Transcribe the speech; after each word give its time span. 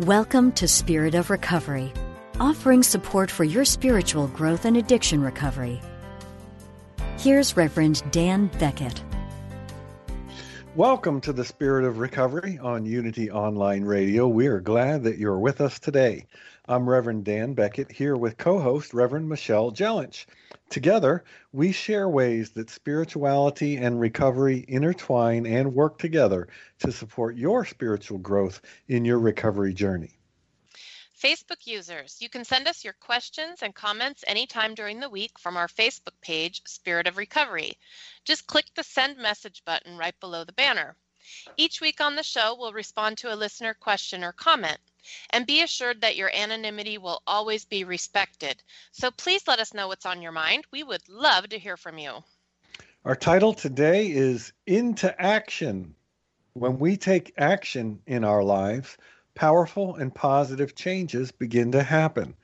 Welcome 0.00 0.50
to 0.54 0.66
Spirit 0.66 1.14
of 1.14 1.30
Recovery, 1.30 1.92
offering 2.40 2.82
support 2.82 3.30
for 3.30 3.44
your 3.44 3.64
spiritual 3.64 4.26
growth 4.26 4.64
and 4.64 4.76
addiction 4.76 5.22
recovery. 5.22 5.80
Here's 7.16 7.56
Reverend 7.56 8.02
Dan 8.10 8.50
Beckett. 8.58 9.00
Welcome 10.74 11.20
to 11.20 11.32
the 11.32 11.44
Spirit 11.44 11.84
of 11.84 11.98
Recovery 11.98 12.58
on 12.58 12.84
Unity 12.84 13.30
Online 13.30 13.84
Radio. 13.84 14.26
We 14.26 14.48
are 14.48 14.58
glad 14.58 15.04
that 15.04 15.18
you're 15.18 15.38
with 15.38 15.60
us 15.60 15.78
today. 15.78 16.26
I'm 16.66 16.88
Reverend 16.88 17.26
Dan 17.26 17.52
Beckett 17.52 17.92
here 17.92 18.16
with 18.16 18.38
co 18.38 18.58
host 18.58 18.94
Reverend 18.94 19.28
Michelle 19.28 19.70
Jellinch. 19.70 20.24
Together, 20.70 21.22
we 21.52 21.72
share 21.72 22.08
ways 22.08 22.52
that 22.52 22.70
spirituality 22.70 23.76
and 23.76 24.00
recovery 24.00 24.64
intertwine 24.66 25.44
and 25.44 25.74
work 25.74 25.98
together 25.98 26.48
to 26.78 26.90
support 26.90 27.36
your 27.36 27.66
spiritual 27.66 28.16
growth 28.16 28.62
in 28.88 29.04
your 29.04 29.18
recovery 29.18 29.74
journey. 29.74 30.18
Facebook 31.22 31.66
users, 31.66 32.16
you 32.22 32.30
can 32.30 32.46
send 32.46 32.66
us 32.66 32.82
your 32.82 32.94
questions 32.94 33.60
and 33.60 33.74
comments 33.74 34.24
anytime 34.26 34.74
during 34.74 35.00
the 35.00 35.10
week 35.10 35.38
from 35.38 35.58
our 35.58 35.68
Facebook 35.68 36.18
page, 36.22 36.62
Spirit 36.64 37.06
of 37.06 37.18
Recovery. 37.18 37.76
Just 38.24 38.46
click 38.46 38.64
the 38.74 38.82
send 38.82 39.18
message 39.18 39.62
button 39.66 39.98
right 39.98 40.18
below 40.18 40.44
the 40.44 40.52
banner. 40.54 40.96
Each 41.56 41.80
week 41.80 42.00
on 42.00 42.16
the 42.16 42.22
show, 42.22 42.56
we'll 42.58 42.72
respond 42.72 43.18
to 43.18 43.32
a 43.32 43.36
listener 43.36 43.74
question 43.74 44.24
or 44.24 44.32
comment. 44.32 44.78
And 45.30 45.46
be 45.46 45.62
assured 45.62 46.00
that 46.00 46.16
your 46.16 46.30
anonymity 46.34 46.98
will 46.98 47.22
always 47.26 47.64
be 47.64 47.84
respected. 47.84 48.62
So 48.92 49.10
please 49.10 49.46
let 49.46 49.58
us 49.58 49.74
know 49.74 49.88
what's 49.88 50.06
on 50.06 50.22
your 50.22 50.32
mind. 50.32 50.64
We 50.72 50.82
would 50.82 51.08
love 51.08 51.48
to 51.50 51.58
hear 51.58 51.76
from 51.76 51.98
you. 51.98 52.24
Our 53.04 53.14
title 53.14 53.52
today 53.52 54.10
is 54.10 54.52
Into 54.66 55.20
Action. 55.20 55.94
When 56.54 56.78
we 56.78 56.96
take 56.96 57.34
action 57.36 58.00
in 58.06 58.24
our 58.24 58.42
lives, 58.42 58.96
powerful 59.34 59.96
and 59.96 60.14
positive 60.14 60.74
changes 60.74 61.30
begin 61.32 61.72
to 61.72 61.82
happen. 61.82 62.34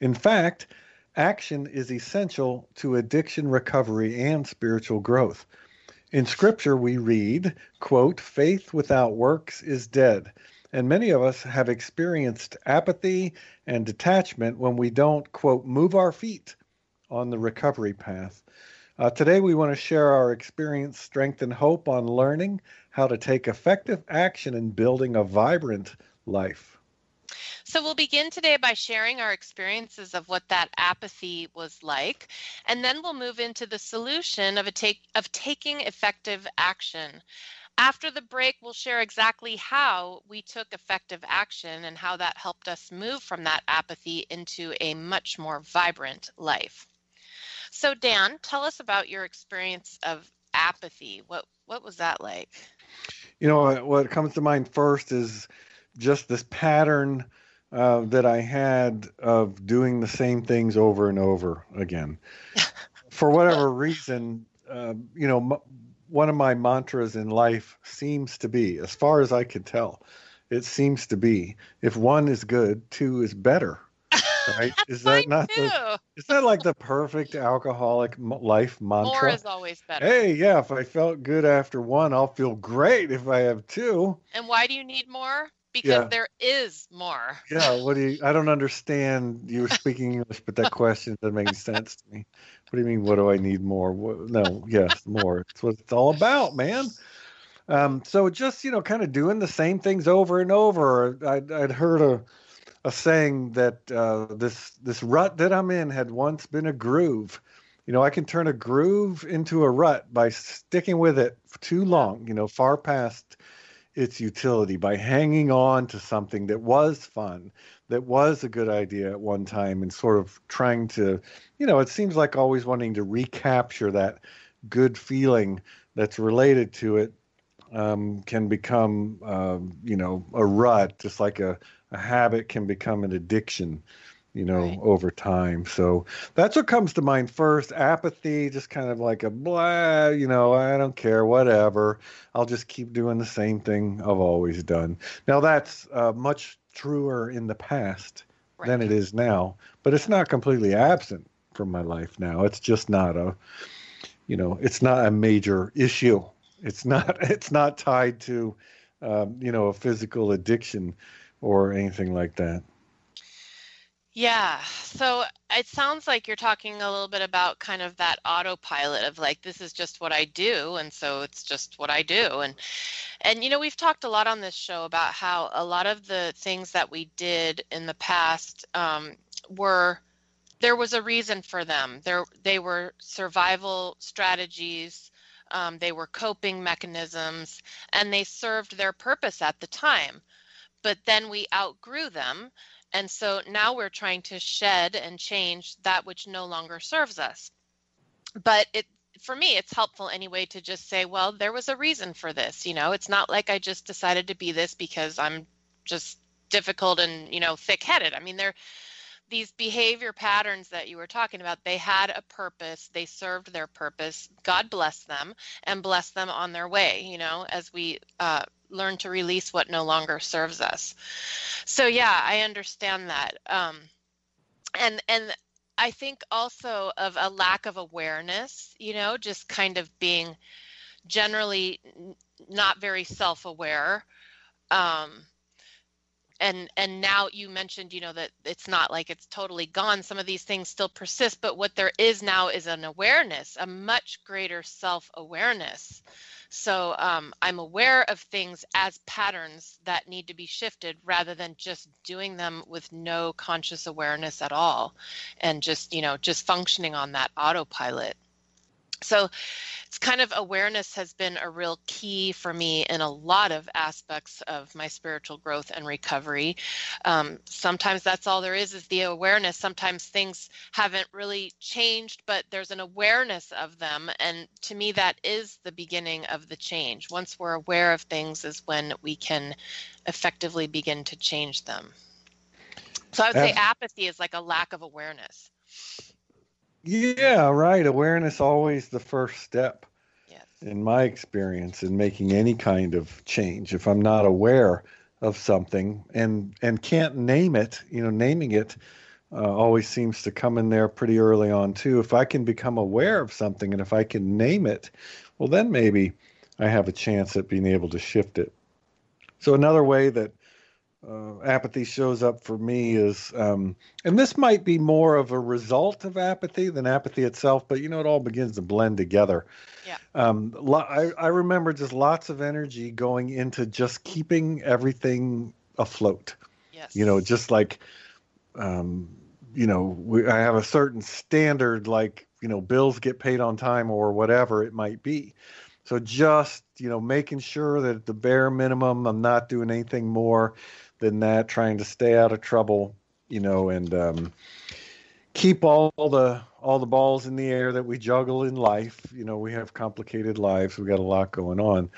In 0.00 0.14
fact, 0.14 0.68
action 1.16 1.66
is 1.66 1.92
essential 1.92 2.68
to 2.76 2.96
addiction 2.96 3.48
recovery 3.48 4.22
and 4.22 4.46
spiritual 4.46 5.00
growth. 5.00 5.44
In 6.12 6.24
scripture 6.24 6.76
we 6.76 6.98
read, 6.98 7.56
quote, 7.80 8.20
faith 8.20 8.72
without 8.72 9.16
works 9.16 9.60
is 9.62 9.88
dead. 9.88 10.32
And 10.72 10.88
many 10.88 11.10
of 11.10 11.20
us 11.20 11.42
have 11.42 11.68
experienced 11.68 12.56
apathy 12.64 13.34
and 13.66 13.84
detachment 13.84 14.56
when 14.56 14.76
we 14.76 14.90
don't, 14.90 15.30
quote, 15.32 15.64
move 15.64 15.96
our 15.96 16.12
feet 16.12 16.54
on 17.10 17.30
the 17.30 17.38
recovery 17.40 17.92
path. 17.92 18.44
Uh, 18.98 19.10
today, 19.10 19.40
we 19.40 19.56
want 19.56 19.72
to 19.72 19.76
share 19.76 20.10
our 20.10 20.30
experience, 20.30 20.98
strength, 20.98 21.42
and 21.42 21.52
hope 21.52 21.88
on 21.88 22.06
learning 22.06 22.60
how 22.90 23.08
to 23.08 23.18
take 23.18 23.48
effective 23.48 24.04
action 24.08 24.54
in 24.54 24.70
building 24.70 25.16
a 25.16 25.24
vibrant 25.24 25.96
life. 26.24 26.75
So 27.76 27.82
we'll 27.82 27.94
begin 27.94 28.30
today 28.30 28.56
by 28.56 28.72
sharing 28.72 29.20
our 29.20 29.34
experiences 29.34 30.14
of 30.14 30.30
what 30.30 30.48
that 30.48 30.70
apathy 30.78 31.48
was 31.54 31.82
like, 31.82 32.28
and 32.64 32.82
then 32.82 33.02
we'll 33.02 33.12
move 33.12 33.38
into 33.38 33.66
the 33.66 33.78
solution 33.78 34.56
of 34.56 34.66
a 34.66 34.72
take 34.72 35.02
of 35.14 35.30
taking 35.30 35.82
effective 35.82 36.46
action. 36.56 37.22
After 37.76 38.10
the 38.10 38.22
break, 38.22 38.56
we'll 38.62 38.72
share 38.72 39.02
exactly 39.02 39.56
how 39.56 40.22
we 40.26 40.40
took 40.40 40.72
effective 40.72 41.22
action 41.28 41.84
and 41.84 41.98
how 41.98 42.16
that 42.16 42.38
helped 42.38 42.66
us 42.66 42.90
move 42.90 43.22
from 43.22 43.44
that 43.44 43.62
apathy 43.68 44.24
into 44.30 44.72
a 44.80 44.94
much 44.94 45.38
more 45.38 45.60
vibrant 45.60 46.30
life. 46.38 46.86
So, 47.72 47.92
Dan, 47.92 48.38
tell 48.40 48.64
us 48.64 48.80
about 48.80 49.10
your 49.10 49.24
experience 49.24 49.98
of 50.02 50.26
apathy. 50.54 51.20
What 51.26 51.44
what 51.66 51.84
was 51.84 51.96
that 51.96 52.22
like? 52.22 52.54
You 53.38 53.48
know, 53.48 53.84
what 53.84 54.10
comes 54.10 54.32
to 54.32 54.40
mind 54.40 54.66
first 54.66 55.12
is 55.12 55.46
just 55.98 56.26
this 56.26 56.46
pattern 56.48 57.26
uh, 57.76 58.00
that 58.06 58.24
I 58.24 58.40
had 58.40 59.06
of 59.18 59.66
doing 59.66 60.00
the 60.00 60.08
same 60.08 60.40
things 60.40 60.78
over 60.78 61.10
and 61.10 61.18
over 61.18 61.66
again. 61.76 62.18
For 63.10 63.30
whatever 63.30 63.70
reason, 63.70 64.46
uh, 64.68 64.94
you 65.14 65.28
know, 65.28 65.62
one 66.08 66.30
of 66.30 66.36
my 66.36 66.54
mantras 66.54 67.16
in 67.16 67.28
life 67.28 67.78
seems 67.82 68.38
to 68.38 68.48
be, 68.48 68.78
as 68.78 68.94
far 68.94 69.20
as 69.20 69.30
I 69.30 69.44
could 69.44 69.66
tell, 69.66 70.00
it 70.48 70.64
seems 70.64 71.06
to 71.08 71.18
be 71.18 71.56
if 71.82 71.98
one 71.98 72.28
is 72.28 72.44
good, 72.44 72.90
two 72.90 73.22
is 73.22 73.34
better. 73.34 73.78
Right? 74.56 74.72
is 74.88 75.02
that 75.02 75.28
not 75.28 75.50
too. 75.50 75.68
the, 75.68 76.00
is 76.16 76.24
that 76.26 76.44
like 76.44 76.62
the 76.62 76.74
perfect 76.78 77.34
alcoholic 77.34 78.14
life 78.18 78.80
mantra? 78.80 79.22
More 79.22 79.28
is 79.28 79.44
always 79.44 79.82
better. 79.86 80.06
Hey, 80.06 80.32
yeah, 80.32 80.60
if 80.60 80.72
I 80.72 80.82
felt 80.82 81.22
good 81.22 81.44
after 81.44 81.82
one, 81.82 82.14
I'll 82.14 82.26
feel 82.32 82.54
great 82.54 83.10
if 83.10 83.28
I 83.28 83.40
have 83.40 83.66
two. 83.66 84.16
And 84.32 84.48
why 84.48 84.66
do 84.66 84.72
you 84.72 84.84
need 84.84 85.08
more? 85.08 85.50
Because 85.82 86.04
yeah. 86.04 86.08
there 86.08 86.28
is 86.40 86.88
more. 86.90 87.38
Yeah, 87.50 87.82
what 87.82 87.94
do 87.94 88.00
you 88.00 88.18
I 88.22 88.32
don't 88.32 88.48
understand 88.48 89.42
you 89.48 89.62
were 89.62 89.68
speaking 89.82 90.14
English, 90.14 90.40
but 90.40 90.56
that 90.56 90.70
question 90.70 91.18
doesn't 91.20 91.34
make 91.34 91.54
sense 91.54 91.96
to 91.96 92.02
me. 92.10 92.24
What 92.70 92.78
do 92.78 92.78
you 92.78 92.96
mean? 92.96 93.02
What 93.02 93.16
do 93.16 93.30
I 93.30 93.36
need 93.36 93.60
more? 93.60 93.92
What, 93.92 94.30
no, 94.30 94.64
yes, 94.66 95.06
more. 95.06 95.44
It's 95.50 95.62
what 95.62 95.74
it's 95.78 95.92
all 95.92 96.14
about, 96.14 96.56
man. 96.56 96.86
Um, 97.68 98.02
so 98.04 98.30
just 98.30 98.64
you 98.64 98.70
know, 98.70 98.80
kind 98.80 99.02
of 99.02 99.12
doing 99.12 99.38
the 99.38 99.48
same 99.48 99.78
things 99.80 100.08
over 100.08 100.40
and 100.40 100.50
over. 100.50 101.18
I'd, 101.26 101.52
I'd 101.52 101.72
heard 101.72 102.00
a 102.00 102.22
a 102.86 102.92
saying 102.92 103.50
that 103.52 103.90
uh, 103.90 104.26
this 104.30 104.70
this 104.82 105.02
rut 105.02 105.38
that 105.38 105.52
I'm 105.52 105.70
in 105.72 105.90
had 105.90 106.10
once 106.10 106.46
been 106.46 106.66
a 106.66 106.72
groove. 106.72 107.40
You 107.84 107.92
know, 107.92 108.02
I 108.02 108.10
can 108.10 108.24
turn 108.24 108.46
a 108.46 108.52
groove 108.52 109.24
into 109.24 109.64
a 109.64 109.70
rut 109.70 110.12
by 110.12 110.30
sticking 110.30 110.98
with 110.98 111.18
it 111.18 111.36
too 111.60 111.84
long. 111.84 112.28
You 112.28 112.34
know, 112.34 112.46
far 112.46 112.76
past 112.76 113.36
its 113.96 114.20
utility 114.20 114.76
by 114.76 114.94
hanging 114.94 115.50
on 115.50 115.86
to 115.88 115.98
something 115.98 116.46
that 116.46 116.60
was 116.60 117.04
fun, 117.04 117.50
that 117.88 118.04
was 118.04 118.44
a 118.44 118.48
good 118.48 118.68
idea 118.68 119.10
at 119.10 119.20
one 119.20 119.44
time, 119.44 119.82
and 119.82 119.92
sort 119.92 120.18
of 120.18 120.38
trying 120.48 120.86
to, 120.86 121.20
you 121.58 121.66
know, 121.66 121.80
it 121.80 121.88
seems 121.88 122.14
like 122.14 122.36
always 122.36 122.66
wanting 122.66 122.94
to 122.94 123.02
recapture 123.02 123.90
that 123.90 124.18
good 124.68 124.98
feeling 124.98 125.60
that's 125.94 126.18
related 126.18 126.72
to 126.74 126.98
it 126.98 127.12
um, 127.72 128.22
can 128.24 128.48
become, 128.48 129.18
um, 129.24 129.72
you 129.82 129.96
know, 129.96 130.24
a 130.34 130.44
rut, 130.44 130.98
just 130.98 131.18
like 131.18 131.40
a, 131.40 131.58
a 131.90 131.98
habit 131.98 132.48
can 132.48 132.66
become 132.66 133.02
an 133.02 133.12
addiction 133.12 133.82
you 134.36 134.44
know, 134.44 134.60
right. 134.60 134.78
over 134.82 135.10
time. 135.10 135.64
So 135.64 136.04
that's 136.34 136.56
what 136.56 136.66
comes 136.66 136.92
to 136.92 137.02
mind 137.02 137.30
first. 137.30 137.72
Apathy, 137.72 138.50
just 138.50 138.68
kind 138.68 138.90
of 138.90 139.00
like 139.00 139.22
a 139.22 139.30
blah, 139.30 140.08
you 140.08 140.28
know, 140.28 140.52
I 140.52 140.76
don't 140.76 140.94
care, 140.94 141.24
whatever. 141.24 141.98
I'll 142.34 142.44
just 142.44 142.68
keep 142.68 142.92
doing 142.92 143.16
the 143.16 143.24
same 143.24 143.60
thing 143.60 143.98
I've 144.02 144.08
always 144.08 144.62
done. 144.62 144.98
Now 145.26 145.40
that's 145.40 145.88
uh, 145.90 146.12
much 146.12 146.58
truer 146.74 147.30
in 147.30 147.46
the 147.46 147.54
past 147.54 148.24
right. 148.58 148.66
than 148.66 148.82
it 148.82 148.92
is 148.92 149.14
now, 149.14 149.56
but 149.82 149.94
it's 149.94 150.08
not 150.08 150.28
completely 150.28 150.74
absent 150.74 151.26
from 151.54 151.70
my 151.70 151.80
life 151.80 152.20
now. 152.20 152.44
It's 152.44 152.60
just 152.60 152.90
not 152.90 153.16
a, 153.16 153.34
you 154.26 154.36
know, 154.36 154.58
it's 154.60 154.82
not 154.82 155.06
a 155.06 155.10
major 155.10 155.72
issue. 155.74 156.22
It's 156.62 156.84
not. 156.84 157.16
It's 157.30 157.50
not 157.50 157.78
tied 157.78 158.20
to, 158.20 158.54
um, 159.00 159.38
you 159.40 159.50
know, 159.50 159.68
a 159.68 159.72
physical 159.72 160.32
addiction 160.32 160.94
or 161.40 161.72
anything 161.72 162.12
like 162.12 162.36
that. 162.36 162.62
Yeah. 164.16 164.62
So 164.82 165.24
it 165.50 165.66
sounds 165.66 166.06
like 166.06 166.26
you're 166.26 166.36
talking 166.36 166.80
a 166.80 166.90
little 166.90 167.06
bit 167.06 167.20
about 167.20 167.58
kind 167.58 167.82
of 167.82 167.94
that 167.98 168.18
autopilot 168.24 169.04
of 169.04 169.18
like 169.18 169.42
this 169.42 169.60
is 169.60 169.74
just 169.74 170.00
what 170.00 170.10
I 170.10 170.24
do 170.24 170.76
and 170.76 170.90
so 170.90 171.20
it's 171.20 171.42
just 171.42 171.78
what 171.78 171.90
I 171.90 172.00
do 172.00 172.40
and 172.40 172.54
and 173.20 173.44
you 173.44 173.50
know 173.50 173.58
we've 173.58 173.76
talked 173.76 174.04
a 174.04 174.08
lot 174.08 174.26
on 174.26 174.40
this 174.40 174.54
show 174.54 174.86
about 174.86 175.12
how 175.12 175.50
a 175.52 175.62
lot 175.62 175.86
of 175.86 176.06
the 176.06 176.32
things 176.34 176.70
that 176.70 176.90
we 176.90 177.10
did 177.18 177.62
in 177.70 177.84
the 177.84 177.92
past 177.96 178.64
um, 178.72 179.12
were 179.50 180.00
there 180.60 180.76
was 180.76 180.94
a 180.94 181.02
reason 181.02 181.42
for 181.42 181.66
them. 181.66 182.00
There 182.02 182.24
they 182.42 182.58
were 182.58 182.94
survival 182.98 183.96
strategies, 183.98 185.10
um, 185.50 185.76
they 185.76 185.92
were 185.92 186.06
coping 186.06 186.62
mechanisms, 186.62 187.60
and 187.92 188.10
they 188.10 188.24
served 188.24 188.78
their 188.78 188.94
purpose 188.94 189.42
at 189.42 189.60
the 189.60 189.66
time. 189.66 190.22
But 190.82 190.96
then 191.04 191.28
we 191.28 191.46
outgrew 191.52 192.08
them 192.08 192.50
and 192.96 193.10
so 193.10 193.40
now 193.48 193.76
we're 193.76 193.90
trying 193.90 194.22
to 194.22 194.40
shed 194.40 194.96
and 194.96 195.18
change 195.18 195.76
that 195.82 196.06
which 196.06 196.26
no 196.26 196.46
longer 196.46 196.80
serves 196.80 197.18
us. 197.18 197.50
But 198.42 198.66
it 198.72 198.86
for 199.20 199.36
me 199.36 199.56
it's 199.56 199.72
helpful 199.72 200.08
anyway 200.08 200.46
to 200.46 200.60
just 200.60 200.88
say, 200.88 201.04
well, 201.04 201.32
there 201.32 201.52
was 201.52 201.68
a 201.68 201.76
reason 201.76 202.14
for 202.14 202.32
this, 202.32 202.66
you 202.66 202.74
know. 202.74 202.92
It's 202.92 203.08
not 203.08 203.28
like 203.28 203.50
I 203.50 203.58
just 203.58 203.86
decided 203.86 204.28
to 204.28 204.34
be 204.34 204.52
this 204.52 204.74
because 204.74 205.18
I'm 205.18 205.46
just 205.84 206.18
difficult 206.48 207.00
and, 207.00 207.32
you 207.32 207.40
know, 207.40 207.56
thick-headed. 207.56 208.14
I 208.14 208.20
mean, 208.20 208.36
there 208.36 208.54
these 209.28 209.50
behavior 209.52 210.12
patterns 210.12 210.68
that 210.68 210.88
you 210.88 210.96
were 210.96 211.06
talking 211.06 211.40
about, 211.40 211.64
they 211.64 211.76
had 211.76 212.10
a 212.10 212.22
purpose, 212.22 212.90
they 212.92 213.06
served 213.06 213.52
their 213.52 213.66
purpose. 213.66 214.28
God 214.42 214.70
bless 214.70 215.04
them 215.04 215.34
and 215.64 215.82
bless 215.82 216.10
them 216.10 216.28
on 216.28 216.52
their 216.52 216.68
way, 216.68 217.02
you 217.02 217.18
know, 217.18 217.44
as 217.48 217.72
we 217.72 217.98
uh, 218.20 218.44
learn 218.70 218.96
to 218.98 219.10
release 219.10 219.52
what 219.52 219.70
no 219.70 219.84
longer 219.84 220.20
serves 220.20 220.60
us. 220.60 220.94
So 221.64 221.86
yeah, 221.86 222.20
I 222.22 222.40
understand 222.40 223.10
that. 223.10 223.38
Um, 223.48 223.76
and 224.78 225.02
and 225.08 225.34
I 225.78 225.90
think 225.90 226.22
also 226.30 226.92
of 226.96 227.16
a 227.20 227.28
lack 227.28 227.66
of 227.66 227.76
awareness, 227.76 228.74
you 228.78 228.94
know, 228.94 229.16
just 229.16 229.48
kind 229.48 229.78
of 229.78 229.98
being 229.98 230.36
generally 231.06 231.80
not 232.48 232.80
very 232.80 233.04
self-aware. 233.04 234.04
Um, 234.70 235.10
and 236.40 236.70
and 236.76 237.00
now 237.00 237.28
you 237.32 237.48
mentioned 237.48 237.92
you 237.92 238.00
know 238.00 238.12
that 238.12 238.30
it's 238.44 238.68
not 238.68 238.90
like 238.90 239.10
it's 239.10 239.26
totally 239.26 239.66
gone 239.66 240.02
some 240.02 240.18
of 240.18 240.26
these 240.26 240.42
things 240.42 240.68
still 240.68 240.88
persist 240.88 241.40
but 241.40 241.56
what 241.56 241.74
there 241.74 241.92
is 241.98 242.22
now 242.22 242.48
is 242.48 242.66
an 242.66 242.84
awareness 242.84 243.56
a 243.60 243.66
much 243.66 244.18
greater 244.24 244.62
self-awareness 244.62 246.02
so 246.48 246.94
um, 246.98 247.34
I'm 247.42 247.58
aware 247.58 248.08
of 248.08 248.20
things 248.20 248.64
as 248.74 248.98
patterns 249.06 249.78
that 249.84 250.08
need 250.08 250.28
to 250.28 250.34
be 250.34 250.46
shifted 250.46 250.96
rather 251.04 251.34
than 251.34 251.54
just 251.58 251.88
doing 252.04 252.36
them 252.36 252.62
with 252.66 252.90
no 252.92 253.32
conscious 253.32 253.86
awareness 253.86 254.40
at 254.42 254.52
all 254.52 254.94
and 255.40 255.62
just, 255.62 255.92
you 255.92 256.02
know, 256.02 256.16
just 256.16 256.46
functioning 256.46 256.94
on 256.94 257.12
that 257.12 257.30
autopilot. 257.36 258.16
So 259.02 259.28
it's 259.86 259.98
kind 259.98 260.20
of 260.20 260.32
awareness 260.36 260.94
has 260.94 261.12
been 261.12 261.38
a 261.40 261.48
real 261.48 261.78
key 261.86 262.32
for 262.32 262.52
me 262.52 262.84
in 262.88 263.00
a 263.00 263.10
lot 263.10 263.52
of 263.52 263.68
aspects 263.74 264.42
of 264.42 264.74
my 264.74 264.88
spiritual 264.88 265.38
growth 265.38 265.70
and 265.74 265.86
recovery. 265.86 266.56
Um, 267.04 267.38
sometimes 267.44 268.02
that's 268.02 268.26
all 268.26 268.40
there 268.40 268.54
is 268.54 268.74
is 268.74 268.86
the 268.88 269.02
awareness. 269.02 269.56
Sometimes 269.56 270.06
things 270.06 270.48
haven't 270.72 271.08
really 271.12 271.52
changed, 271.60 272.22
but 272.26 272.44
there's 272.50 272.70
an 272.70 272.80
awareness 272.80 273.52
of 273.52 273.78
them. 273.78 274.10
And 274.18 274.48
to 274.62 274.74
me, 274.74 274.92
that 274.92 275.18
is 275.22 275.58
the 275.62 275.72
beginning 275.72 276.24
of 276.26 276.48
the 276.48 276.56
change. 276.56 277.10
Once 277.10 277.38
we're 277.38 277.54
aware 277.54 277.92
of 277.92 278.02
things, 278.02 278.44
is 278.44 278.62
when 278.66 278.92
we 279.02 279.16
can 279.16 279.54
effectively 280.06 280.66
begin 280.66 281.04
to 281.04 281.16
change 281.16 281.64
them. 281.64 281.92
So 283.12 283.24
I 283.24 283.28
would 283.28 283.36
say 283.36 283.52
apathy 283.56 284.06
is 284.06 284.18
like 284.18 284.34
a 284.34 284.40
lack 284.40 284.72
of 284.72 284.82
awareness. 284.82 285.50
Yeah, 286.86 287.48
right. 287.48 287.84
Awareness 287.84 288.40
always 288.40 288.88
the 288.88 289.00
first 289.00 289.42
step. 289.42 289.86
Yes. 290.28 290.44
In 290.62 290.82
my 290.82 291.02
experience 291.02 291.82
in 291.82 291.96
making 291.96 292.32
any 292.32 292.54
kind 292.54 292.94
of 292.94 293.24
change. 293.24 293.74
If 293.74 293.88
I'm 293.88 294.00
not 294.00 294.24
aware 294.24 294.84
of 295.20 295.36
something 295.36 296.04
and 296.14 296.54
and 296.62 296.80
can't 296.80 297.16
name 297.16 297.56
it, 297.56 297.82
you 297.90 298.02
know, 298.02 298.10
naming 298.10 298.52
it 298.52 298.76
uh, 299.32 299.52
always 299.52 299.88
seems 299.88 300.22
to 300.22 300.30
come 300.30 300.58
in 300.58 300.68
there 300.68 300.88
pretty 300.88 301.18
early 301.18 301.50
on 301.50 301.74
too. 301.74 301.98
If 301.98 302.14
I 302.14 302.24
can 302.24 302.44
become 302.44 302.78
aware 302.78 303.20
of 303.20 303.32
something 303.32 303.72
and 303.72 303.80
if 303.80 303.92
I 303.92 304.04
can 304.04 304.36
name 304.36 304.66
it, 304.66 304.90
well 305.38 305.48
then 305.48 305.70
maybe 305.70 306.12
I 306.58 306.68
have 306.68 306.88
a 306.88 306.92
chance 306.92 307.36
at 307.36 307.48
being 307.48 307.66
able 307.66 307.88
to 307.90 307.98
shift 307.98 308.38
it. 308.38 308.52
So 309.40 309.54
another 309.54 309.82
way 309.82 310.10
that 310.10 310.32
uh, 311.08 311.40
apathy 311.44 311.84
shows 311.84 312.22
up 312.22 312.42
for 312.42 312.58
me 312.58 312.96
is, 312.96 313.32
um, 313.36 313.76
and 314.04 314.18
this 314.18 314.36
might 314.36 314.64
be 314.64 314.78
more 314.78 315.16
of 315.16 315.30
a 315.30 315.38
result 315.38 316.04
of 316.04 316.16
apathy 316.16 316.68
than 316.68 316.86
apathy 316.86 317.22
itself, 317.22 317.68
but 317.68 317.80
you 317.80 317.88
know, 317.88 318.00
it 318.00 318.06
all 318.06 318.20
begins 318.20 318.56
to 318.56 318.62
blend 318.62 318.96
together. 318.96 319.46
Yeah. 319.86 319.98
Um, 320.14 320.54
I, 320.74 321.12
I 321.16 321.28
remember 321.28 321.72
just 321.72 321.92
lots 321.92 322.28
of 322.28 322.40
energy 322.40 322.90
going 322.90 323.30
into 323.30 323.66
just 323.66 324.02
keeping 324.02 324.62
everything 324.62 325.52
afloat. 325.78 326.34
Yes. 326.72 326.96
You 326.96 327.06
know, 327.06 327.20
just 327.20 327.50
like, 327.50 327.78
um, 328.56 329.08
you 329.54 329.66
know, 329.66 329.84
we, 329.84 330.26
I 330.26 330.40
have 330.40 330.56
a 330.56 330.64
certain 330.64 331.02
standard, 331.02 331.86
like, 331.86 332.26
you 332.42 332.48
know, 332.48 332.60
bills 332.60 332.98
get 332.98 333.18
paid 333.18 333.40
on 333.40 333.56
time 333.56 333.90
or 333.90 334.12
whatever 334.12 334.62
it 334.64 334.72
might 334.72 335.02
be. 335.02 335.34
So 335.84 336.00
just, 336.00 336.64
you 336.78 336.88
know, 336.88 337.00
making 337.00 337.38
sure 337.38 337.80
that 337.80 337.96
at 337.96 338.06
the 338.06 338.14
bare 338.14 338.50
minimum, 338.50 339.06
I'm 339.06 339.20
not 339.20 339.48
doing 339.48 339.70
anything 339.70 340.08
more 340.08 340.54
than 340.98 341.20
that, 341.20 341.48
trying 341.48 341.78
to 341.78 341.84
stay 341.84 342.16
out 342.16 342.32
of 342.32 342.40
trouble, 342.40 342.94
you 343.28 343.40
know, 343.40 343.70
and 343.70 343.92
um, 343.94 344.32
keep 345.34 345.64
all 345.64 345.92
the 345.96 346.40
all 346.60 346.78
the 346.78 346.86
balls 346.86 347.26
in 347.26 347.36
the 347.36 347.46
air 347.46 347.70
that 347.72 347.84
we 347.84 347.98
juggle 347.98 348.42
in 348.42 348.56
life. 348.56 349.00
You 349.12 349.24
know, 349.24 349.38
we 349.38 349.52
have 349.52 349.74
complicated 349.74 350.38
lives. 350.38 350.78
We 350.78 350.86
got 350.86 350.98
a 350.98 351.02
lot 351.02 351.30
going 351.30 351.60
on, 351.60 351.90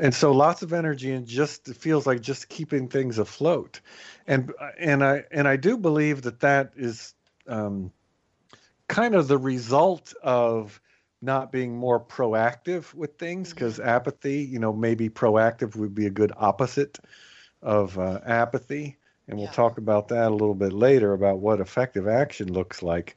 and 0.00 0.14
so 0.14 0.32
lots 0.32 0.62
of 0.62 0.72
energy 0.72 1.12
and 1.12 1.26
just 1.26 1.68
it 1.68 1.76
feels 1.76 2.06
like 2.06 2.20
just 2.20 2.48
keeping 2.48 2.88
things 2.88 3.18
afloat. 3.18 3.80
And 4.26 4.52
and 4.78 5.04
I 5.04 5.24
and 5.30 5.46
I 5.46 5.56
do 5.56 5.76
believe 5.76 6.22
that 6.22 6.40
that 6.40 6.72
is 6.76 7.14
um, 7.46 7.92
kind 8.88 9.14
of 9.14 9.28
the 9.28 9.38
result 9.38 10.14
of 10.22 10.80
not 11.22 11.50
being 11.50 11.76
more 11.76 11.98
proactive 11.98 12.92
with 12.94 13.18
things 13.18 13.50
because 13.50 13.80
apathy 13.80 14.42
you 14.42 14.58
know 14.58 14.72
maybe 14.72 15.08
proactive 15.08 15.74
would 15.74 15.94
be 15.94 16.06
a 16.06 16.10
good 16.10 16.30
opposite 16.36 16.98
of 17.62 17.98
uh, 17.98 18.20
apathy, 18.24 18.96
and 19.28 19.38
we'll 19.38 19.46
yeah. 19.46 19.52
talk 19.52 19.78
about 19.78 20.08
that 20.08 20.28
a 20.28 20.34
little 20.34 20.54
bit 20.54 20.72
later 20.72 21.12
about 21.12 21.38
what 21.38 21.60
effective 21.60 22.06
action 22.06 22.52
looks 22.52 22.82
like. 22.82 23.16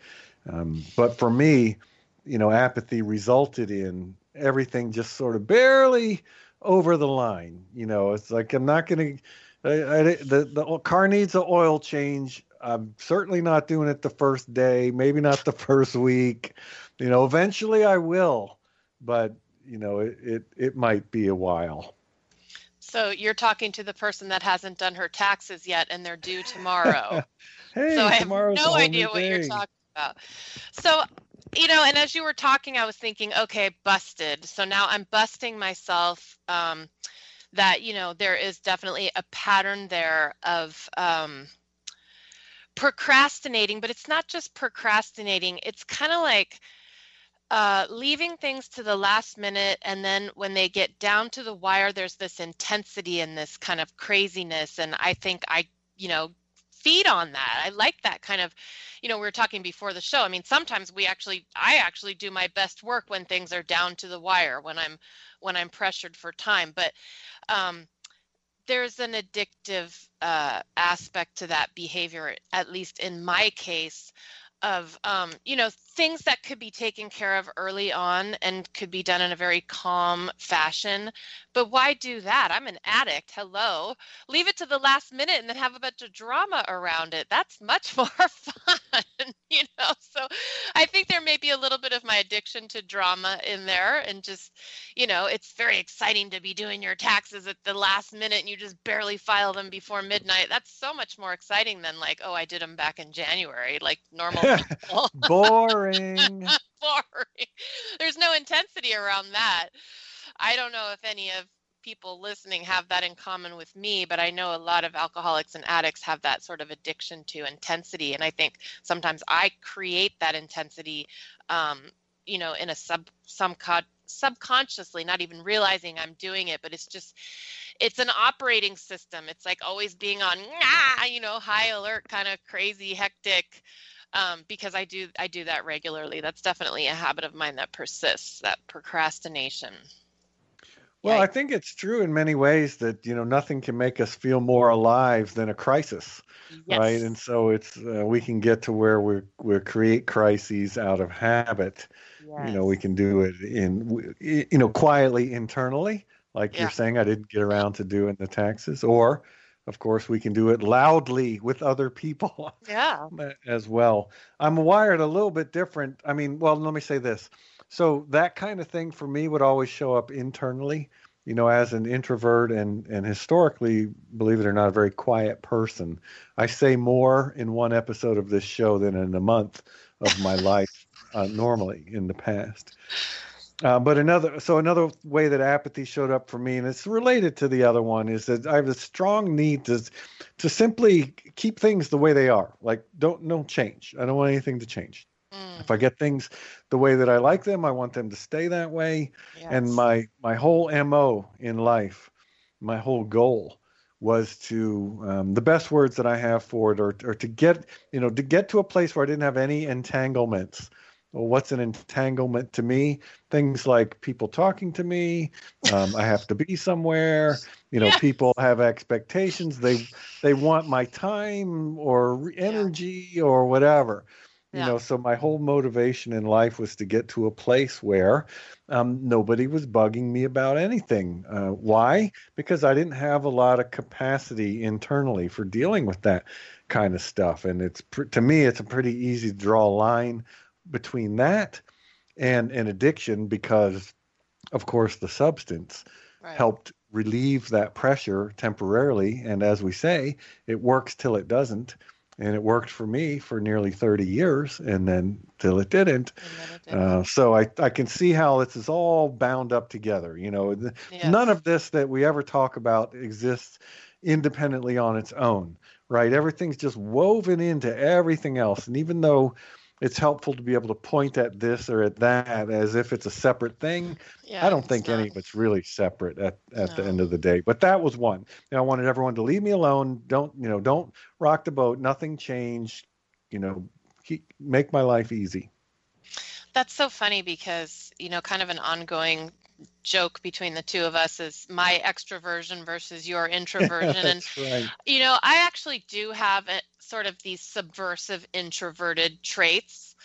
Um, 0.51 0.83
but 0.95 1.17
for 1.17 1.29
me, 1.29 1.77
you 2.25 2.37
know, 2.37 2.51
apathy 2.51 3.01
resulted 3.01 3.71
in 3.71 4.15
everything 4.35 4.91
just 4.91 5.13
sort 5.13 5.35
of 5.35 5.47
barely 5.47 6.23
over 6.61 6.97
the 6.97 7.07
line. 7.07 7.65
You 7.73 7.85
know, 7.85 8.13
it's 8.13 8.31
like 8.31 8.53
I'm 8.53 8.65
not 8.65 8.87
going 8.87 9.17
to. 9.17 9.23
The 9.61 10.49
the 10.51 10.79
car 10.79 11.07
needs 11.07 11.35
an 11.35 11.43
oil 11.47 11.79
change. 11.79 12.45
I'm 12.61 12.93
certainly 12.97 13.41
not 13.41 13.67
doing 13.67 13.89
it 13.89 14.01
the 14.01 14.09
first 14.09 14.53
day, 14.53 14.91
maybe 14.91 15.21
not 15.21 15.43
the 15.45 15.51
first 15.67 15.95
week. 15.95 16.53
You 16.97 17.09
know, 17.09 17.25
eventually 17.25 17.83
I 17.83 17.97
will, 17.97 18.57
but 19.01 19.35
you 19.65 19.77
know, 19.77 19.99
it 19.99 20.17
it, 20.21 20.43
it 20.55 20.75
might 20.75 21.11
be 21.11 21.27
a 21.27 21.35
while. 21.35 21.95
So 22.89 23.11
you're 23.11 23.33
talking 23.33 23.71
to 23.73 23.83
the 23.83 23.93
person 23.93 24.29
that 24.29 24.41
hasn't 24.41 24.79
done 24.79 24.95
her 24.95 25.07
taxes 25.07 25.67
yet 25.67 25.87
and 25.91 26.05
they're 26.05 26.17
due 26.17 26.41
tomorrow. 26.43 27.23
hey, 27.75 27.95
so 27.95 28.03
I 28.03 28.15
have 28.15 28.27
no 28.27 28.75
idea 28.75 29.07
what 29.07 29.23
you're 29.29 29.47
talking 29.47 29.67
about. 29.95 30.17
So, 30.71 31.03
you 31.55 31.67
know, 31.67 31.83
and 31.85 31.97
as 31.97 32.15
you 32.15 32.23
were 32.23 32.33
talking, 32.33 32.77
I 32.77 32.85
was 32.85 32.95
thinking, 32.95 33.31
okay, 33.41 33.69
busted. 33.83 34.43
So 34.45 34.65
now 34.65 34.87
I'm 34.89 35.05
busting 35.11 35.57
myself 35.57 36.37
um, 36.47 36.89
that, 37.53 37.81
you 37.83 37.93
know, 37.93 38.13
there 38.13 38.35
is 38.35 38.59
definitely 38.59 39.11
a 39.15 39.23
pattern 39.31 39.87
there 39.87 40.33
of 40.43 40.89
um, 40.97 41.47
procrastinating, 42.75 43.81
but 43.81 43.89
it's 43.89 44.07
not 44.07 44.27
just 44.27 44.55
procrastinating. 44.55 45.59
It's 45.63 45.83
kind 45.83 46.11
of 46.11 46.21
like, 46.21 46.59
uh, 47.51 47.85
leaving 47.89 48.37
things 48.37 48.67
to 48.67 48.83
the 48.83 48.95
last 48.95 49.37
minute 49.37 49.79
and 49.81 50.05
then 50.05 50.29
when 50.35 50.53
they 50.53 50.69
get 50.69 50.99
down 50.99 51.29
to 51.29 51.43
the 51.43 51.53
wire 51.53 51.91
there's 51.91 52.15
this 52.15 52.39
intensity 52.39 53.21
and 53.21 53.37
this 53.37 53.57
kind 53.57 53.79
of 53.79 53.97
craziness 53.97 54.79
and 54.79 54.95
i 54.99 55.13
think 55.13 55.43
i 55.47 55.67
you 55.97 56.07
know 56.07 56.31
feed 56.79 57.07
on 57.07 57.31
that. 57.33 57.61
I 57.65 57.69
like 57.69 58.01
that 58.03 58.21
kind 58.21 58.41
of 58.41 58.53
you 59.01 59.09
know 59.09 59.17
we 59.17 59.21
were 59.21 59.31
talking 59.31 59.61
before 59.61 59.93
the 59.93 60.01
show. 60.01 60.21
I 60.21 60.29
mean 60.29 60.43
sometimes 60.43 60.93
we 60.93 61.05
actually 61.05 61.45
i 61.55 61.75
actually 61.77 62.13
do 62.13 62.31
my 62.31 62.47
best 62.55 62.83
work 62.83 63.05
when 63.07 63.25
things 63.25 63.53
are 63.53 63.63
down 63.63 63.95
to 63.97 64.07
the 64.07 64.19
wire 64.19 64.61
when 64.61 64.77
i'm 64.77 64.97
when 65.41 65.55
i'm 65.55 65.69
pressured 65.69 66.15
for 66.15 66.31
time. 66.31 66.73
But 66.75 66.93
um 67.49 67.87
there's 68.67 68.99
an 68.99 69.13
addictive 69.13 70.07
uh, 70.21 70.61
aspect 70.77 71.37
to 71.37 71.47
that 71.47 71.73
behavior 71.73 72.35
at 72.53 72.71
least 72.71 72.99
in 72.99 73.25
my 73.25 73.49
case 73.55 74.13
of 74.61 74.97
um, 75.03 75.31
you 75.45 75.55
know 75.55 75.69
things 75.99 76.21
that 76.21 76.41
could 76.43 76.59
be 76.59 76.71
taken 76.71 77.09
care 77.09 77.35
of 77.35 77.49
early 77.57 77.91
on 77.91 78.33
and 78.35 78.73
could 78.73 78.89
be 78.89 79.03
done 79.03 79.19
in 79.19 79.33
a 79.33 79.35
very 79.35 79.59
calm 79.59 80.31
fashion. 80.37 81.11
But 81.53 81.71
why 81.71 81.93
do 81.93 82.21
that? 82.21 82.53
I'm 82.53 82.67
an 82.67 82.77
addict. 82.85 83.31
Hello. 83.35 83.95
Leave 84.29 84.47
it 84.47 84.55
to 84.59 84.65
the 84.65 84.77
last 84.77 85.11
minute 85.11 85.35
and 85.39 85.49
then 85.49 85.57
have 85.57 85.75
a 85.75 85.79
bunch 85.79 86.01
of 86.01 86.13
drama 86.13 86.63
around 86.69 87.13
it. 87.13 87.27
That's 87.29 87.59
much 87.59 87.97
more 87.97 88.07
fun, 88.07 89.33
you 89.49 89.63
know? 89.77 89.91
So 89.99 90.25
I 90.73 90.85
think 90.85 91.07
there 91.07 91.19
may 91.19 91.35
be 91.35 91.49
a 91.49 91.57
little 91.57 91.77
bit 91.77 91.91
of 91.91 92.05
my 92.05 92.15
addiction 92.15 92.69
to 92.69 92.81
drama 92.81 93.37
in 93.45 93.65
there 93.65 94.01
and 94.07 94.23
just, 94.23 94.57
you 94.95 95.05
know, 95.05 95.25
it's 95.25 95.51
very 95.57 95.79
exciting 95.79 96.29
to 96.29 96.41
be 96.41 96.53
doing 96.53 96.81
your 96.81 96.95
taxes 96.95 97.45
at 97.45 97.57
the 97.65 97.73
last 97.73 98.13
minute 98.13 98.39
and 98.39 98.47
you 98.47 98.55
just 98.55 98.81
barely 98.85 99.17
file 99.17 99.51
them 99.51 99.69
before 99.69 100.01
midnight. 100.01 100.47
That's 100.47 100.71
so 100.79 100.93
much 100.93 101.19
more 101.19 101.33
exciting 101.33 101.81
than 101.81 101.99
like, 101.99 102.21
oh, 102.23 102.33
I 102.33 102.45
did 102.45 102.61
them 102.61 102.77
back 102.77 102.99
in 102.99 103.11
January, 103.11 103.79
like 103.81 103.99
normal 104.13 104.43
people. 104.69 105.09
Boring. 105.91 106.47
Boring. 106.81 107.47
There's 107.99 108.17
no 108.17 108.33
intensity 108.33 108.93
around 108.95 109.31
that. 109.33 109.69
I 110.39 110.55
don't 110.55 110.71
know 110.71 110.91
if 110.93 110.99
any 111.03 111.29
of 111.29 111.45
people 111.81 112.21
listening 112.21 112.61
have 112.63 112.87
that 112.89 113.03
in 113.03 113.15
common 113.15 113.55
with 113.55 113.73
me, 113.75 114.05
but 114.05 114.19
I 114.19 114.29
know 114.29 114.55
a 114.55 114.57
lot 114.57 114.83
of 114.83 114.95
alcoholics 114.95 115.55
and 115.55 115.63
addicts 115.67 116.03
have 116.03 116.21
that 116.21 116.43
sort 116.43 116.61
of 116.61 116.71
addiction 116.71 117.23
to 117.25 117.47
intensity. 117.47 118.13
And 118.13 118.23
I 118.23 118.31
think 118.31 118.57
sometimes 118.83 119.23
I 119.27 119.51
create 119.61 120.13
that 120.19 120.35
intensity, 120.35 121.07
um, 121.49 121.79
you 122.25 122.37
know, 122.37 122.53
in 122.53 122.69
a 122.69 122.75
sub 122.75 123.07
some 123.25 123.55
subconsciously, 124.05 125.03
not 125.03 125.21
even 125.21 125.43
realizing 125.43 125.97
I'm 125.97 126.13
doing 126.19 126.49
it, 126.49 126.61
but 126.61 126.73
it's 126.73 126.87
just 126.87 127.15
it's 127.79 127.99
an 127.99 128.09
operating 128.09 128.75
system. 128.75 129.25
It's 129.29 129.45
like 129.45 129.59
always 129.65 129.95
being 129.95 130.21
on, 130.21 130.37
you 131.09 131.21
know, 131.21 131.39
high 131.39 131.67
alert, 131.67 132.07
kind 132.09 132.27
of 132.27 132.37
crazy, 132.45 132.93
hectic 132.93 133.63
um, 134.13 134.43
because 134.47 134.75
I 134.75 134.85
do 134.85 135.07
I 135.17 135.27
do 135.27 135.43
that 135.45 135.65
regularly. 135.65 136.21
That's 136.21 136.41
definitely 136.41 136.87
a 136.87 136.93
habit 136.93 137.23
of 137.23 137.33
mine 137.33 137.55
that 137.57 137.71
persists. 137.71 138.39
That 138.39 138.59
procrastination. 138.67 139.73
Well. 141.01 141.21
I 141.21 141.27
think 141.27 141.51
it's 141.51 141.73
true 141.73 142.01
in 142.01 142.13
many 142.13 142.35
ways 142.35 142.77
that 142.77 143.05
you 143.05 143.15
know 143.15 143.23
nothing 143.23 143.61
can 143.61 143.77
make 143.77 144.01
us 144.01 144.13
feel 144.13 144.41
more 144.41 144.67
alive 144.67 145.33
than 145.33 145.47
a 145.47 145.53
crisis, 145.53 146.21
yes. 146.65 146.77
right? 146.77 147.01
And 147.01 147.17
so 147.17 147.49
it's 147.49 147.77
uh, 147.77 148.03
we 148.05 148.19
can 148.19 148.41
get 148.41 148.63
to 148.63 148.73
where 148.73 148.99
we 148.99 149.21
we 149.41 149.59
create 149.61 150.07
crises 150.07 150.77
out 150.77 150.99
of 150.99 151.09
habit. 151.09 151.87
Yes. 152.27 152.49
You 152.49 152.53
know, 152.53 152.65
we 152.65 152.75
can 152.75 152.95
do 152.95 153.21
it 153.21 153.39
in 153.39 154.13
you 154.19 154.57
know 154.57 154.67
quietly 154.67 155.31
internally, 155.31 156.05
like 156.33 156.55
yeah. 156.55 156.63
you're 156.63 156.71
saying. 156.71 156.97
I 156.97 157.05
didn't 157.05 157.29
get 157.29 157.43
around 157.43 157.73
to 157.73 157.85
doing 157.85 158.17
the 158.19 158.27
taxes, 158.27 158.83
or 158.83 159.21
of 159.69 159.77
course, 159.77 160.09
we 160.09 160.19
can 160.19 160.33
do 160.33 160.49
it 160.49 160.63
loudly 160.63 161.39
with 161.41 161.61
other 161.61 161.91
people 161.91 162.51
yeah. 162.67 163.07
as 163.45 163.67
well. 163.67 164.09
I'm 164.39 164.55
wired 164.55 164.99
a 164.99 165.05
little 165.05 165.29
bit 165.29 165.53
different. 165.53 166.01
I 166.03 166.13
mean, 166.13 166.39
well, 166.39 166.55
let 166.55 166.73
me 166.73 166.81
say 166.81 166.97
this. 166.97 167.29
So 167.69 168.07
that 168.09 168.35
kind 168.35 168.59
of 168.59 168.67
thing 168.67 168.89
for 168.89 169.07
me 169.07 169.27
would 169.27 169.43
always 169.43 169.69
show 169.69 169.93
up 169.93 170.09
internally, 170.09 170.89
you 171.23 171.35
know, 171.35 171.47
as 171.47 171.73
an 171.73 171.85
introvert 171.85 172.51
and 172.51 172.87
and 172.87 173.05
historically, 173.05 173.89
believe 174.17 174.39
it 174.39 174.47
or 174.47 174.53
not, 174.53 174.69
a 174.69 174.71
very 174.71 174.89
quiet 174.89 175.43
person. 175.43 175.99
I 176.35 176.47
say 176.47 176.75
more 176.75 177.35
in 177.37 177.53
one 177.53 177.71
episode 177.71 178.17
of 178.17 178.27
this 178.27 178.43
show 178.43 178.79
than 178.79 178.95
in 178.95 179.13
a 179.13 179.19
month 179.19 179.61
of 180.01 180.19
my 180.19 180.33
life 180.33 180.87
uh, 181.13 181.27
normally 181.27 181.83
in 181.91 182.07
the 182.07 182.15
past. 182.15 182.75
Uh, 183.61 183.77
but 183.77 183.97
another, 183.97 184.39
so 184.39 184.57
another 184.57 184.89
way 185.03 185.27
that 185.27 185.41
apathy 185.41 185.83
showed 185.83 186.11
up 186.11 186.29
for 186.29 186.39
me, 186.39 186.57
and 186.57 186.65
it's 186.65 186.87
related 186.87 187.35
to 187.35 187.47
the 187.47 187.63
other 187.63 187.81
one, 187.81 188.07
is 188.07 188.25
that 188.25 188.47
I 188.47 188.55
have 188.55 188.69
a 188.69 188.73
strong 188.73 189.35
need 189.35 189.65
to, 189.65 189.83
to 190.37 190.49
simply 190.49 191.13
keep 191.35 191.59
things 191.59 191.89
the 191.89 191.97
way 191.97 192.13
they 192.13 192.29
are. 192.29 192.53
Like 192.61 192.83
don't 192.97 193.23
no 193.23 193.43
change. 193.43 193.95
I 193.99 194.05
don't 194.05 194.15
want 194.15 194.31
anything 194.31 194.59
to 194.59 194.65
change. 194.65 195.07
Mm. 195.33 195.59
If 195.59 195.71
I 195.71 195.77
get 195.77 195.99
things 195.99 196.29
the 196.69 196.77
way 196.77 196.95
that 196.95 197.09
I 197.09 197.17
like 197.17 197.43
them, 197.43 197.65
I 197.65 197.71
want 197.71 197.93
them 197.93 198.09
to 198.09 198.15
stay 198.15 198.47
that 198.47 198.71
way. 198.71 199.11
Yes. 199.37 199.47
And 199.51 199.73
my 199.73 200.07
my 200.23 200.35
whole 200.35 200.71
mo 200.85 201.29
in 201.39 201.57
life, 201.57 202.09
my 202.61 202.77
whole 202.77 203.03
goal 203.03 203.59
was 203.99 204.37
to 204.37 205.03
um, 205.05 205.33
the 205.33 205.41
best 205.41 205.69
words 205.69 205.97
that 205.97 206.05
I 206.05 206.17
have 206.17 206.43
for 206.43 206.71
it, 206.71 206.79
or 206.79 206.95
or 207.03 207.13
to 207.13 207.27
get 207.27 207.65
you 207.91 207.99
know 207.99 208.09
to 208.09 208.23
get 208.23 208.49
to 208.49 208.59
a 208.59 208.63
place 208.63 208.95
where 208.95 209.03
I 209.03 209.07
didn't 209.07 209.23
have 209.23 209.37
any 209.37 209.65
entanglements 209.65 210.69
well, 211.11 211.25
what's 211.25 211.51
an 211.51 211.59
entanglement 211.59 212.53
to 212.53 212.61
me? 212.61 212.99
Things 213.31 213.65
like 213.65 213.99
people 214.01 214.27
talking 214.27 214.71
to 214.73 214.83
me. 214.83 215.31
Um, 215.73 215.95
I 215.95 216.03
have 216.03 216.27
to 216.27 216.35
be 216.35 216.55
somewhere. 216.55 217.37
You 217.71 217.79
know, 217.79 217.87
yes. 217.87 217.99
people 217.99 218.33
have 218.37 218.61
expectations. 218.61 219.59
They 219.59 219.87
they 220.21 220.33
want 220.33 220.67
my 220.67 220.85
time 220.85 221.79
or 221.79 222.31
energy 222.37 223.09
yeah. 223.13 223.23
or 223.23 223.45
whatever. 223.45 224.05
You 224.53 224.59
yeah. 224.59 224.65
know, 224.65 224.77
so 224.79 224.97
my 224.97 225.13
whole 225.13 225.37
motivation 225.37 226.11
in 226.11 226.25
life 226.25 226.57
was 226.57 226.75
to 226.77 226.85
get 226.85 227.09
to 227.09 227.27
a 227.27 227.31
place 227.31 227.83
where 227.83 228.25
um, 228.67 229.07
nobody 229.07 229.45
was 229.45 229.67
bugging 229.67 230.11
me 230.11 230.23
about 230.23 230.57
anything. 230.57 231.23
Uh, 231.29 231.49
why? 231.49 232.11
Because 232.35 232.63
I 232.63 232.73
didn't 232.73 232.93
have 232.93 233.25
a 233.25 233.29
lot 233.29 233.59
of 233.59 233.69
capacity 233.69 234.63
internally 234.63 235.27
for 235.27 235.43
dealing 235.43 235.85
with 235.85 236.01
that 236.01 236.23
kind 236.67 236.95
of 236.95 237.01
stuff. 237.01 237.45
And 237.45 237.61
it's 237.61 237.83
to 238.11 238.21
me, 238.21 238.41
it's 238.41 238.59
a 238.59 238.63
pretty 238.63 239.07
easy 239.07 239.29
to 239.29 239.35
draw 239.35 239.67
a 239.67 239.69
line 239.69 240.25
between 240.71 241.15
that 241.17 241.61
and 242.17 242.51
an 242.51 242.67
addiction 242.67 243.27
because 243.27 243.93
of 244.51 244.65
course 244.65 244.97
the 244.97 245.07
substance 245.07 245.85
right. 246.21 246.35
helped 246.35 246.71
relieve 246.91 247.49
that 247.49 247.73
pressure 247.73 248.33
temporarily 248.37 249.21
and 249.25 249.43
as 249.43 249.63
we 249.63 249.71
say 249.71 250.15
it 250.47 250.59
works 250.59 250.95
till 250.95 251.15
it 251.15 251.27
doesn't 251.27 251.75
and 252.19 252.35
it 252.35 252.43
worked 252.43 252.69
for 252.69 252.85
me 252.85 253.17
for 253.17 253.39
nearly 253.39 253.71
30 253.71 254.05
years 254.05 254.59
and 254.59 254.85
then 254.85 255.17
till 255.37 255.59
it 255.59 255.69
didn't, 255.69 256.11
it 256.53 256.65
didn't. 256.65 256.79
Uh, 256.79 257.03
so 257.03 257.33
I, 257.33 257.47
I 257.57 257.69
can 257.69 257.87
see 257.87 258.11
how 258.11 258.43
this 258.43 258.57
is 258.57 258.67
all 258.67 259.09
bound 259.09 259.53
up 259.53 259.69
together 259.69 260.17
you 260.17 260.31
know 260.31 260.55
yes. 260.91 261.05
none 261.05 261.29
of 261.29 261.43
this 261.43 261.69
that 261.69 261.89
we 261.89 262.05
ever 262.05 262.23
talk 262.23 262.57
about 262.57 262.93
exists 262.93 263.59
independently 264.03 264.77
on 264.77 264.97
its 264.97 265.13
own 265.13 265.57
right 265.89 266.11
everything's 266.11 266.57
just 266.57 266.77
woven 266.77 267.39
into 267.39 267.75
everything 267.77 268.37
else 268.37 268.67
and 268.67 268.77
even 268.77 269.01
though 269.01 269.35
it's 269.81 269.97
helpful 269.97 270.33
to 270.33 270.41
be 270.41 270.53
able 270.53 270.67
to 270.67 270.75
point 270.75 271.17
at 271.17 271.39
this 271.39 271.69
or 271.69 271.83
at 271.83 271.97
that 271.97 272.49
as 272.49 272.75
if 272.75 272.91
it's 272.91 273.05
a 273.05 273.11
separate 273.11 273.59
thing. 273.59 273.97
Yeah, 274.23 274.45
I 274.45 274.49
don't 274.49 274.67
think 274.67 274.87
not. 274.87 274.99
any 274.99 275.09
of 275.09 275.17
it's 275.17 275.33
really 275.33 275.63
separate 275.63 276.17
at, 276.19 276.39
at 276.55 276.69
no. 276.69 276.75
the 276.75 276.85
end 276.85 277.01
of 277.01 277.09
the 277.09 277.17
day. 277.17 277.41
But 277.41 277.61
that 277.61 277.81
was 277.81 277.95
one. 277.95 278.19
You 278.19 278.55
know, 278.55 278.59
I 278.59 278.61
wanted 278.61 278.85
everyone 278.87 279.15
to 279.15 279.21
leave 279.21 279.43
me 279.43 279.51
alone. 279.51 280.01
Don't 280.07 280.33
you 280.37 280.49
know? 280.49 280.59
Don't 280.59 280.93
rock 281.19 281.45
the 281.45 281.51
boat. 281.51 281.79
Nothing 281.79 282.17
changed. 282.17 282.87
You 283.31 283.39
know, 283.39 283.69
keep, 284.03 284.33
make 284.39 284.73
my 284.73 284.81
life 284.81 285.11
easy. 285.11 285.51
That's 286.53 286.73
so 286.73 286.89
funny 286.89 287.21
because 287.21 287.91
you 287.99 288.09
know, 288.09 288.21
kind 288.21 288.41
of 288.41 288.49
an 288.49 288.59
ongoing 288.59 289.31
joke 289.83 290.21
between 290.21 290.53
the 290.53 290.61
two 290.61 290.83
of 290.83 290.95
us 290.95 291.19
is 291.19 291.47
my 291.49 291.81
extroversion 291.83 292.65
versus 292.65 293.07
your 293.07 293.27
introversion 293.29 294.05
and 294.05 294.23
right. 294.37 294.69
you 294.85 294.99
know 294.99 295.17
i 295.23 295.45
actually 295.45 295.83
do 295.87 296.11
have 296.11 296.47
a, 296.47 296.61
sort 296.79 297.05
of 297.05 297.21
these 297.23 297.41
subversive 297.41 298.25
introverted 298.33 299.21
traits 299.23 299.95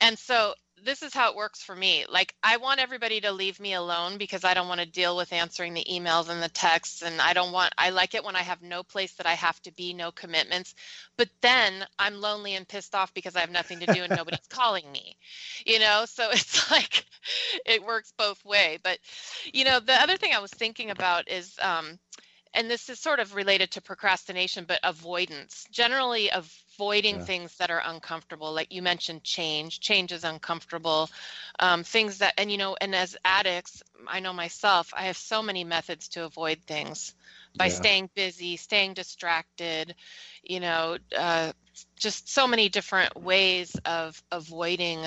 and 0.00 0.18
so 0.18 0.54
this 0.84 1.02
is 1.02 1.14
how 1.14 1.30
it 1.30 1.36
works 1.36 1.62
for 1.62 1.74
me. 1.74 2.04
Like 2.08 2.34
I 2.42 2.56
want 2.56 2.80
everybody 2.80 3.20
to 3.20 3.32
leave 3.32 3.60
me 3.60 3.74
alone 3.74 4.18
because 4.18 4.44
I 4.44 4.54
don't 4.54 4.68
want 4.68 4.80
to 4.80 4.86
deal 4.86 5.16
with 5.16 5.32
answering 5.32 5.74
the 5.74 5.86
emails 5.90 6.28
and 6.28 6.42
the 6.42 6.48
texts 6.48 7.02
and 7.02 7.20
I 7.20 7.32
don't 7.32 7.52
want 7.52 7.72
I 7.78 7.90
like 7.90 8.14
it 8.14 8.24
when 8.24 8.36
I 8.36 8.42
have 8.42 8.62
no 8.62 8.82
place 8.82 9.12
that 9.14 9.26
I 9.26 9.34
have 9.34 9.60
to 9.62 9.72
be, 9.72 9.92
no 9.92 10.10
commitments. 10.10 10.74
But 11.16 11.28
then 11.40 11.86
I'm 11.98 12.20
lonely 12.20 12.54
and 12.54 12.66
pissed 12.66 12.94
off 12.94 13.14
because 13.14 13.36
I 13.36 13.40
have 13.40 13.50
nothing 13.50 13.80
to 13.80 13.86
do 13.86 14.02
and 14.02 14.10
nobody's 14.16 14.46
calling 14.48 14.90
me. 14.90 15.16
You 15.66 15.78
know, 15.78 16.04
so 16.06 16.28
it's 16.32 16.70
like 16.70 17.04
it 17.66 17.84
works 17.84 18.12
both 18.16 18.44
way. 18.44 18.78
But 18.82 18.98
you 19.52 19.64
know, 19.64 19.80
the 19.80 19.94
other 19.94 20.16
thing 20.16 20.32
I 20.34 20.40
was 20.40 20.50
thinking 20.50 20.90
about 20.90 21.30
is 21.30 21.54
um 21.60 21.98
and 22.54 22.70
this 22.70 22.88
is 22.88 22.98
sort 22.98 23.20
of 23.20 23.34
related 23.34 23.70
to 23.70 23.80
procrastination 23.80 24.64
but 24.66 24.78
avoidance 24.82 25.66
generally 25.70 26.30
avoiding 26.30 27.16
yeah. 27.16 27.24
things 27.24 27.56
that 27.56 27.70
are 27.70 27.82
uncomfortable 27.86 28.52
like 28.52 28.72
you 28.72 28.82
mentioned 28.82 29.22
change 29.22 29.80
change 29.80 30.12
is 30.12 30.24
uncomfortable 30.24 31.08
um, 31.60 31.84
things 31.84 32.18
that 32.18 32.34
and 32.38 32.50
you 32.50 32.58
know 32.58 32.76
and 32.80 32.94
as 32.94 33.16
addicts 33.24 33.82
i 34.08 34.20
know 34.20 34.32
myself 34.32 34.92
i 34.96 35.02
have 35.02 35.16
so 35.16 35.42
many 35.42 35.64
methods 35.64 36.08
to 36.08 36.24
avoid 36.24 36.58
things 36.66 37.14
by 37.56 37.66
yeah. 37.66 37.72
staying 37.72 38.10
busy 38.14 38.56
staying 38.56 38.94
distracted 38.94 39.94
you 40.42 40.60
know 40.60 40.96
uh, 41.16 41.52
just 41.96 42.28
so 42.28 42.46
many 42.46 42.68
different 42.68 43.14
ways 43.16 43.74
of 43.84 44.22
avoiding 44.30 45.00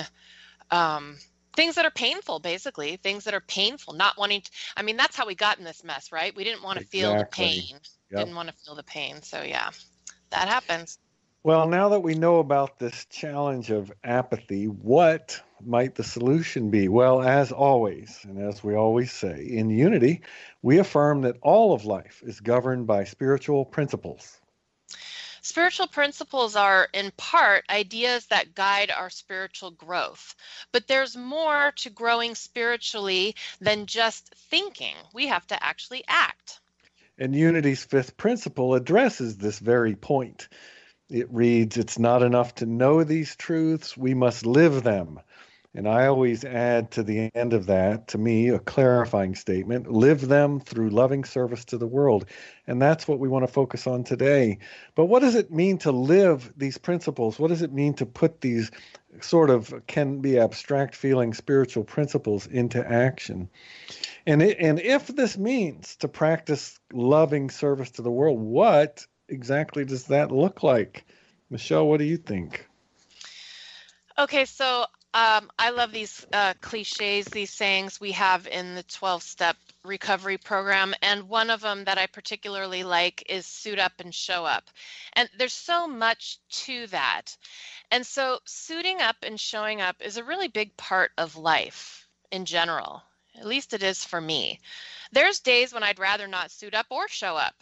um, 0.70 1.16
things 1.56 1.74
that 1.74 1.84
are 1.84 1.90
painful 1.90 2.38
basically 2.38 2.96
things 2.96 3.24
that 3.24 3.34
are 3.34 3.40
painful 3.40 3.94
not 3.94 4.16
wanting 4.16 4.40
to 4.42 4.50
i 4.76 4.82
mean 4.82 4.96
that's 4.96 5.16
how 5.16 5.26
we 5.26 5.34
got 5.34 5.58
in 5.58 5.64
this 5.64 5.82
mess 5.82 6.12
right 6.12 6.36
we 6.36 6.44
didn't 6.44 6.62
want 6.62 6.78
to 6.78 6.84
exactly. 6.84 7.00
feel 7.00 7.18
the 7.18 7.24
pain 7.26 7.80
yep. 8.10 8.20
didn't 8.20 8.36
want 8.36 8.48
to 8.48 8.54
feel 8.54 8.74
the 8.74 8.82
pain 8.84 9.20
so 9.22 9.42
yeah 9.42 9.70
that 10.30 10.48
happens 10.48 10.98
well 11.42 11.66
now 11.66 11.88
that 11.88 12.00
we 12.00 12.14
know 12.14 12.38
about 12.38 12.78
this 12.78 13.06
challenge 13.06 13.70
of 13.70 13.90
apathy 14.04 14.66
what 14.66 15.40
might 15.64 15.94
the 15.94 16.04
solution 16.04 16.70
be 16.70 16.88
well 16.88 17.22
as 17.22 17.50
always 17.50 18.20
and 18.24 18.38
as 18.38 18.62
we 18.62 18.74
always 18.74 19.10
say 19.10 19.42
in 19.44 19.70
unity 19.70 20.20
we 20.62 20.78
affirm 20.78 21.22
that 21.22 21.36
all 21.40 21.72
of 21.72 21.84
life 21.84 22.22
is 22.26 22.40
governed 22.40 22.86
by 22.86 23.02
spiritual 23.02 23.64
principles 23.64 24.40
Spiritual 25.46 25.86
principles 25.86 26.56
are, 26.56 26.88
in 26.92 27.12
part, 27.16 27.64
ideas 27.70 28.26
that 28.26 28.56
guide 28.56 28.90
our 28.90 29.08
spiritual 29.08 29.70
growth. 29.70 30.34
But 30.72 30.88
there's 30.88 31.16
more 31.16 31.72
to 31.76 31.88
growing 31.88 32.34
spiritually 32.34 33.36
than 33.60 33.86
just 33.86 34.34
thinking. 34.50 34.96
We 35.14 35.28
have 35.28 35.46
to 35.46 35.64
actually 35.64 36.02
act. 36.08 36.58
And 37.16 37.32
Unity's 37.32 37.84
fifth 37.84 38.16
principle 38.16 38.74
addresses 38.74 39.36
this 39.36 39.60
very 39.60 39.94
point. 39.94 40.48
It 41.08 41.32
reads 41.32 41.76
It's 41.76 41.96
not 41.96 42.24
enough 42.24 42.56
to 42.56 42.66
know 42.66 43.04
these 43.04 43.36
truths, 43.36 43.96
we 43.96 44.14
must 44.14 44.44
live 44.44 44.82
them. 44.82 45.20
And 45.76 45.86
I 45.86 46.06
always 46.06 46.42
add 46.42 46.90
to 46.92 47.02
the 47.02 47.30
end 47.34 47.52
of 47.52 47.66
that, 47.66 48.08
to 48.08 48.18
me, 48.18 48.48
a 48.48 48.58
clarifying 48.58 49.34
statement 49.34 49.92
live 49.92 50.26
them 50.26 50.58
through 50.58 50.88
loving 50.88 51.22
service 51.22 51.66
to 51.66 51.76
the 51.76 51.86
world. 51.86 52.24
And 52.66 52.80
that's 52.80 53.06
what 53.06 53.18
we 53.18 53.28
want 53.28 53.46
to 53.46 53.52
focus 53.52 53.86
on 53.86 54.02
today. 54.02 54.58
But 54.94 55.04
what 55.04 55.20
does 55.20 55.34
it 55.34 55.52
mean 55.52 55.76
to 55.78 55.92
live 55.92 56.50
these 56.56 56.78
principles? 56.78 57.38
What 57.38 57.48
does 57.48 57.60
it 57.60 57.74
mean 57.74 57.92
to 57.94 58.06
put 58.06 58.40
these 58.40 58.70
sort 59.20 59.50
of 59.50 59.74
can 59.86 60.20
be 60.20 60.38
abstract 60.38 60.94
feeling 60.94 61.34
spiritual 61.34 61.84
principles 61.84 62.46
into 62.46 62.82
action? 62.90 63.50
And, 64.26 64.42
it, 64.42 64.56
and 64.58 64.80
if 64.80 65.08
this 65.08 65.36
means 65.36 65.96
to 65.96 66.08
practice 66.08 66.80
loving 66.90 67.50
service 67.50 67.90
to 67.92 68.02
the 68.02 68.10
world, 68.10 68.40
what 68.40 69.06
exactly 69.28 69.84
does 69.84 70.04
that 70.04 70.32
look 70.32 70.62
like? 70.62 71.04
Michelle, 71.50 71.86
what 71.86 71.98
do 71.98 72.04
you 72.04 72.16
think? 72.16 72.66
Okay, 74.18 74.46
so 74.46 74.86
um, 75.16 75.50
I 75.58 75.70
love 75.70 75.92
these 75.92 76.26
uh, 76.34 76.52
cliches, 76.60 77.24
these 77.24 77.50
sayings 77.50 77.98
we 77.98 78.12
have 78.12 78.46
in 78.46 78.74
the 78.74 78.82
12 78.82 79.22
step 79.22 79.56
recovery 79.82 80.36
program. 80.36 80.92
And 81.00 81.30
one 81.30 81.48
of 81.48 81.62
them 81.62 81.84
that 81.86 81.96
I 81.96 82.06
particularly 82.06 82.84
like 82.84 83.24
is 83.26 83.46
suit 83.46 83.78
up 83.78 83.94
and 83.98 84.14
show 84.14 84.44
up. 84.44 84.68
And 85.14 85.30
there's 85.38 85.54
so 85.54 85.88
much 85.88 86.38
to 86.64 86.86
that. 86.88 87.34
And 87.90 88.06
so, 88.06 88.40
suiting 88.44 89.00
up 89.00 89.16
and 89.22 89.40
showing 89.40 89.80
up 89.80 89.96
is 90.02 90.18
a 90.18 90.24
really 90.24 90.48
big 90.48 90.76
part 90.76 91.12
of 91.16 91.34
life 91.34 92.06
in 92.30 92.44
general. 92.44 93.02
At 93.38 93.46
least 93.46 93.72
it 93.72 93.82
is 93.82 94.04
for 94.04 94.20
me. 94.20 94.60
There's 95.12 95.40
days 95.40 95.72
when 95.72 95.82
I'd 95.82 95.98
rather 95.98 96.28
not 96.28 96.50
suit 96.50 96.74
up 96.74 96.88
or 96.90 97.08
show 97.08 97.36
up. 97.36 97.54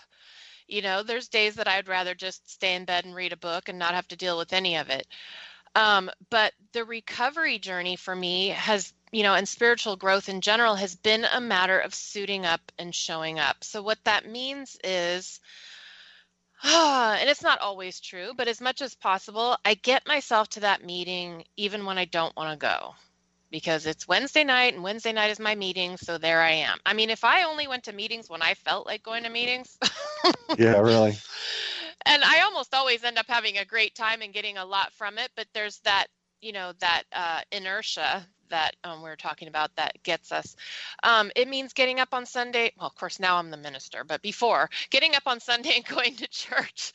You 0.67 0.83
know, 0.83 1.05
there's 1.05 1.29
days 1.29 1.55
that 1.55 1.69
I'd 1.69 1.87
rather 1.87 2.17
just 2.17 2.51
stay 2.51 2.75
in 2.75 2.85
bed 2.85 3.05
and 3.05 3.15
read 3.15 3.33
a 3.33 3.37
book 3.37 3.69
and 3.69 3.79
not 3.79 3.95
have 3.95 4.09
to 4.09 4.17
deal 4.17 4.39
with 4.39 4.53
any 4.53 4.77
of 4.77 4.91
it. 4.91 5.07
Um, 5.75 6.11
but 6.31 6.53
the 6.73 6.85
recovery 6.85 7.59
journey 7.59 7.97
for 7.97 8.15
me 8.15 8.49
has, 8.49 8.93
you 9.13 9.23
know, 9.23 9.35
and 9.35 9.49
spiritual 9.49 9.97
growth 9.97 10.29
in 10.29 10.41
general 10.41 10.75
has 10.77 10.95
been 10.95 11.25
a 11.25 11.41
matter 11.41 11.79
of 11.79 11.95
suiting 11.95 12.47
up 12.47 12.61
and 12.79 12.95
showing 12.95 13.39
up. 13.39 13.65
So 13.65 13.83
what 13.83 13.99
that 14.05 14.29
means 14.29 14.77
is, 14.85 15.41
and 16.65 17.29
it's 17.29 17.43
not 17.43 17.61
always 17.61 18.01
true, 18.01 18.33
but 18.37 18.49
as 18.49 18.61
much 18.61 18.83
as 18.83 18.95
possible, 18.95 19.57
I 19.65 19.75
get 19.75 20.07
myself 20.07 20.49
to 20.51 20.61
that 20.61 20.85
meeting 20.85 21.45
even 21.57 21.85
when 21.85 21.99
I 21.99 22.05
don't 22.05 22.37
want 22.37 22.53
to 22.53 22.67
go 22.67 22.95
because 23.55 23.87
it's 23.87 24.09
Wednesday 24.09 24.43
night 24.43 24.75
and 24.75 24.83
Wednesday 24.83 25.13
night 25.13 25.31
is 25.31 25.39
my 25.39 25.55
meeting. 25.55 25.97
So 25.97 26.19
there 26.19 26.41
I 26.41 26.51
am. 26.51 26.77
I 26.85 26.93
mean, 26.93 27.09
if 27.09 27.23
I 27.23 27.45
only 27.45 27.69
went 27.69 27.85
to 27.85 27.93
meetings 27.93 28.29
when 28.29 28.43
I 28.43 28.55
felt 28.55 28.85
like 28.85 29.05
going 29.05 29.23
to 29.23 29.31
meetings. 29.31 29.79
yeah, 30.59 30.81
really. 30.81 31.17
And 32.07 32.23
I 32.23 32.41
almost 32.41 32.75
always 32.75 33.05
end 33.05 33.19
up 33.19 33.27
having 33.29 33.59
a 33.59 33.65
great 33.65 33.95
time 33.95 34.23
and 34.23 34.33
getting 34.33 34.59
a 34.59 34.65
lot 34.65 34.93
from 34.93 35.19
it. 35.19 35.31
But 35.37 35.47
there's 35.55 35.81
that, 35.81 36.07
you 36.41 36.53
know, 36.53 36.73
that 36.81 37.05
uh, 37.13 37.41
inertia 37.53 38.27
that 38.51 38.77
um, 38.85 39.03
we 39.03 39.09
are 39.09 39.17
talking 39.17 39.49
about 39.49 39.75
that 39.77 40.03
gets 40.03 40.31
us. 40.31 40.55
Um, 41.03 41.31
it 41.35 41.49
means 41.49 41.73
getting 41.73 42.01
up 42.01 42.13
on 42.13 42.27
Sunday. 42.27 42.73
Well, 42.77 42.87
of 42.87 42.95
course, 42.95 43.19
now 43.19 43.37
I'm 43.37 43.51
the 43.51 43.57
minister, 43.57 44.05
but 44.05 44.23
before 44.23 44.69
getting 44.91 45.15
up 45.15 45.27
on 45.27 45.41
Sunday 45.41 45.73
and 45.77 45.85
going 45.97 46.15
to 46.17 46.29
church 46.29 46.93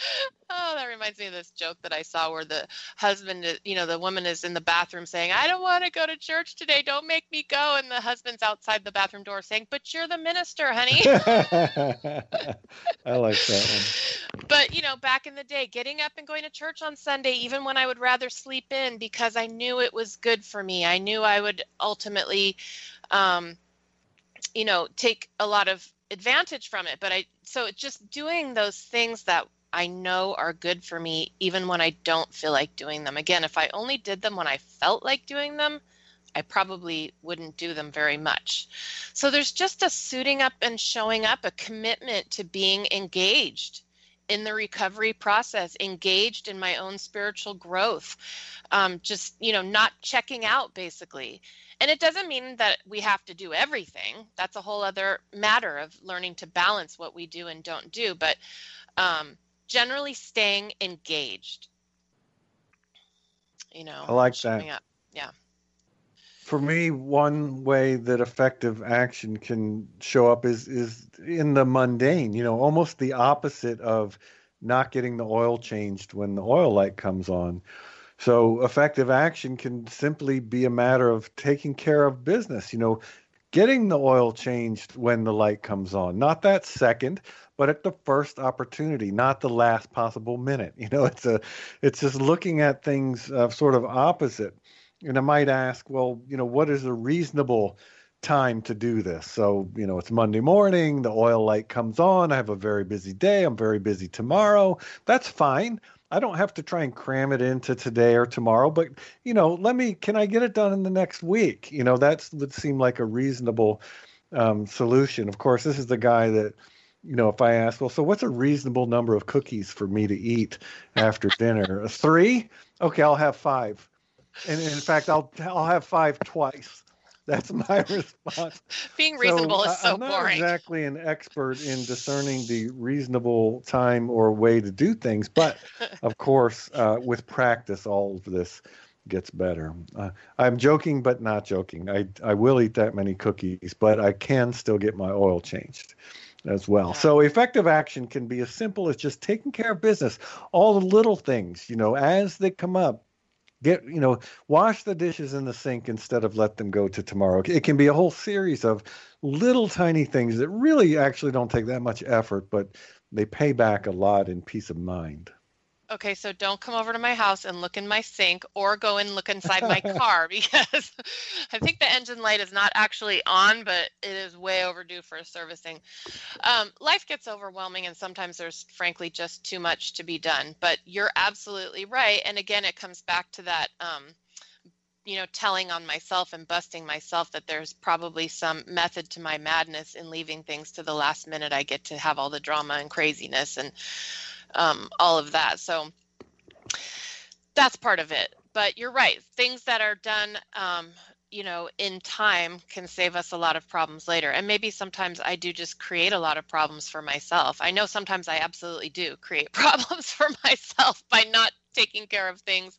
oh, 0.50 0.74
that 0.76 0.86
reminds 0.86 1.18
me 1.18 1.26
of 1.26 1.32
this 1.32 1.50
joke 1.50 1.76
that 1.82 1.92
I 1.92 2.02
saw 2.02 2.30
where 2.30 2.44
the 2.44 2.66
husband, 2.96 3.60
you 3.64 3.74
know, 3.74 3.86
the 3.86 3.98
woman 3.98 4.26
is 4.26 4.44
in 4.44 4.54
the 4.54 4.60
bathroom 4.60 5.06
saying, 5.06 5.32
I 5.32 5.46
don't 5.46 5.62
want 5.62 5.84
to 5.84 5.90
go 5.90 6.06
to 6.06 6.16
church 6.16 6.56
today. 6.56 6.82
Don't 6.84 7.06
make 7.06 7.24
me 7.30 7.44
go. 7.48 7.76
And 7.78 7.90
the 7.90 8.00
husband's 8.00 8.42
outside 8.42 8.84
the 8.84 8.92
bathroom 8.92 9.22
door 9.22 9.42
saying, 9.42 9.66
But 9.70 9.92
you're 9.92 10.08
the 10.08 10.18
minister, 10.18 10.72
honey. 10.72 11.02
I 11.06 13.16
like 13.16 13.36
that 13.36 13.70
one. 13.70 14.40
But, 14.48 14.74
you 14.74 14.82
know, 14.82 14.96
back 14.96 15.28
in 15.28 15.36
the 15.36 15.44
day, 15.44 15.68
getting 15.68 16.00
up 16.00 16.12
and 16.18 16.26
going 16.26 16.42
to 16.42 16.50
church 16.50 16.82
on 16.82 16.96
Sunday, 16.96 17.32
even 17.32 17.64
when 17.64 17.76
I 17.76 17.86
would 17.86 18.00
rather 18.00 18.28
sleep 18.28 18.72
in 18.72 18.98
because 18.98 19.36
I 19.36 19.46
knew 19.46 19.80
it 19.80 19.94
was 19.94 20.16
good 20.16 20.44
for 20.44 20.62
me, 20.62 20.84
I 20.84 20.98
knew 20.98 21.22
I 21.22 21.40
would 21.40 21.62
ultimately, 21.78 22.56
um, 23.12 23.56
you 24.52 24.64
know, 24.64 24.88
take 24.96 25.30
a 25.38 25.46
lot 25.46 25.68
of 25.68 25.86
advantage 26.10 26.68
from 26.68 26.88
it. 26.88 26.98
But 26.98 27.12
I, 27.12 27.26
so 27.44 27.66
it's 27.66 27.80
just 27.80 28.10
doing 28.10 28.54
those 28.54 28.76
things 28.76 29.22
that 29.24 29.46
I 29.72 29.86
know 29.86 30.34
are 30.34 30.52
good 30.52 30.84
for 30.84 30.98
me 30.98 31.32
even 31.40 31.68
when 31.68 31.80
I 31.80 31.90
don't 32.04 32.32
feel 32.34 32.52
like 32.52 32.74
doing 32.76 33.04
them. 33.04 33.16
Again, 33.16 33.44
if 33.44 33.56
I 33.56 33.70
only 33.72 33.96
did 33.98 34.20
them 34.20 34.36
when 34.36 34.46
I 34.46 34.56
felt 34.56 35.04
like 35.04 35.26
doing 35.26 35.56
them, 35.56 35.80
I 36.34 36.42
probably 36.42 37.12
wouldn't 37.22 37.56
do 37.56 37.74
them 37.74 37.90
very 37.90 38.16
much. 38.16 38.68
So 39.12 39.30
there's 39.30 39.52
just 39.52 39.82
a 39.82 39.90
suiting 39.90 40.42
up 40.42 40.52
and 40.62 40.78
showing 40.78 41.26
up, 41.26 41.40
a 41.44 41.50
commitment 41.52 42.30
to 42.32 42.44
being 42.44 42.86
engaged 42.90 43.82
in 44.28 44.44
the 44.44 44.54
recovery 44.54 45.12
process, 45.12 45.76
engaged 45.80 46.46
in 46.46 46.58
my 46.58 46.76
own 46.76 46.98
spiritual 46.98 47.54
growth, 47.54 48.16
um, 48.70 49.00
just, 49.02 49.34
you 49.40 49.52
know, 49.52 49.62
not 49.62 49.92
checking 50.02 50.44
out 50.44 50.72
basically. 50.72 51.42
And 51.80 51.90
it 51.90 51.98
doesn't 51.98 52.28
mean 52.28 52.56
that 52.56 52.78
we 52.86 53.00
have 53.00 53.24
to 53.24 53.34
do 53.34 53.52
everything. 53.52 54.26
That's 54.36 54.56
a 54.56 54.60
whole 54.60 54.82
other 54.82 55.20
matter 55.34 55.78
of 55.78 55.94
learning 56.02 56.36
to 56.36 56.46
balance 56.46 56.98
what 56.98 57.14
we 57.14 57.26
do 57.26 57.48
and 57.48 57.62
don't 57.64 57.90
do. 57.90 58.14
But 58.14 58.36
um, 58.96 59.36
generally 59.70 60.12
staying 60.12 60.72
engaged. 60.80 61.68
You 63.72 63.84
know, 63.84 64.04
I 64.08 64.12
like 64.12 64.38
that. 64.40 64.68
Up. 64.68 64.82
Yeah. 65.12 65.30
For 66.42 66.60
me, 66.60 66.90
one 66.90 67.62
way 67.62 67.94
that 67.94 68.20
effective 68.20 68.82
action 68.82 69.36
can 69.36 69.88
show 70.00 70.30
up 70.30 70.44
is 70.44 70.66
is 70.66 71.06
in 71.24 71.54
the 71.54 71.64
mundane. 71.64 72.32
You 72.32 72.42
know, 72.42 72.58
almost 72.58 72.98
the 72.98 73.12
opposite 73.12 73.80
of 73.80 74.18
not 74.60 74.90
getting 74.90 75.16
the 75.16 75.24
oil 75.24 75.56
changed 75.56 76.12
when 76.12 76.34
the 76.34 76.42
oil 76.42 76.74
light 76.74 76.96
comes 76.96 77.28
on. 77.28 77.62
So 78.18 78.62
effective 78.64 79.08
action 79.08 79.56
can 79.56 79.86
simply 79.86 80.40
be 80.40 80.64
a 80.64 80.70
matter 80.70 81.08
of 81.08 81.34
taking 81.36 81.74
care 81.74 82.04
of 82.04 82.24
business. 82.24 82.72
You 82.72 82.80
know, 82.80 83.00
getting 83.52 83.88
the 83.88 83.98
oil 83.98 84.32
changed 84.32 84.96
when 84.96 85.24
the 85.24 85.32
light 85.32 85.62
comes 85.62 85.94
on, 85.94 86.18
not 86.18 86.42
that 86.42 86.64
second, 86.66 87.20
but 87.56 87.68
at 87.68 87.82
the 87.82 87.92
first 88.04 88.38
opportunity, 88.38 89.10
not 89.10 89.40
the 89.40 89.48
last 89.48 89.90
possible 89.92 90.36
minute. 90.38 90.74
You 90.78 90.88
know, 90.90 91.04
it's 91.04 91.26
a, 91.26 91.40
it's 91.82 92.00
just 92.00 92.20
looking 92.20 92.60
at 92.60 92.82
things 92.82 93.30
uh, 93.30 93.48
sort 93.50 93.74
of 93.74 93.84
opposite. 93.84 94.56
And 95.02 95.16
I 95.18 95.20
might 95.20 95.48
ask, 95.48 95.88
well, 95.90 96.20
you 96.26 96.36
know, 96.36 96.44
what 96.44 96.70
is 96.70 96.84
a 96.84 96.92
reasonable 96.92 97.78
time 98.22 98.60
to 98.62 98.74
do 98.74 99.02
this? 99.02 99.30
So, 99.30 99.70
you 99.76 99.86
know, 99.86 99.98
it's 99.98 100.10
Monday 100.10 100.40
morning, 100.40 101.02
the 101.02 101.10
oil 101.10 101.44
light 101.44 101.68
comes 101.68 101.98
on, 101.98 102.32
I 102.32 102.36
have 102.36 102.50
a 102.50 102.56
very 102.56 102.84
busy 102.84 103.12
day, 103.14 103.44
I'm 103.44 103.56
very 103.56 103.78
busy 103.78 104.08
tomorrow. 104.08 104.78
That's 105.06 105.28
fine. 105.28 105.80
I 106.10 106.20
don't 106.20 106.36
have 106.36 106.54
to 106.54 106.62
try 106.62 106.82
and 106.82 106.94
cram 106.94 107.32
it 107.32 107.40
into 107.40 107.74
today 107.74 108.16
or 108.16 108.26
tomorrow, 108.26 108.70
but 108.70 108.88
you 109.24 109.34
know, 109.34 109.54
let 109.54 109.76
me. 109.76 109.94
Can 109.94 110.16
I 110.16 110.26
get 110.26 110.42
it 110.42 110.54
done 110.54 110.72
in 110.72 110.82
the 110.82 110.90
next 110.90 111.22
week? 111.22 111.70
You 111.70 111.84
know, 111.84 111.96
that 111.98 112.28
would 112.32 112.52
seem 112.52 112.78
like 112.78 112.98
a 112.98 113.04
reasonable 113.04 113.80
um, 114.32 114.66
solution. 114.66 115.28
Of 115.28 115.38
course, 115.38 115.64
this 115.64 115.78
is 115.78 115.86
the 115.86 115.96
guy 115.96 116.30
that 116.30 116.54
you 117.02 117.16
know, 117.16 117.28
if 117.28 117.40
I 117.40 117.54
ask, 117.54 117.80
well, 117.80 117.90
so 117.90 118.02
what's 118.02 118.22
a 118.22 118.28
reasonable 118.28 118.86
number 118.86 119.14
of 119.14 119.26
cookies 119.26 119.70
for 119.70 119.86
me 119.86 120.06
to 120.06 120.18
eat 120.18 120.58
after 120.96 121.28
dinner? 121.38 121.88
Three? 121.88 122.48
Okay, 122.80 123.02
I'll 123.02 123.16
have 123.16 123.36
five. 123.36 123.88
And 124.48 124.60
in 124.60 124.68
fact, 124.68 125.08
I'll 125.08 125.32
I'll 125.40 125.66
have 125.66 125.84
five 125.84 126.18
twice. 126.20 126.84
That's 127.30 127.52
my 127.52 127.78
response. 127.88 128.60
Being 128.96 129.16
reasonable 129.16 129.62
so, 129.62 129.70
is 129.70 129.78
so 129.78 129.94
I'm 129.94 130.00
not 130.00 130.10
boring. 130.10 130.34
exactly 130.34 130.84
an 130.84 130.96
expert 130.96 131.60
in 131.60 131.84
discerning 131.84 132.44
the 132.48 132.70
reasonable 132.70 133.60
time 133.66 134.10
or 134.10 134.32
way 134.32 134.60
to 134.60 134.72
do 134.72 134.94
things, 134.94 135.28
but 135.28 135.58
of 136.02 136.18
course, 136.18 136.68
uh, 136.74 136.96
with 137.00 137.24
practice, 137.28 137.86
all 137.86 138.16
of 138.16 138.24
this 138.24 138.62
gets 139.06 139.30
better. 139.30 139.74
Uh, 139.94 140.10
I'm 140.38 140.56
joking, 140.56 141.02
but 141.02 141.22
not 141.22 141.44
joking. 141.44 141.88
I 141.88 142.08
I 142.22 142.34
will 142.34 142.60
eat 142.60 142.74
that 142.74 142.96
many 142.96 143.14
cookies, 143.14 143.74
but 143.74 144.00
I 144.00 144.12
can 144.12 144.52
still 144.52 144.78
get 144.78 144.96
my 144.96 145.10
oil 145.10 145.40
changed 145.40 145.94
as 146.46 146.66
well. 146.66 146.94
So 146.94 147.20
effective 147.20 147.68
action 147.68 148.08
can 148.08 148.26
be 148.26 148.40
as 148.40 148.50
simple 148.50 148.88
as 148.88 148.96
just 148.96 149.20
taking 149.20 149.52
care 149.52 149.72
of 149.72 149.80
business, 149.80 150.18
all 150.50 150.80
the 150.80 150.86
little 150.86 151.16
things, 151.16 151.70
you 151.70 151.76
know, 151.76 151.94
as 151.94 152.38
they 152.38 152.50
come 152.50 152.76
up. 152.76 153.04
Get, 153.62 153.84
you 153.84 154.00
know, 154.00 154.20
wash 154.48 154.84
the 154.84 154.94
dishes 154.94 155.34
in 155.34 155.44
the 155.44 155.52
sink 155.52 155.88
instead 155.88 156.24
of 156.24 156.36
let 156.36 156.56
them 156.56 156.70
go 156.70 156.88
to 156.88 157.02
tomorrow. 157.02 157.42
It 157.44 157.62
can 157.62 157.76
be 157.76 157.88
a 157.88 157.92
whole 157.92 158.10
series 158.10 158.64
of 158.64 158.82
little 159.22 159.68
tiny 159.68 160.04
things 160.04 160.38
that 160.38 160.48
really 160.48 160.96
actually 160.96 161.32
don't 161.32 161.50
take 161.50 161.66
that 161.66 161.82
much 161.82 162.02
effort, 162.06 162.48
but 162.50 162.68
they 163.12 163.26
pay 163.26 163.52
back 163.52 163.86
a 163.86 163.90
lot 163.90 164.28
in 164.28 164.40
peace 164.40 164.70
of 164.70 164.78
mind. 164.78 165.30
Okay, 165.92 166.14
so 166.14 166.32
don't 166.32 166.60
come 166.60 166.74
over 166.74 166.92
to 166.92 167.00
my 167.00 167.14
house 167.14 167.44
and 167.44 167.60
look 167.60 167.76
in 167.76 167.88
my 167.88 168.00
sink 168.00 168.44
or 168.54 168.76
go 168.76 168.98
and 168.98 169.16
look 169.16 169.28
inside 169.28 169.62
my 169.62 169.80
car 169.98 170.28
because 170.30 170.92
I 171.52 171.58
think 171.58 171.80
the 171.80 171.92
engine 171.92 172.22
light 172.22 172.38
is 172.38 172.52
not 172.52 172.70
actually 172.76 173.22
on, 173.26 173.64
but 173.64 173.90
it 174.00 174.12
is 174.12 174.36
way 174.36 174.64
overdue 174.64 175.02
for 175.02 175.24
servicing. 175.24 175.80
Um, 176.44 176.70
life 176.80 177.06
gets 177.06 177.26
overwhelming, 177.26 177.86
and 177.86 177.96
sometimes 177.96 178.36
there's 178.36 178.66
frankly 178.72 179.10
just 179.10 179.42
too 179.42 179.58
much 179.58 179.94
to 179.94 180.04
be 180.04 180.18
done. 180.18 180.54
But 180.60 180.78
you're 180.84 181.10
absolutely 181.16 181.86
right. 181.86 182.22
And 182.24 182.38
again, 182.38 182.64
it 182.64 182.76
comes 182.76 183.02
back 183.02 183.28
to 183.32 183.42
that. 183.42 183.68
Um, 183.80 184.04
you 185.06 185.16
know, 185.16 185.24
telling 185.32 185.70
on 185.70 185.86
myself 185.86 186.34
and 186.34 186.46
busting 186.46 186.84
myself 186.84 187.30
that 187.32 187.46
there's 187.46 187.72
probably 187.72 188.28
some 188.28 188.62
method 188.66 189.08
to 189.08 189.20
my 189.20 189.38
madness 189.38 189.94
in 189.94 190.10
leaving 190.10 190.42
things 190.42 190.72
to 190.72 190.82
the 190.82 190.94
last 190.94 191.26
minute. 191.26 191.54
I 191.54 191.62
get 191.62 191.84
to 191.84 191.96
have 191.96 192.18
all 192.18 192.28
the 192.28 192.38
drama 192.38 192.74
and 192.74 192.90
craziness 192.90 193.56
and 193.56 193.72
um, 194.54 194.88
all 194.98 195.18
of 195.18 195.32
that. 195.32 195.60
So 195.60 195.88
that's 197.54 197.76
part 197.76 198.00
of 198.00 198.12
it. 198.12 198.34
But 198.52 198.78
you're 198.78 198.92
right. 198.92 199.22
Things 199.36 199.64
that 199.64 199.80
are 199.80 199.94
done, 199.94 200.36
um, 200.54 200.88
you 201.30 201.44
know, 201.44 201.68
in 201.78 202.00
time 202.00 202.58
can 202.68 202.88
save 202.88 203.14
us 203.14 203.32
a 203.32 203.36
lot 203.36 203.56
of 203.56 203.68
problems 203.68 204.08
later. 204.08 204.30
And 204.30 204.46
maybe 204.46 204.70
sometimes 204.70 205.20
I 205.24 205.36
do 205.36 205.52
just 205.52 205.78
create 205.78 206.12
a 206.12 206.18
lot 206.18 206.38
of 206.38 206.48
problems 206.48 206.88
for 206.88 207.00
myself. 207.00 207.58
I 207.60 207.70
know 207.70 207.86
sometimes 207.86 208.26
I 208.28 208.38
absolutely 208.38 208.88
do 208.88 209.16
create 209.16 209.52
problems 209.52 210.10
for 210.10 210.26
myself 210.42 211.02
by 211.10 211.24
not 211.30 211.52
taking 211.74 212.06
care 212.06 212.28
of 212.28 212.40
things 212.40 212.76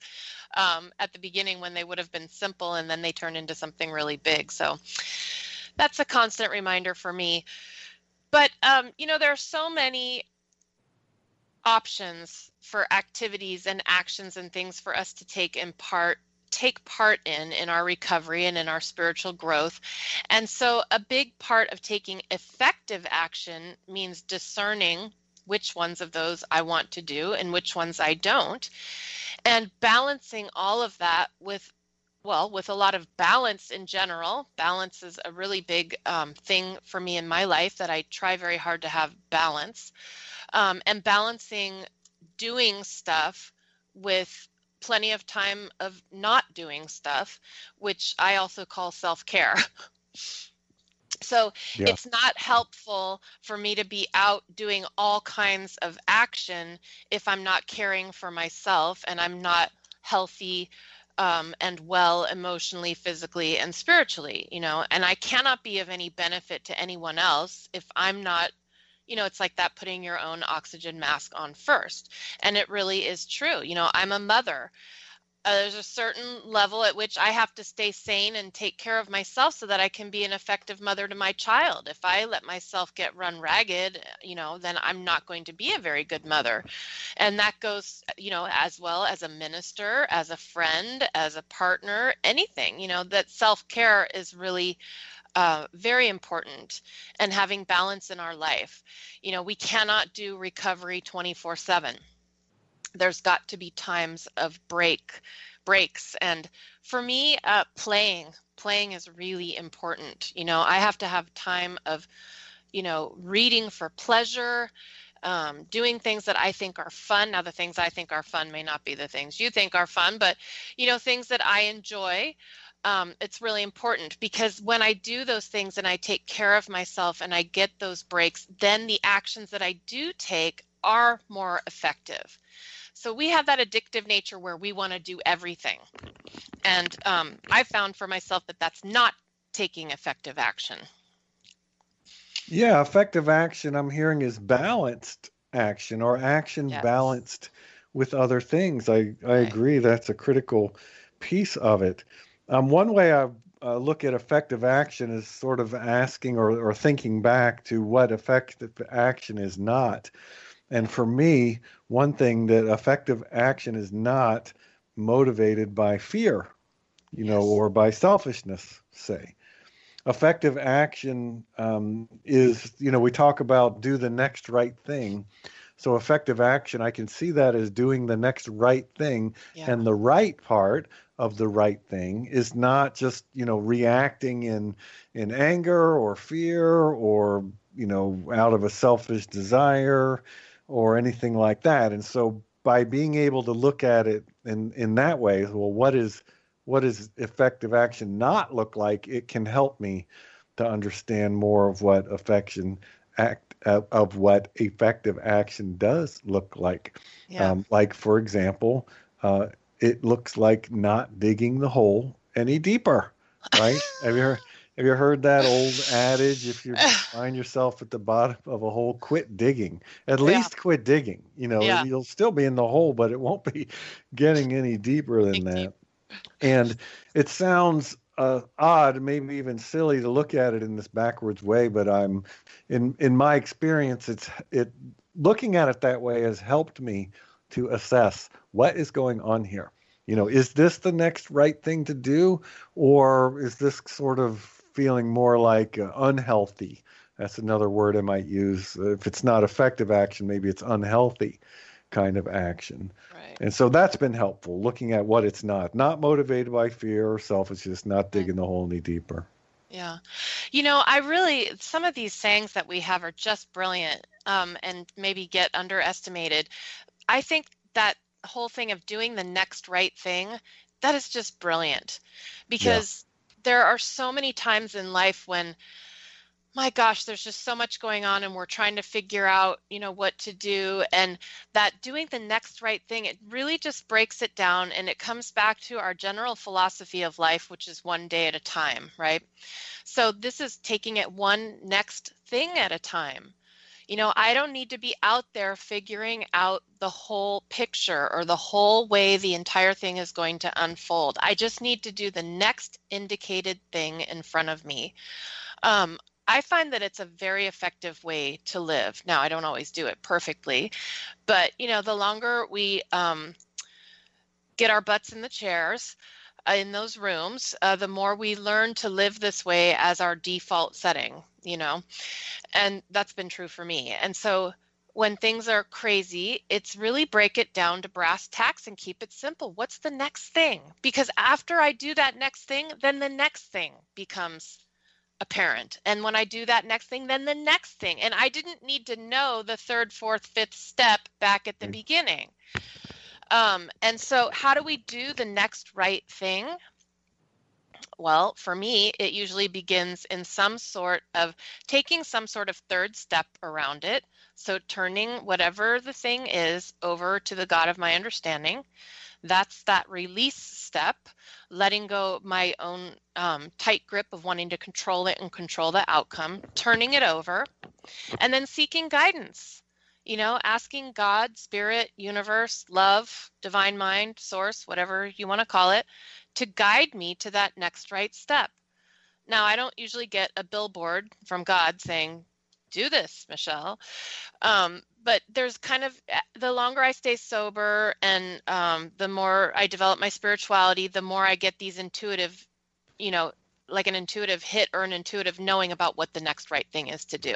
um, 0.58 0.92
at 1.00 1.14
the 1.14 1.20
beginning 1.20 1.62
when 1.62 1.74
they 1.74 1.84
would 1.84 1.98
have 1.98 2.12
been 2.12 2.28
simple 2.28 2.74
and 2.74 2.90
then 2.90 3.02
they 3.02 3.14
turn 3.14 3.38
into 3.38 3.56
something 3.56 3.90
really 3.90 4.18
big. 4.18 4.52
So 4.52 4.78
that's 5.78 6.00
a 6.00 6.06
constant 6.06 6.52
reminder 6.52 6.94
for 6.94 7.12
me. 7.14 7.46
But, 8.32 8.50
um, 8.64 8.90
you 8.98 9.08
know, 9.08 9.18
there 9.18 9.32
are 9.32 9.38
so 9.38 9.70
many 9.70 10.26
options 11.66 12.52
for 12.62 12.92
activities 12.92 13.68
and 13.68 13.84
actions 13.86 14.38
and 14.38 14.52
things 14.52 14.80
for 14.80 14.96
us 14.96 15.14
to 15.14 15.26
take 15.26 15.56
in 15.56 15.74
part 15.74 16.18
take 16.50 16.84
part 16.84 17.20
in 17.26 17.54
in 17.54 17.70
our 17.70 17.84
recovery 17.84 18.46
and 18.46 18.58
in 18.58 18.68
our 18.68 18.82
spiritual 18.82 19.34
growth. 19.34 19.80
And 20.30 20.50
so 20.50 20.84
a 20.92 21.00
big 21.00 21.40
part 21.40 21.70
of 21.70 21.82
taking 21.82 22.22
effective 22.30 23.08
action 23.10 23.78
means 23.88 24.22
discerning 24.22 25.14
which 25.46 25.76
ones 25.76 26.02
of 26.02 26.12
those 26.12 26.44
I 26.52 26.62
want 26.62 26.92
to 26.92 27.02
do 27.02 27.34
and 27.34 27.52
which 27.52 27.76
ones 27.76 28.00
I 28.00 28.14
don't. 28.14 28.70
And 29.44 29.72
balancing 29.80 30.50
all 30.54 30.84
of 30.84 30.98
that 31.00 31.28
with 31.40 31.72
well, 32.24 32.50
with 32.50 32.70
a 32.70 32.74
lot 32.74 32.96
of 32.96 33.18
balance 33.18 33.72
in 33.72 33.86
general. 33.86 34.48
Balance 34.56 35.04
is 35.04 35.20
a 35.26 35.32
really 35.32 35.62
big 35.62 35.96
um, 36.06 36.34
thing 36.34 36.78
for 36.84 37.00
me 37.00 37.18
in 37.18 37.28
my 37.28 37.46
life 37.46 37.78
that 37.78 37.90
I 37.90 38.04
try 38.10 38.38
very 38.38 38.58
hard 38.58 38.84
to 38.84 38.88
have 38.88 39.16
balance 39.30 39.92
um, 40.54 40.82
and 40.86 41.04
balancing 41.04 41.86
doing 42.38 42.84
stuff 42.84 43.52
with 43.96 44.48
plenty 44.82 45.12
of 45.12 45.26
time 45.26 45.70
of 45.80 46.02
not 46.12 46.54
doing 46.54 46.88
stuff, 46.88 47.40
which 47.80 48.16
I 48.20 48.38
also 48.38 48.66
call 48.66 48.92
self 48.92 49.26
care. 49.26 49.56
so 51.22 51.54
yeah. 51.76 51.90
it's 51.90 52.08
not 52.12 52.38
helpful 52.38 53.22
for 53.42 53.58
me 53.58 53.76
to 53.76 53.86
be 53.86 54.08
out 54.14 54.44
doing 54.56 54.86
all 54.98 55.22
kinds 55.22 55.78
of 55.78 55.98
action 56.08 56.80
if 57.10 57.28
I'm 57.28 57.44
not 57.44 57.68
caring 57.68 58.12
for 58.12 58.32
myself 58.32 59.04
and 59.08 59.20
I'm 59.20 59.42
not 59.42 59.72
healthy 60.02 60.70
um, 61.18 61.56
and 61.62 61.80
well 61.82 62.26
emotionally, 62.26 62.94
physically, 62.94 63.58
and 63.58 63.74
spiritually, 63.74 64.48
you 64.52 64.60
know, 64.60 64.86
and 64.92 65.04
I 65.06 65.16
cannot 65.16 65.64
be 65.64 65.80
of 65.80 65.90
any 65.90 66.10
benefit 66.10 66.66
to 66.66 66.80
anyone 66.80 67.18
else 67.18 67.70
if 67.74 67.86
I'm 67.96 68.24
not 68.24 68.52
you 69.08 69.18
know, 69.18 69.26
it's 69.26 69.42
like 69.42 69.56
that 69.58 69.76
putting 69.76 70.04
your 70.04 70.18
own 70.18 70.42
oxygen 70.48 70.98
mask 70.98 71.34
on 71.36 71.54
first. 71.54 72.14
And 72.40 72.56
it 72.56 72.70
really 72.70 73.06
is 73.06 73.26
true. 73.26 73.62
You 73.62 73.76
know, 73.76 73.90
I'm 73.94 74.14
a 74.14 74.20
mother. 74.20 74.72
Uh, 75.44 75.56
there's 75.56 75.76
a 75.76 75.82
certain 75.82 76.40
level 76.46 76.84
at 76.84 76.96
which 76.96 77.18
I 77.18 77.30
have 77.30 77.54
to 77.56 77.64
stay 77.64 77.92
sane 77.92 78.36
and 78.36 78.54
take 78.54 78.78
care 78.78 79.00
of 79.00 79.10
myself 79.10 79.56
so 79.56 79.66
that 79.66 79.80
I 79.80 79.90
can 79.90 80.12
be 80.12 80.24
an 80.24 80.34
effective 80.34 80.80
mother 80.80 81.08
to 81.08 81.16
my 81.16 81.32
child. 81.32 81.88
If 81.90 81.98
I 82.04 82.26
let 82.26 82.44
myself 82.44 82.94
get 82.94 83.16
run 83.16 83.42
ragged, 83.42 84.06
you 84.22 84.36
know, 84.36 84.60
then 84.60 84.78
I'm 84.84 85.04
not 85.04 85.26
going 85.26 85.46
to 85.46 85.54
be 85.54 85.74
a 85.74 85.80
very 85.80 86.04
good 86.04 86.28
mother. 86.28 86.64
And 87.18 87.40
that 87.40 87.60
goes, 87.60 88.04
you 88.18 88.30
know, 88.30 88.48
as 88.52 88.80
well 88.80 89.04
as 89.04 89.24
a 89.24 89.30
minister, 89.30 90.06
as 90.12 90.30
a 90.30 90.38
friend, 90.38 91.10
as 91.16 91.36
a 91.36 91.44
partner, 91.44 92.14
anything, 92.24 92.80
you 92.80 92.88
know, 92.88 93.04
that 93.06 93.32
self 93.32 93.68
care 93.68 94.08
is 94.14 94.36
really 94.36 94.78
uh, 95.36 95.66
very 95.74 96.08
important 96.08 96.82
and 97.20 97.34
having 97.34 97.64
balance 97.64 98.12
in 98.12 98.20
our 98.20 98.36
life. 98.36 98.84
You 99.24 99.32
know, 99.32 99.42
we 99.42 99.56
cannot 99.56 100.14
do 100.14 100.38
recovery 100.38 101.02
24 101.02 101.56
7. 101.56 101.96
There's 102.94 103.22
got 103.22 103.48
to 103.50 103.58
be 103.58 103.72
times 103.72 104.28
of 104.38 104.60
break, 104.68 105.22
breaks. 105.66 106.16
And 106.22 106.50
for 106.82 107.02
me, 107.02 107.38
uh, 107.44 107.64
playing, 107.76 108.28
playing 108.56 108.94
is 108.94 109.10
really 109.10 109.56
important. 109.56 110.32
You 110.36 110.46
know, 110.46 110.62
I 110.62 110.76
have 110.76 110.98
to 111.00 111.08
have 111.08 111.34
time 111.34 111.78
of, 111.86 112.08
you 112.72 112.84
know, 112.84 113.16
reading 113.18 113.70
for 113.70 113.90
pleasure, 113.90 114.70
um, 115.24 115.64
doing 115.66 116.00
things 116.00 116.26
that 116.26 116.40
I 116.40 116.52
think 116.52 116.80
are 116.80 116.90
fun. 116.90 117.32
Now, 117.32 117.42
the 117.42 117.52
things 117.52 117.78
I 117.78 117.90
think 117.90 118.12
are 118.12 118.24
fun 118.24 118.52
may 118.52 118.64
not 118.64 118.84
be 118.84 118.96
the 118.96 119.08
things 119.08 119.40
you 119.40 119.50
think 119.50 119.76
are 119.76 119.88
fun, 119.88 120.18
but, 120.18 120.38
you 120.78 120.88
know, 120.88 120.98
things 120.98 121.28
that 121.28 121.46
I 121.46 121.62
enjoy 121.62 122.36
um, 122.84 123.14
it's 123.22 123.42
really 123.42 123.64
important 123.64 124.20
because 124.20 124.62
when 124.62 124.82
I 124.82 124.94
do 124.94 125.24
those 125.24 125.46
things 125.46 125.78
and 125.78 125.88
I 125.88 125.98
take 125.98 126.26
care 126.26 126.56
of 126.56 126.70
myself 126.70 127.22
and 127.22 127.34
I 127.34 127.44
get 127.44 127.70
those 127.80 128.04
breaks, 128.04 128.48
then 128.60 128.88
the 128.88 129.00
actions 129.04 129.52
that 129.52 129.62
I 129.62 129.74
do 129.86 130.12
take 130.18 130.64
are 130.84 131.20
more 131.30 131.62
effective. 131.68 132.40
So 133.02 133.16
we 133.16 133.30
have 133.30 133.48
that 133.48 133.58
addictive 133.58 134.08
nature 134.08 134.38
where 134.38 134.56
we 134.56 134.74
want 134.74 134.94
to 134.94 135.00
do 135.00 135.20
everything. 135.26 135.80
And 136.64 136.96
um, 137.08 137.40
I 137.50 137.64
found 137.64 137.96
for 137.96 138.08
myself 138.08 138.46
that 138.46 138.60
that's 138.60 138.84
not 138.84 139.16
taking 139.54 139.90
effective 139.90 140.38
action. 140.38 140.78
Yeah, 142.46 142.80
effective 142.80 143.28
action 143.28 143.76
I'm 143.76 143.90
hearing 143.90 144.22
is 144.22 144.38
balanced 144.38 145.32
action 145.52 146.04
or 146.04 146.20
action 146.20 146.70
yes. 146.70 146.84
balanced 146.84 147.50
with 147.92 148.14
other 148.14 148.40
things. 148.40 148.88
I, 148.88 149.16
I 149.26 149.40
right. 149.40 149.48
agree 149.48 149.80
that's 149.80 150.10
a 150.10 150.14
critical 150.14 150.76
piece 151.20 151.56
of 151.56 151.82
it. 151.82 152.04
Um, 152.50 152.70
one 152.70 152.94
way 152.94 153.14
I 153.14 153.30
uh, 153.64 153.78
look 153.78 154.04
at 154.04 154.14
effective 154.14 154.64
action 154.64 155.10
is 155.10 155.28
sort 155.28 155.60
of 155.60 155.74
asking 155.74 156.38
or, 156.38 156.52
or 156.52 156.76
thinking 156.76 157.24
back 157.24 157.64
to 157.64 157.82
what 157.82 158.12
effective 158.12 158.80
action 158.92 159.40
is 159.40 159.58
not. 159.58 160.12
And 160.72 160.90
for 160.90 161.06
me, 161.06 161.60
one 161.90 162.14
thing 162.14 162.48
that 162.48 162.72
effective 162.72 163.24
action 163.32 163.76
is 163.76 163.92
not 163.92 164.54
motivated 164.96 165.76
by 165.76 165.98
fear, 165.98 166.48
you 167.12 167.26
yes. 167.26 167.34
know, 167.34 167.44
or 167.44 167.70
by 167.70 167.92
selfishness, 167.92 168.82
say. 168.92 169.36
Effective 170.06 170.58
action 170.58 171.44
um, 171.58 172.08
is, 172.26 172.72
you 172.80 172.90
know, 172.90 173.00
we 173.00 173.12
talk 173.12 173.42
about 173.42 173.82
do 173.82 173.98
the 173.98 174.10
next 174.10 174.50
right 174.50 174.76
thing. 174.86 175.26
So 175.78 175.96
effective 175.96 176.40
action, 176.40 176.82
I 176.82 176.92
can 176.92 177.08
see 177.08 177.32
that 177.32 177.54
as 177.54 177.70
doing 177.70 178.06
the 178.06 178.18
next 178.18 178.48
right 178.48 178.88
thing. 178.98 179.36
Yeah. 179.54 179.72
And 179.72 179.86
the 179.86 179.94
right 179.94 180.42
part 180.42 180.88
of 181.20 181.38
the 181.38 181.48
right 181.48 181.80
thing 181.88 182.26
is 182.26 182.56
not 182.56 182.96
just 182.96 183.26
you 183.36 183.46
know 183.46 183.60
reacting 183.60 184.42
in 184.42 184.76
in 185.14 185.32
anger 185.32 185.96
or 185.96 186.16
fear 186.16 186.68
or 186.68 187.46
you 187.76 187.86
know 187.86 188.24
out 188.34 188.54
of 188.54 188.64
a 188.64 188.72
selfish 188.72 189.28
desire 189.28 190.24
or 190.72 190.98
anything 190.98 191.36
like 191.36 191.62
that 191.62 191.92
and 191.92 192.04
so 192.04 192.42
by 192.64 192.84
being 192.84 193.16
able 193.16 193.44
to 193.44 193.52
look 193.52 193.84
at 193.84 194.08
it 194.08 194.24
in 194.46 194.72
in 194.74 194.96
that 194.96 195.20
way 195.20 195.44
well 195.46 195.72
what 195.72 195.94
is 195.94 196.24
what 196.66 196.82
does 196.82 197.10
effective 197.18 197.74
action 197.74 198.18
not 198.18 198.56
look 198.56 198.76
like 198.76 199.08
it 199.08 199.28
can 199.28 199.46
help 199.46 199.80
me 199.80 200.06
to 200.58 200.68
understand 200.68 201.36
more 201.36 201.68
of 201.68 201.82
what 201.82 202.12
affection 202.12 202.78
act 203.18 203.56
uh, 203.66 203.82
of 203.92 204.16
what 204.16 204.52
effective 204.56 205.20
action 205.24 205.76
does 205.78 206.22
look 206.24 206.56
like 206.56 207.00
yeah. 207.28 207.52
um, 207.52 207.66
like 207.70 207.94
for 207.94 208.18
example 208.18 208.88
uh, 209.24 209.48
it 209.82 210.04
looks 210.04 210.38
like 210.38 210.72
not 210.72 211.20
digging 211.20 211.60
the 211.60 211.70
hole 211.70 212.16
any 212.36 212.60
deeper, 212.60 213.12
right? 213.60 213.82
have 214.04 214.16
you 214.16 214.22
heard, 214.22 214.42
have 214.78 214.86
you 214.86 214.94
heard 214.94 215.24
that 215.24 215.46
old 215.46 215.74
adage? 215.92 216.48
If 216.48 216.66
you 216.66 216.76
find 217.12 217.36
yourself 217.36 217.82
at 217.82 217.92
the 217.92 218.00
bottom 218.00 218.38
of 218.46 218.64
a 218.64 218.70
hole, 218.70 218.96
quit 218.96 219.38
digging. 219.38 219.82
At 220.08 220.20
yeah. 220.20 220.26
least 220.26 220.58
quit 220.58 220.84
digging. 220.84 221.24
You 221.38 221.48
know, 221.48 221.62
yeah. 221.62 221.84
you'll 221.84 222.04
still 222.04 222.32
be 222.32 222.46
in 222.46 222.56
the 222.56 222.68
hole, 222.68 222.94
but 222.94 223.12
it 223.12 223.20
won't 223.20 223.44
be 223.44 223.68
getting 224.16 224.54
any 224.54 224.78
deeper 224.78 225.24
than 225.24 225.44
that. 225.46 225.74
And 226.42 226.76
it 227.14 227.30
sounds 227.30 227.96
uh, 228.18 228.42
odd, 228.60 229.02
maybe 229.02 229.36
even 229.36 229.58
silly 229.58 230.02
to 230.02 230.10
look 230.10 230.34
at 230.34 230.54
it 230.54 230.64
in 230.64 230.76
this 230.76 230.88
backwards 230.88 231.42
way, 231.42 231.68
but 231.68 231.90
I'm 231.90 232.24
in 232.70 232.96
in 233.00 233.16
my 233.16 233.36
experience, 233.36 234.10
it's 234.10 234.30
it 234.52 234.74
looking 235.16 235.56
at 235.56 235.70
it 235.70 235.82
that 235.82 236.02
way 236.02 236.22
has 236.22 236.40
helped 236.40 236.80
me 236.80 237.10
to 237.52 237.70
assess 237.70 238.30
what 238.52 238.76
is 238.76 238.92
going 238.92 239.22
on 239.22 239.44
here. 239.44 239.72
You 240.08 240.16
know, 240.16 240.28
is 240.28 240.54
this 240.54 240.80
the 240.80 240.92
next 240.92 241.32
right 241.32 241.62
thing 241.62 241.86
to 241.86 241.94
do, 241.94 242.42
or 242.76 243.40
is 243.40 243.56
this 243.56 243.82
sort 243.88 244.20
of 244.20 244.61
feeling 244.74 245.08
more 245.08 245.38
like 245.40 245.78
uh, 245.78 245.92
unhealthy? 245.96 246.84
That's 247.18 247.38
another 247.38 247.70
word 247.70 247.96
I 247.96 248.02
might 248.02 248.26
use. 248.26 248.76
If 248.76 249.06
it's 249.06 249.24
not 249.24 249.44
effective 249.44 249.92
action, 249.92 250.28
maybe 250.28 250.50
it's 250.50 250.64
unhealthy. 250.64 251.40
kind 251.92 252.18
of 252.18 252.28
action. 252.28 252.92
Right. 253.14 253.38
And 253.40 253.54
so 253.54 253.70
that's 253.70 253.98
been 253.98 254.14
helpful, 254.14 254.62
looking 254.62 254.94
at 254.94 255.06
what 255.06 255.24
it's 255.24 255.44
not. 255.44 255.76
Not 255.76 256.02
motivated 256.02 256.52
by 256.52 256.70
fear 256.70 257.12
or 257.12 257.20
selfishness, 257.20 257.86
not 257.86 258.12
digging 258.12 258.38
the 258.38 258.46
hole 258.46 258.66
any 258.66 258.80
deeper. 258.80 259.28
Yeah. 259.70 259.98
You 260.52 260.64
know, 260.64 260.82
I 260.86 261.00
really, 261.00 261.52
some 261.60 261.84
of 261.84 261.94
these 261.94 262.14
sayings 262.14 262.54
that 262.54 262.68
we 262.68 262.80
have 262.82 263.04
are 263.04 263.12
just 263.12 263.52
brilliant 263.54 264.06
um, 264.26 264.58
and 264.64 264.92
maybe 264.98 265.28
get 265.28 265.52
underestimated. 265.54 266.50
I 267.08 267.22
think 267.22 267.46
that 267.74 267.96
whole 268.26 268.50
thing 268.50 268.72
of 268.72 268.86
doing 268.86 269.16
the 269.16 269.24
next 269.24 269.68
right 269.70 269.94
thing, 269.98 270.30
that 270.82 270.96
is 270.96 271.08
just 271.08 271.40
brilliant 271.40 272.00
because 272.50 273.06
there 273.44 273.64
are 273.66 273.78
so 273.78 274.12
many 274.12 274.34
times 274.34 274.76
in 274.76 274.94
life 274.94 275.28
when 275.28 275.56
my 276.54 276.70
gosh 276.70 277.06
there's 277.06 277.24
just 277.24 277.44
so 277.44 277.56
much 277.56 277.80
going 277.80 278.04
on 278.04 278.24
and 278.24 278.36
we're 278.36 278.46
trying 278.46 278.76
to 278.76 278.82
figure 278.82 279.26
out 279.26 279.62
you 279.70 279.80
know 279.80 279.92
what 279.92 280.18
to 280.18 280.34
do. 280.34 280.84
And 280.92 281.18
that 281.54 281.82
doing 281.82 282.08
the 282.12 282.20
next 282.20 282.62
right 282.62 282.82
thing 282.88 283.06
it 283.06 283.18
really 283.30 283.58
just 283.58 283.88
breaks 283.88 284.22
it 284.22 284.36
down 284.36 284.72
and 284.72 284.90
it 284.90 285.00
comes 285.00 285.32
back 285.32 285.60
to 285.62 285.80
our 285.80 285.94
general 285.94 286.36
philosophy 286.36 287.04
of 287.04 287.20
life 287.20 287.50
which 287.50 287.68
is 287.68 287.84
one 287.84 288.08
day 288.08 288.28
at 288.28 288.36
a 288.36 288.40
time 288.40 288.92
right? 288.98 289.24
So 289.84 290.12
this 290.12 290.42
is 290.42 290.58
taking 290.58 290.98
it 290.98 291.12
one 291.12 291.58
next 291.64 292.14
thing 292.28 292.58
at 292.58 292.72
a 292.72 292.80
time 292.80 293.34
you 293.92 293.98
know 293.98 294.14
i 294.16 294.34
don't 294.34 294.54
need 294.54 294.70
to 294.70 294.78
be 294.78 294.96
out 295.04 295.26
there 295.34 295.58
figuring 295.58 296.24
out 296.34 296.64
the 296.80 296.90
whole 296.90 297.44
picture 297.50 298.12
or 298.14 298.24
the 298.24 298.38
whole 298.38 298.88
way 298.88 299.18
the 299.18 299.36
entire 299.36 299.74
thing 299.74 299.98
is 299.98 300.14
going 300.14 300.40
to 300.40 300.64
unfold 300.64 301.18
i 301.22 301.36
just 301.36 301.60
need 301.60 301.84
to 301.84 301.92
do 301.92 302.10
the 302.10 302.24
next 302.24 302.80
indicated 302.90 303.60
thing 303.74 304.00
in 304.00 304.24
front 304.24 304.48
of 304.48 304.64
me 304.64 304.94
um, 305.64 306.00
I 306.28 306.42
find 306.42 306.72
that 306.72 306.82
it's 306.82 307.02
a 307.02 307.06
very 307.06 307.48
effective 307.48 308.02
way 308.04 308.40
to 308.46 308.60
live. 308.62 309.02
Now, 309.06 309.22
I 309.22 309.28
don't 309.28 309.44
always 309.44 309.72
do 309.72 309.88
it 309.88 310.02
perfectly, 310.02 310.72
but 311.26 311.52
you 311.60 311.68
know, 311.68 311.82
the 311.82 311.94
longer 311.94 312.46
we 312.50 312.84
um, 312.92 313.36
get 314.56 314.72
our 314.72 314.82
butts 314.82 315.12
in 315.12 315.22
the 315.22 315.30
chairs 315.30 315.98
uh, 316.48 316.54
in 316.54 316.72
those 316.72 316.98
rooms, 316.98 317.54
uh, 317.62 317.76
the 317.76 317.88
more 317.88 318.16
we 318.16 318.36
learn 318.36 318.74
to 318.76 318.90
live 318.90 319.20
this 319.20 319.44
way 319.44 319.76
as 319.78 320.00
our 320.00 320.16
default 320.16 320.76
setting. 320.76 321.22
You 321.44 321.58
know, 321.58 321.84
and 322.54 322.84
that's 322.92 323.14
been 323.14 323.30
true 323.30 323.48
for 323.48 323.64
me. 323.66 323.90
And 323.92 324.16
so, 324.16 324.54
when 324.94 325.16
things 325.18 325.48
are 325.48 325.64
crazy, 325.64 326.44
it's 326.50 326.76
really 326.76 327.06
break 327.06 327.38
it 327.38 327.54
down 327.54 327.82
to 327.82 327.90
brass 327.90 328.28
tacks 328.28 328.68
and 328.68 328.78
keep 328.78 329.02
it 329.04 329.12
simple. 329.14 329.52
What's 329.54 329.80
the 329.80 329.92
next 329.92 330.30
thing? 330.34 330.62
Because 330.82 331.10
after 331.18 331.60
I 331.60 331.72
do 331.74 331.94
that 331.96 332.18
next 332.18 332.46
thing, 332.48 332.72
then 332.82 333.00
the 333.00 333.10
next 333.10 333.46
thing 333.52 333.74
becomes 333.96 334.60
apparent. 335.22 335.78
And 335.86 336.04
when 336.04 336.16
I 336.16 336.26
do 336.26 336.46
that 336.46 336.66
next 336.66 336.88
thing, 336.90 337.08
then 337.08 337.26
the 337.26 337.36
next 337.36 337.80
thing. 337.80 338.02
And 338.02 338.14
I 338.14 338.30
didn't 338.30 338.64
need 338.64 338.88
to 338.88 338.96
know 338.98 339.44
the 339.44 339.58
third, 339.58 339.94
fourth, 339.94 340.26
fifth 340.28 340.54
step 340.56 341.02
back 341.20 341.48
at 341.48 341.60
the 341.60 341.68
Mm. 341.68 341.74
beginning. 341.74 342.32
Um, 343.32 343.70
and 343.82 344.00
so, 344.00 344.30
how 344.34 344.54
do 344.54 344.64
we 344.64 344.78
do 344.78 345.14
the 345.14 345.26
next 345.26 345.74
right 345.76 346.04
thing? 346.10 346.48
Well, 347.98 348.34
for 348.38 348.56
me, 348.56 348.92
it 349.00 349.14
usually 349.14 349.48
begins 349.48 350.06
in 350.06 350.24
some 350.26 350.58
sort 350.58 351.04
of 351.14 351.36
taking 351.68 352.04
some 352.04 352.28
sort 352.28 352.50
of 352.50 352.58
third 352.70 352.96
step 352.96 353.28
around 353.44 353.84
it. 353.84 354.04
So, 354.36 354.60
turning 354.68 355.26
whatever 355.26 355.80
the 355.80 355.94
thing 355.94 356.28
is 356.28 356.74
over 356.82 357.20
to 357.22 357.36
the 357.36 357.46
God 357.46 357.70
of 357.70 357.78
my 357.78 357.96
understanding. 357.96 358.64
That's 359.24 359.64
that 359.64 359.90
release 359.90 360.36
step, 360.36 360.98
letting 361.50 361.88
go 361.88 362.20
my 362.24 362.56
own 362.60 362.96
um, 363.16 363.52
tight 363.58 363.86
grip 363.88 364.08
of 364.12 364.24
wanting 364.24 364.50
to 364.50 364.58
control 364.58 365.08
it 365.08 365.20
and 365.20 365.32
control 365.32 365.72
the 365.72 365.86
outcome, 365.88 366.42
turning 366.56 366.94
it 366.94 367.04
over, 367.04 367.46
and 368.20 368.34
then 368.34 368.48
seeking 368.48 368.90
guidance. 368.90 369.62
You 370.04 370.18
know, 370.18 370.40
asking 370.44 370.94
God, 370.94 371.38
spirit, 371.38 371.92
universe, 371.96 372.66
love, 372.70 373.30
divine 373.44 373.78
mind, 373.78 374.18
source, 374.18 374.68
whatever 374.68 375.06
you 375.06 375.28
want 375.28 375.42
to 375.42 375.46
call 375.46 375.72
it, 375.72 375.86
to 376.36 376.46
guide 376.46 376.94
me 376.94 377.16
to 377.16 377.32
that 377.32 377.58
next 377.58 377.92
right 377.92 378.14
step. 378.14 378.50
Now, 379.28 379.46
I 379.46 379.56
don't 379.56 379.74
usually 379.78 380.08
get 380.08 380.32
a 380.36 380.44
billboard 380.44 381.10
from 381.26 381.44
God 381.44 381.82
saying, 381.82 382.26
do 382.72 382.90
this, 382.90 383.26
Michelle. 383.30 383.80
Um, 384.42 384.82
but 385.04 385.22
there's 385.30 385.58
kind 385.58 385.84
of 385.84 385.94
eh, 386.08 386.20
the 386.40 386.52
longer 386.52 386.82
I 386.82 386.92
stay 386.92 387.16
sober 387.16 387.94
and 388.02 388.42
um, 388.48 388.92
the 388.98 389.08
more 389.08 389.52
I 389.56 389.68
develop 389.68 390.00
my 390.00 390.10
spirituality, 390.10 390.88
the 390.88 391.02
more 391.02 391.26
I 391.26 391.36
get 391.36 391.60
these 391.60 391.78
intuitive, 391.78 392.48
you 392.98 393.12
know, 393.12 393.32
like 393.70 393.88
an 393.88 393.96
intuitive 393.96 394.44
hit 394.44 394.70
or 394.74 394.84
an 394.84 394.94
intuitive 394.94 395.40
knowing 395.40 395.72
about 395.72 395.98
what 395.98 396.14
the 396.14 396.22
next 396.22 396.52
right 396.52 396.68
thing 396.72 396.88
is 396.88 397.06
to 397.06 397.18
do. 397.18 397.36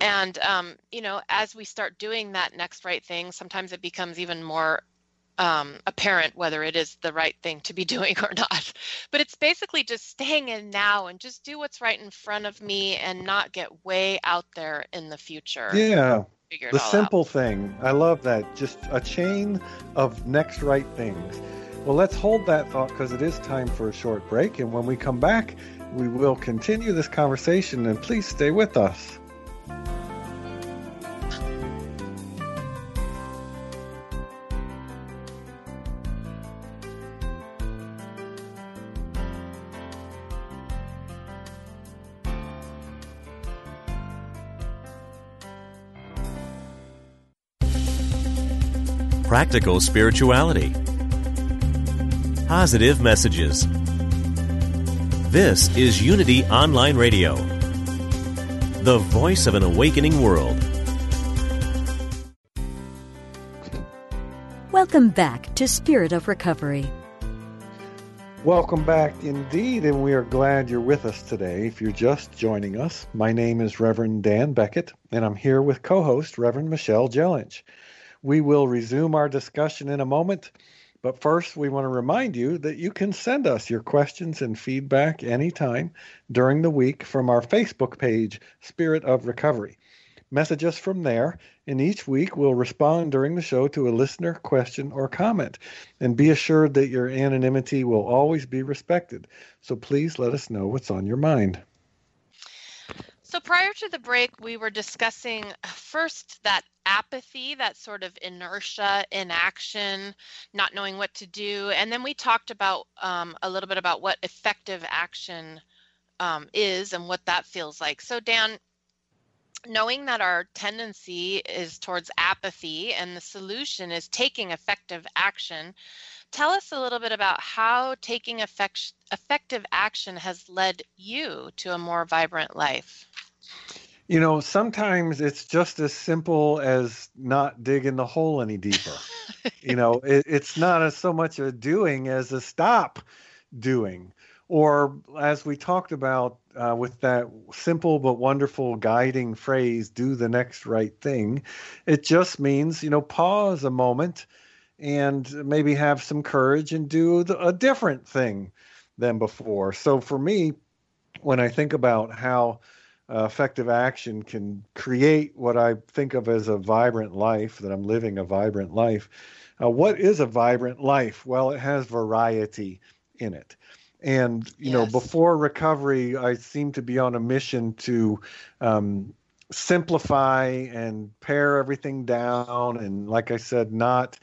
And, 0.00 0.38
um, 0.38 0.76
you 0.92 1.00
know, 1.00 1.20
as 1.28 1.54
we 1.54 1.64
start 1.64 1.98
doing 1.98 2.32
that 2.32 2.56
next 2.56 2.84
right 2.84 3.04
thing, 3.04 3.32
sometimes 3.32 3.72
it 3.72 3.82
becomes 3.82 4.20
even 4.20 4.42
more 4.42 4.82
um, 5.38 5.76
apparent 5.86 6.36
whether 6.36 6.62
it 6.62 6.76
is 6.76 6.96
the 7.02 7.12
right 7.12 7.36
thing 7.42 7.60
to 7.62 7.72
be 7.72 7.84
doing 7.96 8.16
or 8.22 8.32
not. 8.36 8.72
But 9.10 9.20
it's 9.20 9.36
basically 9.36 9.84
just 9.84 10.08
staying 10.08 10.48
in 10.48 10.70
now 10.70 11.06
and 11.06 11.18
just 11.18 11.44
do 11.44 11.58
what's 11.58 11.80
right 11.80 12.00
in 12.00 12.10
front 12.10 12.46
of 12.46 12.60
me 12.60 12.96
and 12.96 13.24
not 13.24 13.52
get 13.52 13.84
way 13.84 14.18
out 14.24 14.46
there 14.54 14.84
in 14.92 15.08
the 15.08 15.18
future. 15.18 15.70
Yeah. 15.72 16.24
The 16.50 16.68
all 16.72 16.78
out. 16.78 16.90
simple 16.90 17.24
thing. 17.24 17.76
I 17.82 17.90
love 17.90 18.22
that. 18.22 18.56
Just 18.56 18.78
a 18.90 19.00
chain 19.00 19.60
of 19.96 20.26
next 20.26 20.62
right 20.62 20.86
things. 20.96 21.40
Well, 21.84 21.94
let's 21.94 22.14
hold 22.14 22.46
that 22.46 22.70
thought 22.70 22.88
because 22.88 23.12
it 23.12 23.22
is 23.22 23.38
time 23.40 23.68
for 23.68 23.88
a 23.88 23.92
short 23.92 24.28
break. 24.28 24.58
And 24.58 24.72
when 24.72 24.86
we 24.86 24.96
come 24.96 25.20
back, 25.20 25.54
we 25.92 26.08
will 26.08 26.36
continue 26.36 26.92
this 26.92 27.08
conversation. 27.08 27.86
And 27.86 28.00
please 28.00 28.26
stay 28.26 28.50
with 28.50 28.76
us. 28.76 29.18
Practical 49.38 49.80
spirituality, 49.80 50.74
positive 52.48 53.00
messages. 53.00 53.68
This 55.30 55.68
is 55.76 56.02
Unity 56.02 56.42
Online 56.46 56.96
Radio, 56.96 57.36
the 58.82 58.98
voice 58.98 59.46
of 59.46 59.54
an 59.54 59.62
awakening 59.62 60.20
world. 60.20 60.58
Welcome 64.72 65.10
back 65.10 65.54
to 65.54 65.68
Spirit 65.68 66.10
of 66.10 66.26
Recovery. 66.26 66.90
Welcome 68.42 68.82
back 68.82 69.14
indeed, 69.22 69.84
and 69.84 70.02
we 70.02 70.14
are 70.14 70.24
glad 70.24 70.68
you're 70.68 70.80
with 70.80 71.04
us 71.04 71.22
today. 71.22 71.64
If 71.64 71.80
you're 71.80 71.92
just 71.92 72.36
joining 72.36 72.80
us, 72.80 73.06
my 73.14 73.30
name 73.30 73.60
is 73.60 73.78
Reverend 73.78 74.24
Dan 74.24 74.52
Beckett, 74.52 74.92
and 75.12 75.24
I'm 75.24 75.36
here 75.36 75.62
with 75.62 75.82
co 75.82 76.02
host 76.02 76.38
Reverend 76.38 76.70
Michelle 76.70 77.08
Jellinch. 77.08 77.62
We 78.22 78.40
will 78.40 78.66
resume 78.66 79.14
our 79.14 79.28
discussion 79.28 79.88
in 79.88 80.00
a 80.00 80.04
moment, 80.04 80.50
but 81.02 81.20
first, 81.20 81.56
we 81.56 81.68
want 81.68 81.84
to 81.84 81.88
remind 81.88 82.34
you 82.34 82.58
that 82.58 82.76
you 82.76 82.90
can 82.90 83.12
send 83.12 83.46
us 83.46 83.70
your 83.70 83.80
questions 83.80 84.42
and 84.42 84.58
feedback 84.58 85.22
anytime 85.22 85.92
during 86.32 86.62
the 86.62 86.70
week 86.70 87.04
from 87.04 87.30
our 87.30 87.40
Facebook 87.40 87.96
page, 87.96 88.40
Spirit 88.60 89.04
of 89.04 89.26
Recovery. 89.28 89.78
Message 90.32 90.64
us 90.64 90.76
from 90.76 91.04
there, 91.04 91.38
and 91.68 91.80
each 91.80 92.08
week 92.08 92.36
we'll 92.36 92.56
respond 92.56 93.12
during 93.12 93.36
the 93.36 93.40
show 93.40 93.68
to 93.68 93.88
a 93.88 93.94
listener 93.94 94.34
question 94.34 94.90
or 94.90 95.06
comment. 95.06 95.60
And 96.00 96.16
be 96.16 96.30
assured 96.30 96.74
that 96.74 96.88
your 96.88 97.08
anonymity 97.08 97.84
will 97.84 98.04
always 98.04 98.46
be 98.46 98.64
respected. 98.64 99.28
So 99.60 99.76
please 99.76 100.18
let 100.18 100.34
us 100.34 100.50
know 100.50 100.66
what's 100.66 100.90
on 100.90 101.06
your 101.06 101.16
mind. 101.16 101.62
So 103.30 103.40
prior 103.40 103.74
to 103.74 103.88
the 103.90 103.98
break, 103.98 104.30
we 104.40 104.56
were 104.56 104.70
discussing 104.70 105.44
uh, 105.44 105.68
first 105.68 106.42
that 106.44 106.62
apathy, 106.86 107.54
that 107.56 107.76
sort 107.76 108.02
of 108.02 108.16
inertia, 108.22 109.04
inaction, 109.12 110.14
not 110.54 110.72
knowing 110.72 110.96
what 110.96 111.12
to 111.16 111.26
do, 111.26 111.68
and 111.74 111.92
then 111.92 112.02
we 112.02 112.14
talked 112.14 112.50
about 112.50 112.86
um, 113.02 113.36
a 113.42 113.50
little 113.50 113.68
bit 113.68 113.76
about 113.76 114.00
what 114.00 114.16
effective 114.22 114.82
action 114.88 115.60
um, 116.20 116.48
is 116.54 116.94
and 116.94 117.06
what 117.06 117.24
that 117.26 117.44
feels 117.44 117.82
like. 117.82 118.00
So 118.00 118.18
Dan, 118.18 118.58
knowing 119.66 120.06
that 120.06 120.20
our 120.20 120.44
tendency 120.54 121.38
is 121.38 121.78
towards 121.78 122.10
apathy 122.16 122.94
and 122.94 123.16
the 123.16 123.20
solution 123.20 123.90
is 123.90 124.08
taking 124.08 124.50
effective 124.50 125.06
action, 125.16 125.74
tell 126.30 126.50
us 126.50 126.72
a 126.72 126.80
little 126.80 126.98
bit 126.98 127.12
about 127.12 127.40
how 127.40 127.94
taking 128.00 128.40
effect- 128.42 128.92
effective 129.12 129.64
action 129.72 130.16
has 130.16 130.48
led 130.48 130.82
you 130.96 131.50
to 131.56 131.74
a 131.74 131.78
more 131.78 132.04
vibrant 132.04 132.56
life. 132.56 133.06
You 134.06 134.20
know, 134.20 134.40
sometimes 134.40 135.20
it's 135.20 135.44
just 135.44 135.78
as 135.80 135.92
simple 135.92 136.60
as 136.60 137.10
not 137.14 137.62
digging 137.62 137.96
the 137.96 138.06
hole 138.06 138.40
any 138.40 138.56
deeper. 138.56 138.96
you 139.62 139.76
know, 139.76 140.00
it, 140.02 140.24
it's 140.26 140.56
not 140.56 140.82
as 140.82 140.96
so 140.96 141.12
much 141.12 141.38
a 141.38 141.52
doing 141.52 142.08
as 142.08 142.32
a 142.32 142.40
stop 142.40 143.00
doing. 143.58 144.12
Or 144.48 144.96
as 145.18 145.44
we 145.44 145.56
talked 145.56 145.92
about 145.92 146.38
uh, 146.56 146.74
with 146.76 147.00
that 147.00 147.28
simple 147.52 147.98
but 147.98 148.14
wonderful 148.14 148.76
guiding 148.76 149.34
phrase, 149.34 149.90
do 149.90 150.14
the 150.14 150.28
next 150.28 150.66
right 150.66 150.98
thing, 151.00 151.42
it 151.86 152.02
just 152.02 152.40
means, 152.40 152.82
you 152.82 152.90
know, 152.90 153.02
pause 153.02 153.64
a 153.64 153.70
moment 153.70 154.26
and 154.78 155.32
maybe 155.46 155.74
have 155.74 156.02
some 156.02 156.22
courage 156.22 156.72
and 156.72 156.88
do 156.88 157.20
a 157.20 157.52
different 157.52 158.06
thing 158.06 158.50
than 158.96 159.18
before. 159.18 159.72
So 159.72 160.00
for 160.00 160.18
me, 160.18 160.54
when 161.20 161.40
I 161.40 161.48
think 161.48 161.72
about 161.72 162.12
how 162.12 162.60
uh, 163.10 163.24
effective 163.24 163.68
action 163.68 164.22
can 164.22 164.64
create 164.74 165.32
what 165.34 165.56
I 165.56 165.74
think 165.88 166.14
of 166.14 166.28
as 166.28 166.48
a 166.48 166.56
vibrant 166.56 167.14
life, 167.14 167.58
that 167.58 167.72
I'm 167.72 167.84
living 167.84 168.18
a 168.18 168.24
vibrant 168.24 168.74
life. 168.74 169.08
Uh, 169.60 169.70
what 169.70 169.98
is 169.98 170.20
a 170.20 170.26
vibrant 170.26 170.80
life? 170.80 171.24
Well, 171.24 171.50
it 171.50 171.58
has 171.58 171.86
variety 171.86 172.80
in 173.18 173.34
it. 173.34 173.56
And, 174.00 174.46
you 174.58 174.70
yes. 174.70 174.72
know, 174.72 174.86
before 174.86 175.36
recovery, 175.36 176.16
I 176.16 176.34
seem 176.34 176.72
to 176.72 176.82
be 176.82 176.98
on 176.98 177.14
a 177.14 177.20
mission 177.20 177.74
to 177.74 178.20
um, 178.60 179.14
simplify 179.50 180.46
and 180.46 181.10
pare 181.20 181.58
everything 181.58 182.04
down. 182.04 182.76
And, 182.76 183.08
like 183.08 183.30
I 183.30 183.38
said, 183.38 183.72
not 183.72 184.18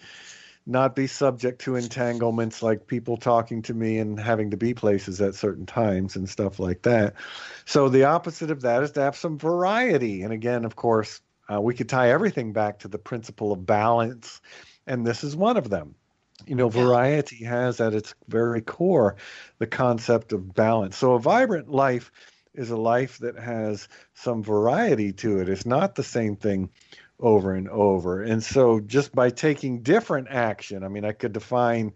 not 0.65 0.95
be 0.95 1.07
subject 1.07 1.61
to 1.61 1.75
entanglements 1.75 2.63
like 2.63 2.87
people 2.87 3.17
talking 3.17 3.61
to 3.61 3.73
me 3.73 3.99
and 3.99 4.19
having 4.19 4.51
to 4.51 4.57
be 4.57 4.73
places 4.73 5.21
at 5.21 5.35
certain 5.35 5.65
times 5.65 6.15
and 6.15 6.27
stuff 6.27 6.59
like 6.59 6.81
that. 6.81 7.13
So 7.65 7.87
the 7.87 8.05
opposite 8.05 8.49
of 8.49 8.61
that 8.61 8.81
is 8.81 8.91
to 8.93 9.01
have 9.01 9.15
some 9.15 9.37
variety. 9.37 10.23
And 10.23 10.33
again, 10.33 10.65
of 10.65 10.75
course, 10.75 11.21
uh, 11.51 11.61
we 11.61 11.75
could 11.75 11.89
tie 11.89 12.09
everything 12.09 12.53
back 12.53 12.79
to 12.79 12.87
the 12.87 12.97
principle 12.97 13.51
of 13.51 13.65
balance, 13.65 14.41
and 14.87 15.05
this 15.05 15.23
is 15.23 15.35
one 15.35 15.57
of 15.57 15.69
them. 15.69 15.93
You 16.45 16.55
know, 16.55 16.69
variety 16.69 17.43
has 17.45 17.79
at 17.79 17.93
its 17.93 18.13
very 18.27 18.61
core 18.61 19.15
the 19.57 19.67
concept 19.67 20.33
of 20.33 20.53
balance. 20.53 20.97
So 20.97 21.13
a 21.13 21.19
vibrant 21.19 21.69
life 21.69 22.11
is 22.53 22.69
a 22.69 22.77
life 22.77 23.17
that 23.19 23.37
has 23.37 23.87
some 24.13 24.43
variety 24.43 25.13
to 25.13 25.39
it. 25.39 25.49
It's 25.49 25.65
not 25.65 25.95
the 25.95 26.03
same 26.03 26.35
thing 26.35 26.69
over 27.19 27.53
and 27.53 27.69
over. 27.69 28.21
And 28.21 28.43
so 28.43 28.79
just 28.79 29.13
by 29.15 29.29
taking 29.29 29.81
different 29.81 30.27
action, 30.29 30.83
I 30.83 30.87
mean, 30.87 31.05
I 31.05 31.13
could 31.13 31.33
define 31.33 31.93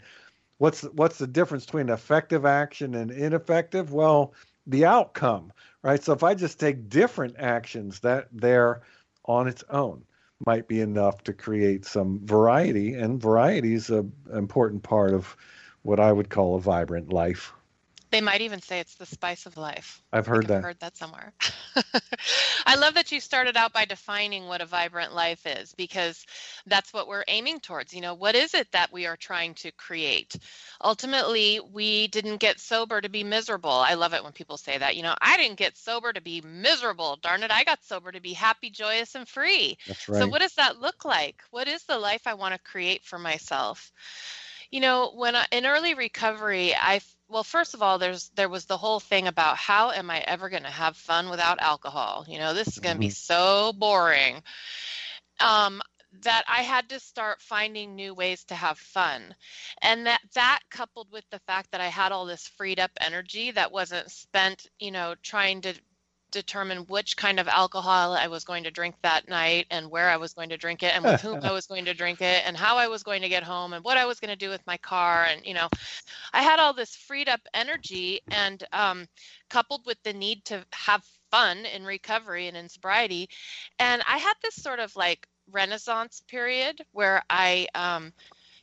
what's 0.57 0.83
what's 0.83 1.17
the 1.17 1.27
difference 1.27 1.65
between 1.65 1.89
effective 1.89 2.45
action 2.45 2.95
and 2.95 3.11
ineffective? 3.11 3.91
Well, 3.91 4.33
the 4.67 4.85
outcome, 4.85 5.51
right? 5.81 6.03
So 6.03 6.13
if 6.13 6.23
I 6.23 6.35
just 6.35 6.59
take 6.59 6.89
different 6.89 7.35
actions, 7.39 7.99
that 8.01 8.27
there 8.31 8.81
on 9.25 9.47
its 9.47 9.63
own 9.69 10.03
might 10.45 10.67
be 10.67 10.81
enough 10.81 11.23
to 11.23 11.33
create 11.33 11.85
some 11.85 12.19
variety, 12.25 12.93
and 12.93 13.21
variety 13.21 13.73
is 13.73 13.89
an 13.89 14.11
important 14.33 14.83
part 14.83 15.13
of 15.13 15.35
what 15.81 15.99
I 15.99 16.11
would 16.11 16.29
call 16.29 16.55
a 16.55 16.61
vibrant 16.61 17.11
life. 17.11 17.53
They 18.11 18.21
might 18.21 18.41
even 18.41 18.61
say 18.61 18.79
it's 18.79 18.95
the 18.95 19.05
spice 19.05 19.45
of 19.45 19.57
life. 19.57 20.01
I've 20.11 20.25
heard 20.25 20.47
that. 20.47 20.57
I've 20.57 20.63
heard 20.63 20.79
that 20.79 20.97
somewhere. 20.97 21.33
I 22.65 22.75
love 22.75 22.95
that 22.95 23.11
you 23.11 23.19
started 23.19 23.55
out 23.55 23.71
by 23.71 23.85
defining 23.85 24.47
what 24.47 24.61
a 24.61 24.65
vibrant 24.65 25.13
life 25.13 25.45
is 25.45 25.73
because 25.75 26.25
that's 26.65 26.91
what 26.93 27.07
we're 27.07 27.23
aiming 27.27 27.59
towards. 27.59 27.93
You 27.93 28.01
know, 28.01 28.15
what 28.15 28.35
is 28.35 28.53
it 28.53 28.71
that 28.71 28.91
we 28.91 29.05
are 29.05 29.15
trying 29.15 29.53
to 29.55 29.71
create? 29.73 30.35
Ultimately, 30.83 31.59
we 31.71 32.07
didn't 32.07 32.37
get 32.37 32.59
sober 32.59 32.99
to 32.99 33.09
be 33.09 33.23
miserable. 33.23 33.69
I 33.69 33.93
love 33.93 34.13
it 34.13 34.23
when 34.23 34.33
people 34.33 34.57
say 34.57 34.77
that. 34.77 34.95
You 34.95 35.03
know, 35.03 35.15
I 35.21 35.37
didn't 35.37 35.57
get 35.57 35.77
sober 35.77 36.11
to 36.11 36.21
be 36.21 36.41
miserable. 36.41 37.17
Darn 37.21 37.43
it, 37.43 37.51
I 37.51 37.63
got 37.63 37.83
sober 37.83 38.11
to 38.11 38.21
be 38.21 38.33
happy, 38.33 38.69
joyous, 38.69 39.15
and 39.15 39.27
free. 39.27 39.77
That's 39.87 40.09
right. 40.09 40.19
So, 40.19 40.27
what 40.27 40.41
does 40.41 40.55
that 40.55 40.79
look 40.79 41.05
like? 41.05 41.43
What 41.51 41.67
is 41.67 41.83
the 41.83 41.99
life 41.99 42.25
I 42.25 42.33
want 42.33 42.53
to 42.55 42.59
create 42.59 43.03
for 43.03 43.19
myself? 43.19 43.91
You 44.71 44.79
know, 44.81 45.11
when 45.15 45.35
I, 45.35 45.45
in 45.51 45.65
early 45.65 45.93
recovery, 45.93 46.75
I 46.75 47.01
well 47.29 47.43
first 47.43 47.73
of 47.73 47.81
all 47.81 47.97
there's 47.97 48.29
there 48.35 48.49
was 48.49 48.65
the 48.65 48.77
whole 48.77 48.99
thing 48.99 49.27
about 49.27 49.55
how 49.55 49.91
am 49.91 50.09
i 50.09 50.19
ever 50.19 50.49
going 50.49 50.63
to 50.63 50.69
have 50.69 50.97
fun 50.97 51.29
without 51.29 51.61
alcohol? 51.61 52.25
You 52.27 52.39
know 52.39 52.53
this 52.53 52.67
is 52.67 52.79
going 52.79 52.97
to 52.97 53.01
mm-hmm. 53.01 53.07
be 53.07 53.11
so 53.11 53.73
boring. 53.73 54.41
Um 55.39 55.81
that 56.23 56.43
i 56.47 56.63
had 56.63 56.89
to 56.89 56.99
start 56.99 57.39
finding 57.39 57.95
new 57.95 58.15
ways 58.15 58.43
to 58.45 58.55
have 58.55 58.79
fun. 58.79 59.35
And 59.81 60.07
that 60.07 60.21
that 60.33 60.59
coupled 60.71 61.11
with 61.11 61.23
the 61.29 61.39
fact 61.39 61.71
that 61.71 61.81
i 61.81 61.87
had 61.87 62.11
all 62.11 62.25
this 62.25 62.47
freed 62.57 62.79
up 62.79 62.91
energy 62.99 63.51
that 63.51 63.71
wasn't 63.71 64.09
spent 64.09 64.67
you 64.79 64.91
know 64.91 65.15
trying 65.21 65.61
to 65.61 65.73
determine 66.31 66.79
which 66.87 67.17
kind 67.17 67.39
of 67.39 67.47
alcohol 67.47 68.13
I 68.13 68.27
was 68.27 68.43
going 68.43 68.63
to 68.65 68.71
drink 68.71 68.95
that 69.01 69.27
night 69.27 69.67
and 69.71 69.89
where 69.89 70.09
I 70.09 70.17
was 70.17 70.33
going 70.33 70.49
to 70.49 70.57
drink 70.57 70.83
it 70.83 70.95
and 70.95 71.03
with 71.03 71.21
whom 71.21 71.39
I 71.43 71.51
was 71.53 71.67
going 71.67 71.85
to 71.85 71.93
drink 71.93 72.21
it 72.21 72.43
and 72.45 72.55
how 72.55 72.77
I 72.77 72.87
was 72.87 73.03
going 73.03 73.21
to 73.21 73.29
get 73.29 73.43
home 73.43 73.73
and 73.73 73.83
what 73.83 73.97
I 73.97 74.05
was 74.05 74.19
going 74.19 74.29
to 74.29 74.35
do 74.35 74.49
with 74.49 74.65
my 74.67 74.77
car 74.77 75.25
and 75.25 75.45
you 75.45 75.53
know 75.53 75.67
I 76.33 76.43
had 76.43 76.59
all 76.59 76.73
this 76.73 76.95
freed 76.95 77.29
up 77.29 77.41
energy 77.53 78.21
and 78.29 78.63
um, 78.71 79.07
coupled 79.49 79.85
with 79.85 80.01
the 80.03 80.13
need 80.13 80.45
to 80.45 80.65
have 80.71 81.03
fun 81.31 81.65
in 81.65 81.83
recovery 81.83 82.47
and 82.47 82.57
in 82.57 82.69
sobriety 82.69 83.29
and 83.79 84.01
I 84.07 84.17
had 84.17 84.35
this 84.43 84.55
sort 84.55 84.79
of 84.79 84.95
like 84.95 85.27
renaissance 85.51 86.21
period 86.27 86.81
where 86.91 87.23
I 87.29 87.67
um, 87.73 88.13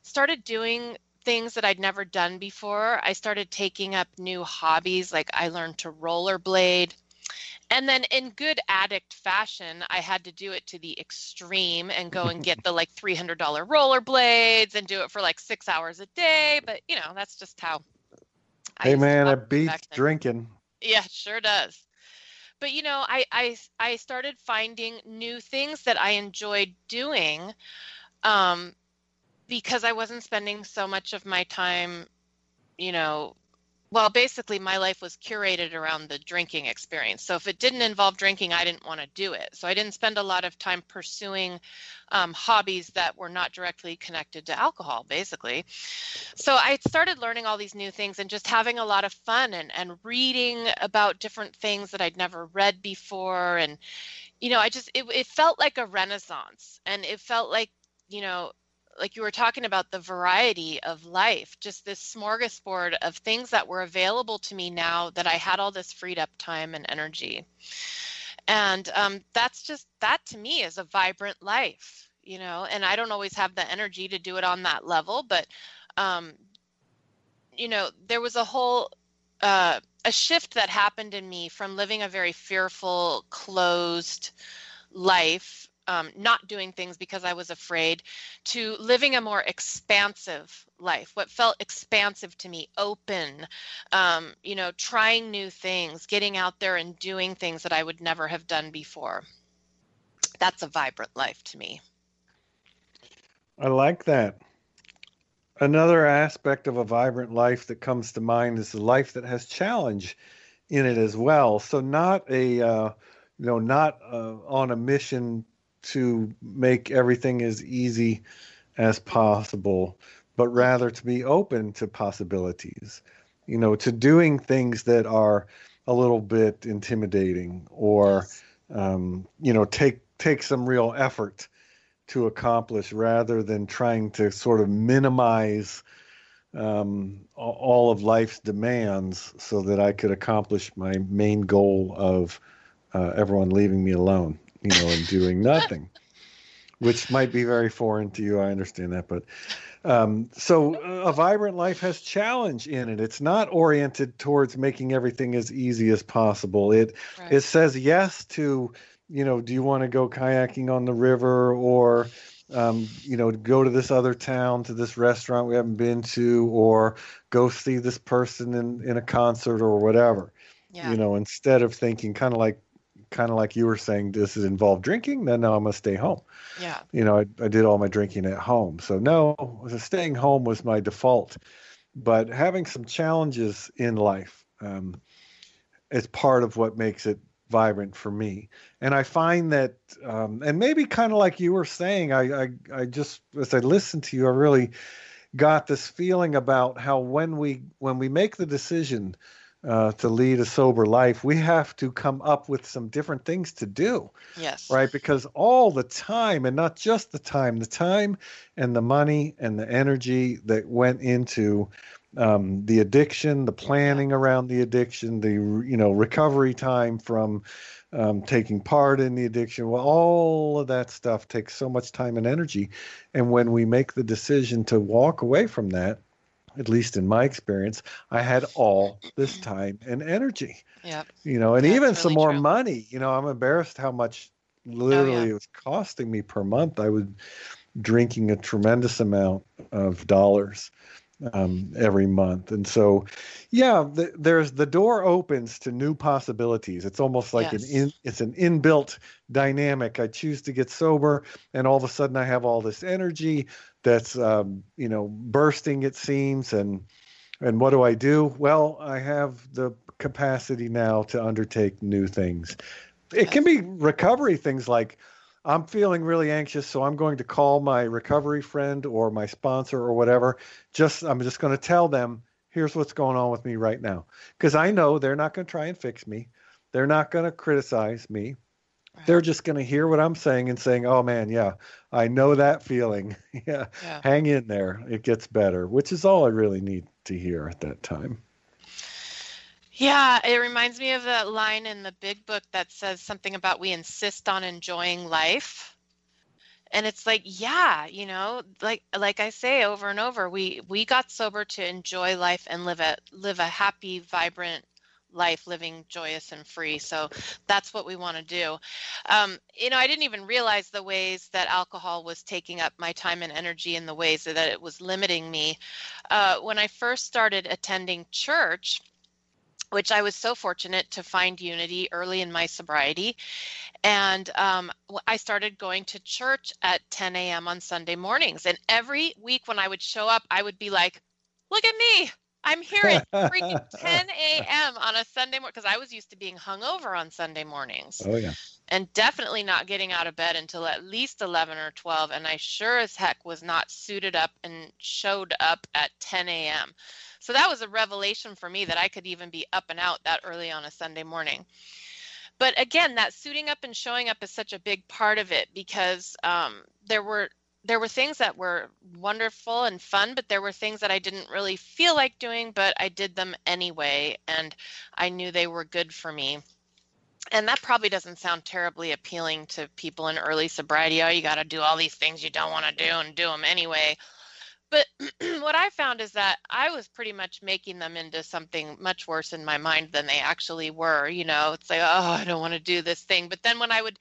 started 0.02 0.44
doing 0.44 0.96
things 1.24 1.54
that 1.54 1.64
I'd 1.64 1.80
never 1.80 2.04
done 2.04 2.38
before. 2.38 3.00
I 3.02 3.12
started 3.12 3.50
taking 3.50 3.96
up 3.96 4.06
new 4.16 4.44
hobbies 4.44 5.12
like 5.12 5.28
I 5.34 5.48
learned 5.48 5.78
to 5.78 5.90
rollerblade 5.90 6.92
and 7.70 7.88
then 7.88 8.04
in 8.10 8.30
good 8.30 8.60
addict 8.68 9.14
fashion 9.14 9.84
i 9.90 9.98
had 9.98 10.24
to 10.24 10.32
do 10.32 10.52
it 10.52 10.66
to 10.66 10.78
the 10.78 10.98
extreme 11.00 11.90
and 11.90 12.12
go 12.12 12.28
and 12.28 12.42
get 12.42 12.62
the 12.62 12.72
like 12.72 12.90
$300 12.96 13.66
rollerblades 13.66 14.74
and 14.74 14.86
do 14.86 15.02
it 15.02 15.10
for 15.10 15.20
like 15.20 15.40
six 15.40 15.68
hours 15.68 16.00
a 16.00 16.06
day. 16.14 16.60
But 16.64 16.80
you 16.88 16.96
know 16.96 17.12
that's 17.14 17.36
just 17.36 17.60
how 17.60 17.80
I 18.78 18.88
hey 18.88 18.96
man 18.96 19.28
it 19.28 19.48
beats 19.48 19.86
drinking. 19.92 20.48
Yeah 20.80 21.02
sure 21.08 21.40
does. 21.40 21.86
But 22.60 22.72
you 22.72 22.82
know 22.82 23.04
I, 23.06 23.24
I 23.32 23.56
i 23.78 23.96
started 23.96 24.36
finding 24.38 25.00
new 25.04 25.40
things 25.40 25.82
that 25.84 26.00
i 26.00 26.10
enjoyed 26.10 26.74
doing 26.88 27.52
um 28.22 28.74
because 29.48 29.84
i 29.84 29.92
wasn't 29.92 30.22
spending 30.22 30.64
so 30.64 30.86
much 30.86 31.12
of 31.12 31.24
my 31.26 31.44
time 31.44 32.06
you 32.78 32.92
know 32.92 33.36
well, 33.90 34.10
basically, 34.10 34.58
my 34.58 34.78
life 34.78 35.00
was 35.00 35.16
curated 35.16 35.72
around 35.72 36.08
the 36.08 36.18
drinking 36.18 36.66
experience. 36.66 37.22
So 37.22 37.36
if 37.36 37.46
it 37.46 37.58
didn't 37.58 37.82
involve 37.82 38.16
drinking, 38.16 38.52
I 38.52 38.64
didn't 38.64 38.86
want 38.86 39.00
to 39.00 39.06
do 39.14 39.32
it. 39.34 39.50
So 39.54 39.68
I 39.68 39.74
didn't 39.74 39.92
spend 39.92 40.18
a 40.18 40.22
lot 40.22 40.44
of 40.44 40.58
time 40.58 40.82
pursuing 40.88 41.60
um, 42.10 42.32
hobbies 42.32 42.88
that 42.94 43.16
were 43.16 43.28
not 43.28 43.52
directly 43.52 43.96
connected 43.96 44.46
to 44.46 44.58
alcohol, 44.58 45.06
basically. 45.08 45.64
So 45.68 46.54
I 46.54 46.78
started 46.86 47.18
learning 47.18 47.46
all 47.46 47.58
these 47.58 47.74
new 47.74 47.90
things 47.92 48.18
and 48.18 48.28
just 48.28 48.46
having 48.48 48.78
a 48.78 48.84
lot 48.84 49.04
of 49.04 49.12
fun 49.12 49.54
and, 49.54 49.70
and 49.76 49.98
reading 50.02 50.66
about 50.80 51.20
different 51.20 51.54
things 51.54 51.92
that 51.92 52.00
I'd 52.00 52.16
never 52.16 52.46
read 52.46 52.82
before. 52.82 53.58
And, 53.58 53.78
you 54.40 54.50
know, 54.50 54.58
I 54.58 54.68
just, 54.68 54.90
it, 54.94 55.04
it 55.14 55.26
felt 55.26 55.60
like 55.60 55.78
a 55.78 55.86
renaissance. 55.86 56.80
And 56.86 57.04
it 57.04 57.20
felt 57.20 57.50
like, 57.50 57.70
you 58.08 58.20
know, 58.20 58.50
like 58.98 59.16
you 59.16 59.22
were 59.22 59.30
talking 59.30 59.64
about 59.64 59.90
the 59.90 60.00
variety 60.00 60.82
of 60.82 61.04
life, 61.04 61.56
just 61.60 61.84
this 61.84 62.14
smorgasbord 62.14 62.94
of 63.02 63.16
things 63.16 63.50
that 63.50 63.68
were 63.68 63.82
available 63.82 64.38
to 64.38 64.54
me 64.54 64.70
now 64.70 65.10
that 65.10 65.26
I 65.26 65.34
had 65.34 65.60
all 65.60 65.70
this 65.70 65.92
freed 65.92 66.18
up 66.18 66.30
time 66.38 66.74
and 66.74 66.86
energy. 66.88 67.44
And 68.48 68.88
um, 68.94 69.20
that's 69.32 69.62
just, 69.62 69.86
that 70.00 70.18
to 70.26 70.38
me 70.38 70.62
is 70.62 70.78
a 70.78 70.84
vibrant 70.84 71.42
life, 71.42 72.08
you 72.22 72.38
know, 72.38 72.66
and 72.70 72.84
I 72.84 72.96
don't 72.96 73.12
always 73.12 73.34
have 73.34 73.54
the 73.54 73.70
energy 73.70 74.08
to 74.08 74.18
do 74.18 74.36
it 74.36 74.44
on 74.44 74.62
that 74.62 74.86
level, 74.86 75.24
but, 75.28 75.46
um, 75.96 76.32
you 77.56 77.68
know, 77.68 77.90
there 78.06 78.20
was 78.20 78.36
a 78.36 78.44
whole, 78.44 78.90
uh, 79.40 79.80
a 80.04 80.12
shift 80.12 80.54
that 80.54 80.68
happened 80.70 81.14
in 81.14 81.28
me 81.28 81.48
from 81.48 81.76
living 81.76 82.02
a 82.02 82.08
very 82.08 82.32
fearful, 82.32 83.24
closed 83.30 84.30
life 84.92 85.68
um, 85.88 86.10
not 86.16 86.46
doing 86.46 86.72
things 86.72 86.96
because 86.96 87.24
I 87.24 87.34
was 87.34 87.50
afraid, 87.50 88.02
to 88.46 88.76
living 88.78 89.14
a 89.16 89.20
more 89.20 89.40
expansive 89.40 90.66
life, 90.78 91.10
what 91.14 91.30
felt 91.30 91.56
expansive 91.60 92.36
to 92.38 92.48
me, 92.48 92.68
open, 92.76 93.46
um, 93.92 94.34
you 94.42 94.54
know, 94.54 94.72
trying 94.76 95.30
new 95.30 95.50
things, 95.50 96.06
getting 96.06 96.36
out 96.36 96.58
there 96.60 96.76
and 96.76 96.98
doing 96.98 97.34
things 97.34 97.62
that 97.62 97.72
I 97.72 97.82
would 97.82 98.00
never 98.00 98.28
have 98.28 98.46
done 98.46 98.70
before. 98.70 99.24
That's 100.38 100.62
a 100.62 100.68
vibrant 100.68 101.16
life 101.16 101.42
to 101.44 101.58
me. 101.58 101.80
I 103.58 103.68
like 103.68 104.04
that. 104.04 104.38
Another 105.58 106.04
aspect 106.04 106.66
of 106.66 106.76
a 106.76 106.84
vibrant 106.84 107.32
life 107.32 107.66
that 107.68 107.80
comes 107.80 108.12
to 108.12 108.20
mind 108.20 108.58
is 108.58 108.74
a 108.74 108.82
life 108.82 109.14
that 109.14 109.24
has 109.24 109.46
challenge 109.46 110.18
in 110.68 110.84
it 110.84 110.98
as 110.98 111.16
well. 111.16 111.58
So 111.58 111.80
not 111.80 112.30
a 112.30 112.60
uh, 112.60 112.90
you 113.38 113.46
know 113.46 113.58
not 113.58 113.98
uh, 114.02 114.36
on 114.46 114.70
a 114.70 114.76
mission 114.76 115.46
to 115.86 116.32
make 116.42 116.90
everything 116.90 117.42
as 117.42 117.64
easy 117.64 118.22
as 118.76 118.98
possible, 118.98 119.98
but 120.36 120.48
rather 120.48 120.90
to 120.90 121.04
be 121.04 121.24
open 121.24 121.72
to 121.74 121.86
possibilities, 121.86 123.02
you 123.46 123.58
know, 123.58 123.76
to 123.76 123.92
doing 123.92 124.38
things 124.38 124.82
that 124.84 125.06
are 125.06 125.46
a 125.86 125.94
little 125.94 126.20
bit 126.20 126.66
intimidating 126.66 127.66
or, 127.70 128.26
um, 128.74 129.26
you 129.40 129.52
know, 129.52 129.64
take 129.64 130.00
take 130.18 130.42
some 130.42 130.68
real 130.68 130.94
effort 130.96 131.48
to 132.08 132.26
accomplish 132.26 132.92
rather 132.92 133.42
than 133.42 133.66
trying 133.66 134.10
to 134.10 134.30
sort 134.30 134.60
of 134.60 134.68
minimize 134.68 135.82
um, 136.56 137.20
all 137.34 137.90
of 137.90 138.02
life's 138.02 138.38
demands 138.40 139.34
so 139.36 139.62
that 139.62 139.78
I 139.78 139.92
could 139.92 140.10
accomplish 140.10 140.70
my 140.76 140.94
main 141.08 141.42
goal 141.42 141.94
of 141.96 142.40
uh, 142.94 143.12
everyone 143.16 143.50
leaving 143.50 143.84
me 143.84 143.92
alone, 143.92 144.38
you 144.70 144.82
know, 144.82 144.88
and 144.88 145.06
doing 145.08 145.40
nothing, 145.40 145.88
which 146.78 147.10
might 147.10 147.32
be 147.32 147.44
very 147.44 147.70
foreign 147.70 148.10
to 148.12 148.22
you. 148.22 148.40
I 148.40 148.50
understand 148.50 148.92
that, 148.92 149.08
but 149.08 149.24
um, 149.84 150.30
so 150.32 150.74
a 150.74 151.12
vibrant 151.12 151.56
life 151.56 151.80
has 151.80 152.00
challenge 152.00 152.66
in 152.66 152.88
it. 152.88 153.00
It's 153.00 153.20
not 153.20 153.48
oriented 153.52 154.18
towards 154.18 154.56
making 154.56 154.92
everything 154.92 155.34
as 155.34 155.52
easy 155.52 155.90
as 155.90 156.02
possible. 156.02 156.72
It 156.72 156.94
right. 157.18 157.32
it 157.32 157.40
says 157.42 157.78
yes 157.78 158.24
to, 158.26 158.72
you 159.08 159.24
know, 159.24 159.40
do 159.40 159.52
you 159.52 159.62
want 159.62 159.82
to 159.82 159.88
go 159.88 160.08
kayaking 160.08 160.74
on 160.74 160.84
the 160.84 160.94
river 160.94 161.54
or 161.54 162.08
um, 162.52 162.88
you 163.02 163.16
know, 163.16 163.30
go 163.32 163.64
to 163.64 163.70
this 163.70 163.90
other 163.90 164.14
town, 164.14 164.64
to 164.64 164.74
this 164.74 164.96
restaurant 164.96 165.48
we 165.48 165.56
haven't 165.56 165.76
been 165.76 166.02
to, 166.02 166.46
or 166.46 166.96
go 167.30 167.48
see 167.48 167.78
this 167.78 167.98
person 167.98 168.54
in, 168.54 168.88
in 168.88 168.96
a 168.96 169.02
concert 169.02 169.60
or 169.60 169.78
whatever. 169.78 170.32
Yeah. 170.70 170.90
You 170.90 170.96
know, 170.96 171.16
instead 171.16 171.62
of 171.62 171.74
thinking 171.74 172.14
kind 172.14 172.32
of 172.32 172.38
like, 172.38 172.60
kind 173.10 173.30
of 173.30 173.36
like 173.36 173.56
you 173.56 173.66
were 173.66 173.76
saying, 173.76 174.12
this 174.12 174.36
is 174.36 174.44
involved 174.44 174.82
drinking? 174.82 175.24
Then 175.24 175.40
no, 175.42 175.54
I'm 175.54 175.64
gonna 175.64 175.72
stay 175.72 175.94
home. 175.94 176.20
Yeah. 176.60 176.80
You 176.92 177.04
know, 177.04 177.18
I, 177.18 177.26
I 177.42 177.48
did 177.48 177.64
all 177.64 177.78
my 177.78 177.88
drinking 177.88 178.26
at 178.26 178.38
home, 178.38 178.78
so 178.78 178.98
no, 178.98 179.66
staying 179.78 180.14
home 180.14 180.44
was 180.44 180.64
my 180.64 180.80
default. 180.80 181.36
But 181.94 182.28
having 182.28 182.66
some 182.66 182.84
challenges 182.84 183.70
in 183.76 183.96
life 183.96 184.44
um, 184.60 185.00
is 185.90 186.06
part 186.06 186.42
of 186.42 186.56
what 186.56 186.76
makes 186.76 187.06
it 187.06 187.18
vibrant 187.48 187.94
for 187.94 188.10
me. 188.10 188.48
And 188.80 188.94
I 188.94 189.02
find 189.02 189.52
that, 189.52 189.76
um, 190.04 190.42
and 190.44 190.58
maybe 190.58 190.84
kind 190.84 191.12
of 191.12 191.18
like 191.18 191.40
you 191.40 191.52
were 191.52 191.64
saying, 191.64 192.12
I, 192.12 192.42
I, 192.42 192.48
I 192.72 192.84
just 192.86 193.22
as 193.38 193.54
I 193.54 193.58
listened 193.58 194.04
to 194.04 194.16
you, 194.16 194.26
I 194.26 194.30
really 194.30 194.70
got 195.34 195.66
this 195.66 195.86
feeling 195.86 196.34
about 196.34 196.78
how 196.78 196.98
when 196.98 197.36
we 197.36 197.62
when 197.78 197.98
we 197.98 198.08
make 198.08 198.36
the 198.36 198.46
decision 198.46 199.14
uh, 199.66 199.92
to 199.92 200.08
lead 200.08 200.40
a 200.40 200.44
sober 200.44 200.86
life, 200.86 201.24
we 201.24 201.36
have 201.36 201.74
to 201.76 201.90
come 201.90 202.22
up 202.22 202.48
with 202.48 202.66
some 202.66 202.88
different 202.88 203.24
things 203.24 203.52
to 203.54 203.66
do. 203.66 204.10
Yes. 204.36 204.70
Right? 204.70 204.90
Because 204.90 205.26
all 205.34 205.70
the 205.70 205.82
time, 205.82 206.46
and 206.46 206.54
not 206.54 206.76
just 206.76 207.12
the 207.12 207.18
time, 207.18 207.58
the 207.58 207.66
time 207.66 208.18
and 208.56 208.76
the 208.76 208.82
money 208.82 209.34
and 209.38 209.58
the 209.58 209.68
energy 209.68 210.36
that 210.44 210.66
went 210.66 211.00
into 211.00 211.68
um, 212.16 212.64
the 212.64 212.78
addiction, 212.78 213.44
the 213.44 213.52
planning 213.52 214.12
around 214.12 214.48
the 214.48 214.62
addiction, 214.62 215.20
the 215.20 215.30
you 215.30 215.76
know 215.76 215.92
recovery 215.92 216.54
time 216.54 216.98
from 216.98 217.42
um, 217.92 218.22
taking 218.22 218.60
part 218.60 219.00
in 219.00 219.14
the 219.14 219.26
addiction. 219.26 219.68
Well, 219.68 219.82
all 219.82 220.60
of 220.60 220.68
that 220.68 220.90
stuff 220.90 221.28
takes 221.28 221.54
so 221.54 221.68
much 221.68 221.92
time 221.92 222.16
and 222.16 222.26
energy, 222.26 222.70
and 223.12 223.30
when 223.30 223.52
we 223.52 223.64
make 223.64 223.92
the 223.92 224.04
decision 224.04 224.64
to 224.66 224.80
walk 224.80 225.22
away 225.22 225.46
from 225.46 225.70
that, 225.70 226.00
at 226.58 226.68
least 226.68 226.96
in 226.96 227.06
my 227.06 227.24
experience, 227.24 227.82
I 228.10 228.22
had 228.22 228.44
all 228.54 229.00
this 229.16 229.38
time 229.40 229.78
and 229.86 230.02
energy. 230.02 230.56
Yeah. 230.84 231.04
You 231.24 231.38
know, 231.38 231.54
and 231.54 231.64
That's 231.64 231.74
even 231.74 231.94
some 231.94 232.14
more 232.14 232.32
true. 232.32 232.40
money. 232.40 232.86
You 232.90 232.98
know, 232.98 233.10
I'm 233.10 233.26
embarrassed 233.26 233.76
how 233.78 233.92
much 233.92 234.30
literally 234.64 235.16
oh, 235.16 235.24
yeah. 235.24 235.30
it 235.30 235.34
was 235.34 235.48
costing 235.52 236.10
me 236.10 236.22
per 236.22 236.44
month. 236.44 236.80
I 236.80 236.90
was 236.90 237.04
drinking 237.80 238.30
a 238.30 238.36
tremendous 238.36 239.00
amount 239.00 239.44
of 239.72 240.06
dollars 240.06 240.70
um, 241.32 241.72
every 241.76 242.06
month. 242.06 242.52
And 242.52 242.66
so, 242.66 243.06
yeah, 243.50 243.86
the, 243.90 244.12
there's 244.18 244.52
the 244.52 244.66
door 244.66 245.04
opens 245.04 245.58
to 245.60 245.72
new 245.72 245.94
possibilities. 245.94 246.84
It's 246.84 247.00
almost 247.00 247.32
like 247.32 247.52
yes. 247.52 247.70
an 247.70 247.76
in, 247.76 247.92
it's 248.04 248.20
an 248.20 248.34
inbuilt 248.34 248.98
dynamic. 249.30 249.98
I 249.98 250.08
choose 250.08 250.42
to 250.42 250.52
get 250.52 250.70
sober, 250.70 251.24
and 251.54 251.66
all 251.66 251.76
of 251.76 251.84
a 251.84 251.88
sudden 251.88 252.16
I 252.16 252.24
have 252.24 252.44
all 252.44 252.60
this 252.60 252.82
energy 252.82 253.46
that's 253.86 254.18
um, 254.18 254.64
you 254.76 254.88
know 254.88 255.06
bursting. 255.08 255.84
It 255.84 255.94
seems, 255.94 256.52
and 256.52 256.84
and 257.40 257.60
what 257.60 257.70
do 257.70 257.82
I 257.82 257.94
do? 257.94 258.34
Well, 258.36 258.76
I 258.80 258.98
have 258.98 259.54
the 259.54 259.74
capacity 259.98 260.68
now 260.68 261.04
to 261.04 261.24
undertake 261.24 261.82
new 261.82 262.08
things. 262.08 262.56
It 263.14 263.30
can 263.30 263.44
be 263.44 263.60
recovery 263.60 264.36
things 264.36 264.66
like 264.68 264.98
I'm 265.44 265.66
feeling 265.66 266.02
really 266.02 266.32
anxious, 266.32 266.66
so 266.66 266.82
I'm 266.82 266.96
going 266.96 267.18
to 267.18 267.24
call 267.24 267.60
my 267.60 267.82
recovery 267.82 268.42
friend 268.42 268.84
or 268.84 269.12
my 269.12 269.26
sponsor 269.26 269.78
or 269.78 269.94
whatever. 269.94 270.38
Just 270.74 271.04
I'm 271.04 271.20
just 271.20 271.38
going 271.38 271.56
to 271.56 271.62
tell 271.62 271.86
them, 271.86 272.24
here's 272.50 272.74
what's 272.74 272.92
going 272.92 273.16
on 273.16 273.30
with 273.30 273.44
me 273.44 273.54
right 273.54 273.80
now, 273.80 274.06
because 274.36 274.56
I 274.56 274.72
know 274.72 274.98
they're 274.98 275.14
not 275.14 275.32
going 275.32 275.46
to 275.46 275.50
try 275.50 275.66
and 275.66 275.78
fix 275.78 276.08
me. 276.08 276.28
They're 276.72 276.88
not 276.88 277.12
going 277.12 277.24
to 277.24 277.30
criticize 277.30 278.10
me. 278.10 278.34
They're 279.04 279.20
just 279.20 279.44
going 279.44 279.56
to 279.56 279.64
hear 279.64 279.86
what 279.86 280.00
I'm 280.00 280.14
saying 280.14 280.48
and 280.48 280.58
saying, 280.58 280.86
"Oh 280.86 281.02
man, 281.02 281.28
yeah, 281.28 281.54
I 281.92 282.08
know 282.08 282.34
that 282.34 282.62
feeling. 282.62 283.16
yeah, 283.32 283.66
yeah, 283.82 284.00
hang 284.02 284.26
in 284.26 284.46
there. 284.46 284.82
It 284.88 285.02
gets 285.02 285.26
better," 285.26 285.66
which 285.66 285.92
is 285.92 286.04
all 286.04 286.24
I 286.24 286.28
really 286.28 286.60
need 286.60 286.86
to 287.04 287.18
hear 287.18 287.48
at 287.48 287.60
that 287.60 287.82
time. 287.82 288.22
Yeah, 289.72 290.20
it 290.26 290.38
reminds 290.38 290.78
me 290.78 290.92
of 290.92 291.04
that 291.04 291.28
line 291.28 291.66
in 291.66 291.82
the 291.82 291.92
big 292.00 292.24
book 292.24 292.42
that 292.52 292.72
says 292.72 293.02
something 293.02 293.34
about 293.34 293.60
we 293.60 293.72
insist 293.72 294.28
on 294.28 294.42
enjoying 294.42 295.06
life. 295.06 295.76
And 296.72 296.86
it's 296.86 297.06
like, 297.06 297.22
yeah, 297.24 297.86
you 297.86 298.06
know, 298.06 298.42
like 298.62 298.82
like 298.96 299.20
I 299.20 299.30
say 299.30 299.64
over 299.64 299.88
and 299.88 300.00
over, 300.00 300.28
we 300.28 300.62
we 300.66 300.84
got 300.84 301.10
sober 301.10 301.44
to 301.44 301.68
enjoy 301.68 302.16
life 302.16 302.46
and 302.50 302.64
live 302.64 302.80
a 302.80 302.96
live 303.12 303.38
a 303.38 303.44
happy, 303.44 303.98
vibrant 304.00 304.64
life, 305.16 305.46
living 305.46 305.84
joyous 305.88 306.32
and 306.32 306.46
free. 306.46 306.78
So 306.78 307.08
that's 307.46 307.74
what 307.74 307.86
we 307.86 307.96
want 307.96 308.16
to 308.16 308.22
do. 308.22 308.56
Um, 309.08 309.38
you 309.54 309.70
know, 309.70 309.78
I 309.78 309.86
didn't 309.86 310.04
even 310.04 310.26
realize 310.26 310.70
the 310.70 310.82
ways 310.82 311.28
that 311.32 311.48
alcohol 311.48 312.04
was 312.04 312.22
taking 312.22 312.60
up 312.60 312.72
my 312.78 312.92
time 312.92 313.22
and 313.22 313.32
energy 313.32 313.76
in 313.76 313.86
the 313.86 313.94
ways 313.94 314.24
that 314.24 314.36
it 314.36 314.60
was 314.60 314.80
limiting 314.80 315.30
me. 315.30 315.58
Uh, 316.10 316.36
when 316.38 316.58
I 316.58 316.66
first 316.66 317.06
started 317.06 317.46
attending 317.50 318.06
church, 318.10 318.80
which 319.70 319.90
I 319.90 320.02
was 320.02 320.14
so 320.14 320.34
fortunate 320.34 320.90
to 320.92 321.02
find 321.02 321.40
unity 321.40 321.88
early 321.92 322.20
in 322.20 322.30
my 322.30 322.46
sobriety. 322.46 323.16
And 323.82 324.30
um, 324.36 324.70
I 325.06 325.16
started 325.16 325.58
going 325.58 325.84
to 325.86 326.00
church 326.00 326.52
at 326.62 326.88
10 326.90 327.16
a.m. 327.16 327.48
on 327.48 327.60
Sunday 327.60 327.96
mornings. 327.96 328.46
And 328.46 328.58
every 328.68 329.14
week 329.20 329.42
when 329.46 329.58
I 329.58 329.68
would 329.68 329.82
show 329.82 330.08
up, 330.08 330.22
I 330.30 330.42
would 330.42 330.58
be 330.58 330.70
like, 330.70 331.00
look 331.50 331.64
at 331.64 331.74
me. 331.76 332.10
I'm 332.46 332.62
here 332.62 332.86
at 332.86 333.04
freaking 333.12 333.60
10 333.80 334.06
a.m. 334.08 334.76
on 334.78 334.94
a 334.94 335.04
Sunday 335.04 335.40
morning 335.40 335.52
because 335.52 335.70
I 335.70 335.78
was 335.78 335.92
used 335.92 336.10
to 336.10 336.16
being 336.16 336.36
hungover 336.36 336.96
on 336.96 337.10
Sunday 337.10 337.42
mornings. 337.42 338.02
Oh, 338.06 338.16
yeah. 338.16 338.32
And 338.68 338.92
definitely 338.92 339.42
not 339.42 339.66
getting 339.66 339.92
out 339.92 340.06
of 340.06 340.14
bed 340.16 340.36
until 340.36 340.64
at 340.64 340.84
least 340.84 341.22
11 341.22 341.58
or 341.58 341.72
12. 341.72 342.12
And 342.12 342.26
I 342.26 342.36
sure 342.36 342.78
as 342.78 342.94
heck 342.94 343.24
was 343.24 343.42
not 343.42 343.70
suited 343.70 344.14
up 344.14 344.30
and 344.44 344.72
showed 344.78 345.34
up 345.40 345.66
at 345.74 345.90
10 346.00 346.28
a.m. 346.28 346.72
So 347.18 347.32
that 347.32 347.48
was 347.48 347.62
a 347.62 347.68
revelation 347.68 348.36
for 348.36 348.48
me 348.48 348.64
that 348.64 348.78
I 348.78 348.88
could 348.88 349.06
even 349.06 349.30
be 349.30 349.46
up 349.52 349.64
and 349.68 349.80
out 349.80 349.98
that 350.04 350.20
early 350.24 350.52
on 350.52 350.64
a 350.64 350.70
Sunday 350.70 351.02
morning. 351.02 351.44
But 352.38 352.60
again, 352.60 352.96
that 352.96 353.14
suiting 353.14 353.48
up 353.48 353.58
and 353.62 353.74
showing 353.74 354.08
up 354.08 354.18
is 354.22 354.30
such 354.30 354.52
a 354.52 354.60
big 354.60 354.86
part 354.88 355.18
of 355.18 355.32
it 355.32 355.48
because 355.54 356.16
um, 356.22 356.62
there 356.86 357.02
were 357.02 357.28
there 357.66 357.80
were 357.80 357.88
things 357.88 358.18
that 358.18 358.36
were 358.36 358.70
wonderful 358.98 359.64
and 359.64 359.80
fun, 359.82 360.14
but 360.14 360.28
there 360.28 360.42
were 360.42 360.52
things 360.52 360.80
that 360.80 360.90
I 360.90 360.98
didn't 360.98 361.30
really 361.30 361.56
feel 361.56 361.94
like 361.94 362.18
doing, 362.18 362.52
but 362.52 362.74
I 362.78 362.88
did 362.88 363.16
them 363.16 363.34
anyway, 363.46 364.16
and 364.28 364.54
I 364.94 365.08
knew 365.08 365.30
they 365.30 365.46
were 365.46 365.64
good 365.64 365.92
for 365.92 366.12
me. 366.12 366.38
And 367.32 367.48
that 367.48 367.62
probably 367.62 367.88
doesn't 367.88 368.20
sound 368.20 368.44
terribly 368.44 368.92
appealing 368.92 369.46
to 369.46 369.68
people 369.74 370.08
in 370.08 370.18
early 370.18 370.46
sobriety. 370.46 371.02
Oh, 371.02 371.08
you 371.08 371.22
got 371.22 371.36
to 371.36 371.44
do 371.44 371.60
all 371.60 371.76
these 371.76 371.94
things 371.94 372.22
you 372.22 372.30
don't 372.30 372.52
want 372.52 372.66
to 372.66 372.84
do 372.84 372.90
and 372.90 373.16
do 373.16 373.26
them 373.26 373.42
anyway. 373.44 373.96
But 374.70 374.86
what 375.40 375.56
I 375.56 375.70
found 375.70 376.00
is 376.00 376.12
that 376.12 376.38
I 376.48 376.70
was 376.70 376.86
pretty 376.86 377.12
much 377.12 377.42
making 377.42 377.80
them 377.80 377.96
into 377.96 378.22
something 378.22 378.76
much 378.80 379.08
worse 379.08 379.32
in 379.32 379.44
my 379.44 379.58
mind 379.58 379.90
than 379.90 380.06
they 380.06 380.18
actually 380.18 380.70
were. 380.70 381.08
You 381.08 381.24
know, 381.24 381.52
it's 381.52 381.68
like, 381.68 381.80
oh, 381.82 382.10
I 382.12 382.24
don't 382.24 382.40
want 382.40 382.54
to 382.54 382.60
do 382.60 382.82
this 382.82 383.02
thing. 383.02 383.28
But 383.28 383.42
then 383.42 383.58
when 383.58 383.72
I 383.72 383.82
would, 383.82 383.98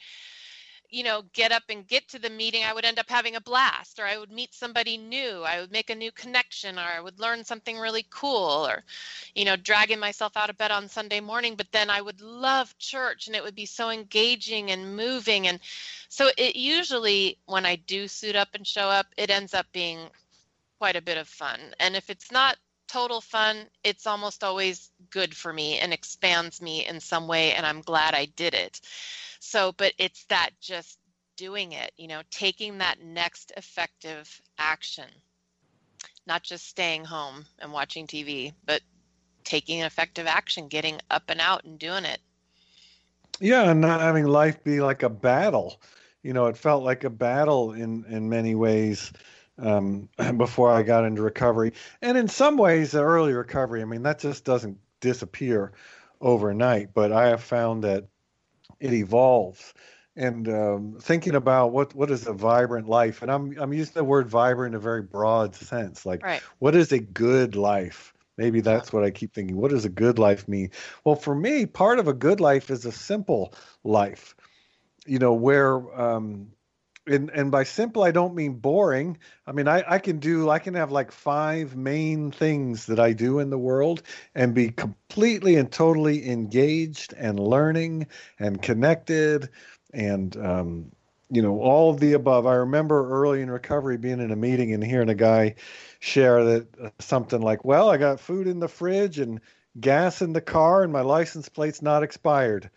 you 0.89 1.03
know, 1.03 1.23
get 1.33 1.51
up 1.51 1.63
and 1.69 1.87
get 1.87 2.07
to 2.09 2.19
the 2.19 2.29
meeting, 2.29 2.63
I 2.63 2.73
would 2.73 2.85
end 2.85 2.99
up 2.99 3.09
having 3.09 3.35
a 3.35 3.41
blast, 3.41 3.99
or 3.99 4.05
I 4.05 4.17
would 4.17 4.31
meet 4.31 4.53
somebody 4.53 4.97
new, 4.97 5.43
I 5.43 5.59
would 5.61 5.71
make 5.71 5.89
a 5.89 5.95
new 5.95 6.11
connection, 6.11 6.77
or 6.77 6.83
I 6.83 6.99
would 6.99 7.19
learn 7.19 7.43
something 7.43 7.77
really 7.77 8.05
cool, 8.09 8.67
or, 8.67 8.83
you 9.33 9.45
know, 9.45 9.55
dragging 9.55 9.99
myself 9.99 10.37
out 10.37 10.49
of 10.49 10.57
bed 10.57 10.71
on 10.71 10.87
Sunday 10.87 11.19
morning. 11.19 11.55
But 11.55 11.71
then 11.71 11.89
I 11.89 12.01
would 12.01 12.21
love 12.21 12.77
church 12.77 13.27
and 13.27 13.35
it 13.35 13.43
would 13.43 13.55
be 13.55 13.65
so 13.65 13.89
engaging 13.89 14.71
and 14.71 14.95
moving. 14.95 15.47
And 15.47 15.59
so 16.09 16.29
it 16.37 16.55
usually, 16.55 17.37
when 17.45 17.65
I 17.65 17.75
do 17.75 18.07
suit 18.07 18.35
up 18.35 18.49
and 18.53 18.65
show 18.65 18.89
up, 18.89 19.07
it 19.17 19.29
ends 19.29 19.53
up 19.53 19.65
being 19.73 19.99
quite 20.79 20.95
a 20.95 21.01
bit 21.01 21.17
of 21.17 21.27
fun. 21.27 21.59
And 21.79 21.95
if 21.95 22.09
it's 22.09 22.31
not 22.31 22.57
total 22.87 23.21
fun, 23.21 23.67
it's 23.83 24.07
almost 24.07 24.43
always 24.43 24.91
good 25.09 25.35
for 25.35 25.51
me 25.51 25.79
and 25.79 25.93
expands 25.93 26.61
me 26.61 26.85
in 26.85 26.99
some 26.99 27.27
way. 27.27 27.53
And 27.53 27.65
I'm 27.65 27.81
glad 27.81 28.13
I 28.13 28.25
did 28.25 28.53
it. 28.53 28.81
So, 29.39 29.71
but 29.73 29.93
it's 29.97 30.25
that 30.25 30.51
just 30.61 30.99
doing 31.37 31.73
it, 31.73 31.91
you 31.97 32.07
know, 32.07 32.21
taking 32.31 32.77
that 32.79 33.01
next 33.01 33.51
effective 33.57 34.41
action, 34.57 35.09
not 36.25 36.43
just 36.43 36.67
staying 36.67 37.05
home 37.05 37.45
and 37.59 37.71
watching 37.71 38.07
TV, 38.07 38.53
but 38.65 38.81
taking 39.43 39.81
effective 39.81 40.27
action, 40.27 40.67
getting 40.67 40.99
up 41.11 41.23
and 41.29 41.39
out 41.39 41.63
and 41.65 41.77
doing 41.77 42.05
it. 42.05 42.19
Yeah, 43.39 43.69
and 43.69 43.81
not 43.81 44.01
having 44.01 44.25
life 44.25 44.63
be 44.63 44.79
like 44.79 45.03
a 45.03 45.09
battle. 45.09 45.81
You 46.23 46.33
know, 46.33 46.47
it 46.47 46.57
felt 46.57 46.83
like 46.83 47.03
a 47.03 47.09
battle 47.09 47.73
in 47.73 48.05
in 48.05 48.29
many 48.29 48.55
ways 48.55 49.11
um, 49.57 50.09
before 50.37 50.71
I 50.71 50.83
got 50.83 51.05
into 51.05 51.21
recovery. 51.21 51.73
And 52.01 52.17
in 52.17 52.27
some 52.27 52.57
ways, 52.57 52.91
the 52.91 53.01
early 53.01 53.33
recovery, 53.33 53.81
I 53.81 53.85
mean, 53.85 54.03
that 54.03 54.19
just 54.19 54.43
doesn't 54.43 54.77
disappear 54.99 55.73
overnight. 56.21 56.93
But 56.93 57.11
I 57.11 57.29
have 57.29 57.43
found 57.43 57.83
that 57.83 58.05
it 58.79 58.93
evolves. 58.93 59.73
And 60.17 60.47
um, 60.47 60.97
thinking 61.01 61.35
about 61.35 61.73
what 61.73 61.93
what 61.93 62.09
is 62.09 62.25
a 62.25 62.31
vibrant 62.31 62.87
life, 62.87 63.21
and 63.21 63.29
I'm 63.29 63.53
I'm 63.59 63.73
using 63.73 63.95
the 63.95 64.03
word 64.05 64.29
vibrant 64.29 64.73
in 64.73 64.77
a 64.77 64.81
very 64.81 65.01
broad 65.01 65.53
sense. 65.55 66.05
Like, 66.05 66.23
right. 66.23 66.41
what 66.59 66.73
is 66.73 66.93
a 66.93 66.99
good 66.99 67.57
life? 67.57 68.13
Maybe 68.37 68.61
that's 68.61 68.93
what 68.93 69.03
I 69.03 69.11
keep 69.11 69.33
thinking. 69.33 69.57
What 69.57 69.71
does 69.71 69.83
a 69.83 69.89
good 69.89 70.17
life 70.17 70.47
mean? 70.47 70.71
Well, 71.03 71.15
for 71.15 71.35
me, 71.35 71.65
part 71.65 71.99
of 71.99 72.07
a 72.07 72.13
good 72.13 72.39
life 72.39 72.69
is 72.69 72.85
a 72.85 72.93
simple 72.93 73.53
life. 73.83 74.35
You 75.05 75.19
know, 75.19 75.33
where 75.33 75.75
um, 75.99 76.47
and 77.07 77.29
and 77.31 77.51
by 77.51 77.63
simple 77.63 78.03
I 78.03 78.11
don't 78.11 78.35
mean 78.35 78.53
boring. 78.53 79.17
I 79.47 79.51
mean 79.51 79.67
I, 79.67 79.83
I 79.87 79.99
can 79.99 80.19
do 80.19 80.49
I 80.49 80.59
can 80.59 80.73
have 80.73 80.91
like 80.91 81.11
five 81.11 81.75
main 81.75 82.31
things 82.31 82.85
that 82.87 82.99
I 82.99 83.13
do 83.13 83.39
in 83.39 83.49
the 83.49 83.57
world 83.57 84.03
and 84.33 84.53
be 84.53 84.69
completely 84.69 85.55
and 85.55 85.71
totally 85.71 86.29
engaged 86.29 87.13
and 87.13 87.39
learning 87.39 88.07
and 88.39 88.61
connected 88.61 89.49
and 89.93 90.35
um, 90.37 90.91
you 91.29 91.41
know 91.41 91.59
all 91.59 91.91
of 91.91 91.99
the 91.99 92.13
above. 92.13 92.45
I 92.45 92.55
remember 92.55 93.09
early 93.09 93.41
in 93.41 93.49
recovery 93.49 93.97
being 93.97 94.19
in 94.19 94.31
a 94.31 94.35
meeting 94.35 94.73
and 94.73 94.83
hearing 94.83 95.09
a 95.09 95.15
guy 95.15 95.55
share 95.99 96.43
that 96.43 96.67
uh, 96.79 96.89
something 96.99 97.41
like, 97.41 97.65
"Well, 97.65 97.89
I 97.89 97.97
got 97.97 98.19
food 98.19 98.47
in 98.47 98.59
the 98.59 98.67
fridge 98.67 99.19
and 99.19 99.41
gas 99.79 100.21
in 100.21 100.33
the 100.33 100.41
car 100.41 100.83
and 100.83 100.93
my 100.93 101.01
license 101.01 101.49
plate's 101.49 101.81
not 101.81 102.03
expired." 102.03 102.69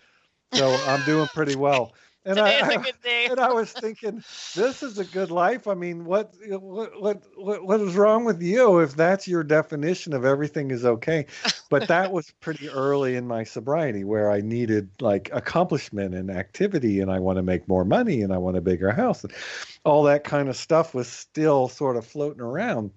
So 0.55 0.83
I'm 0.87 1.05
doing 1.05 1.29
pretty 1.35 1.55
well. 1.55 1.93
And 2.29 2.37
Today's 2.37 2.63
I, 2.63 2.75
a 2.75 2.79
good 2.79 3.01
day. 3.03 3.27
and 3.31 3.41
I 3.41 3.51
was 3.55 3.73
thinking, 3.73 4.23
this 4.55 4.83
is 4.83 4.99
a 4.99 5.05
good 5.07 5.31
life. 5.31 5.67
I 5.67 5.73
mean, 5.73 6.05
what, 6.05 6.35
what, 6.47 7.01
what, 7.01 7.23
what, 7.37 7.65
what 7.65 7.81
is 7.81 7.95
wrong 7.95 8.27
with 8.27 8.43
you 8.43 8.81
if 8.81 8.95
that's 8.95 9.27
your 9.27 9.43
definition 9.43 10.13
of 10.13 10.27
everything 10.27 10.71
is 10.71 10.85
okay? 10.85 11.25
But 11.71 11.89
that 11.89 12.13
was 12.13 12.31
pretty 12.41 12.69
early 12.69 13.17
in 13.17 13.27
my 13.27 13.45
sobriety 13.45 14.05
where 14.05 14.31
I 14.31 14.43
needed 14.43 14.91
like 15.01 15.31
accomplishment 15.33 16.15
and 16.15 16.31
activity, 16.31 17.01
and 17.01 17.11
I 17.11 17.19
want 17.19 17.39
to 17.39 17.43
make 17.43 17.67
more 17.67 17.87
money, 17.87 18.21
and 18.21 18.31
I 18.31 18.37
want 18.37 18.59
a 18.59 18.61
bigger 18.61 18.93
house, 18.93 19.25
and 19.25 19.33
all 19.85 20.03
that 20.03 20.25
kind 20.25 20.51
of 20.51 20.57
stuff 20.57 20.93
was 20.93 21.09
still 21.09 21.67
sort 21.69 21.97
of 21.97 22.07
floating 22.07 22.43
around. 22.43 22.91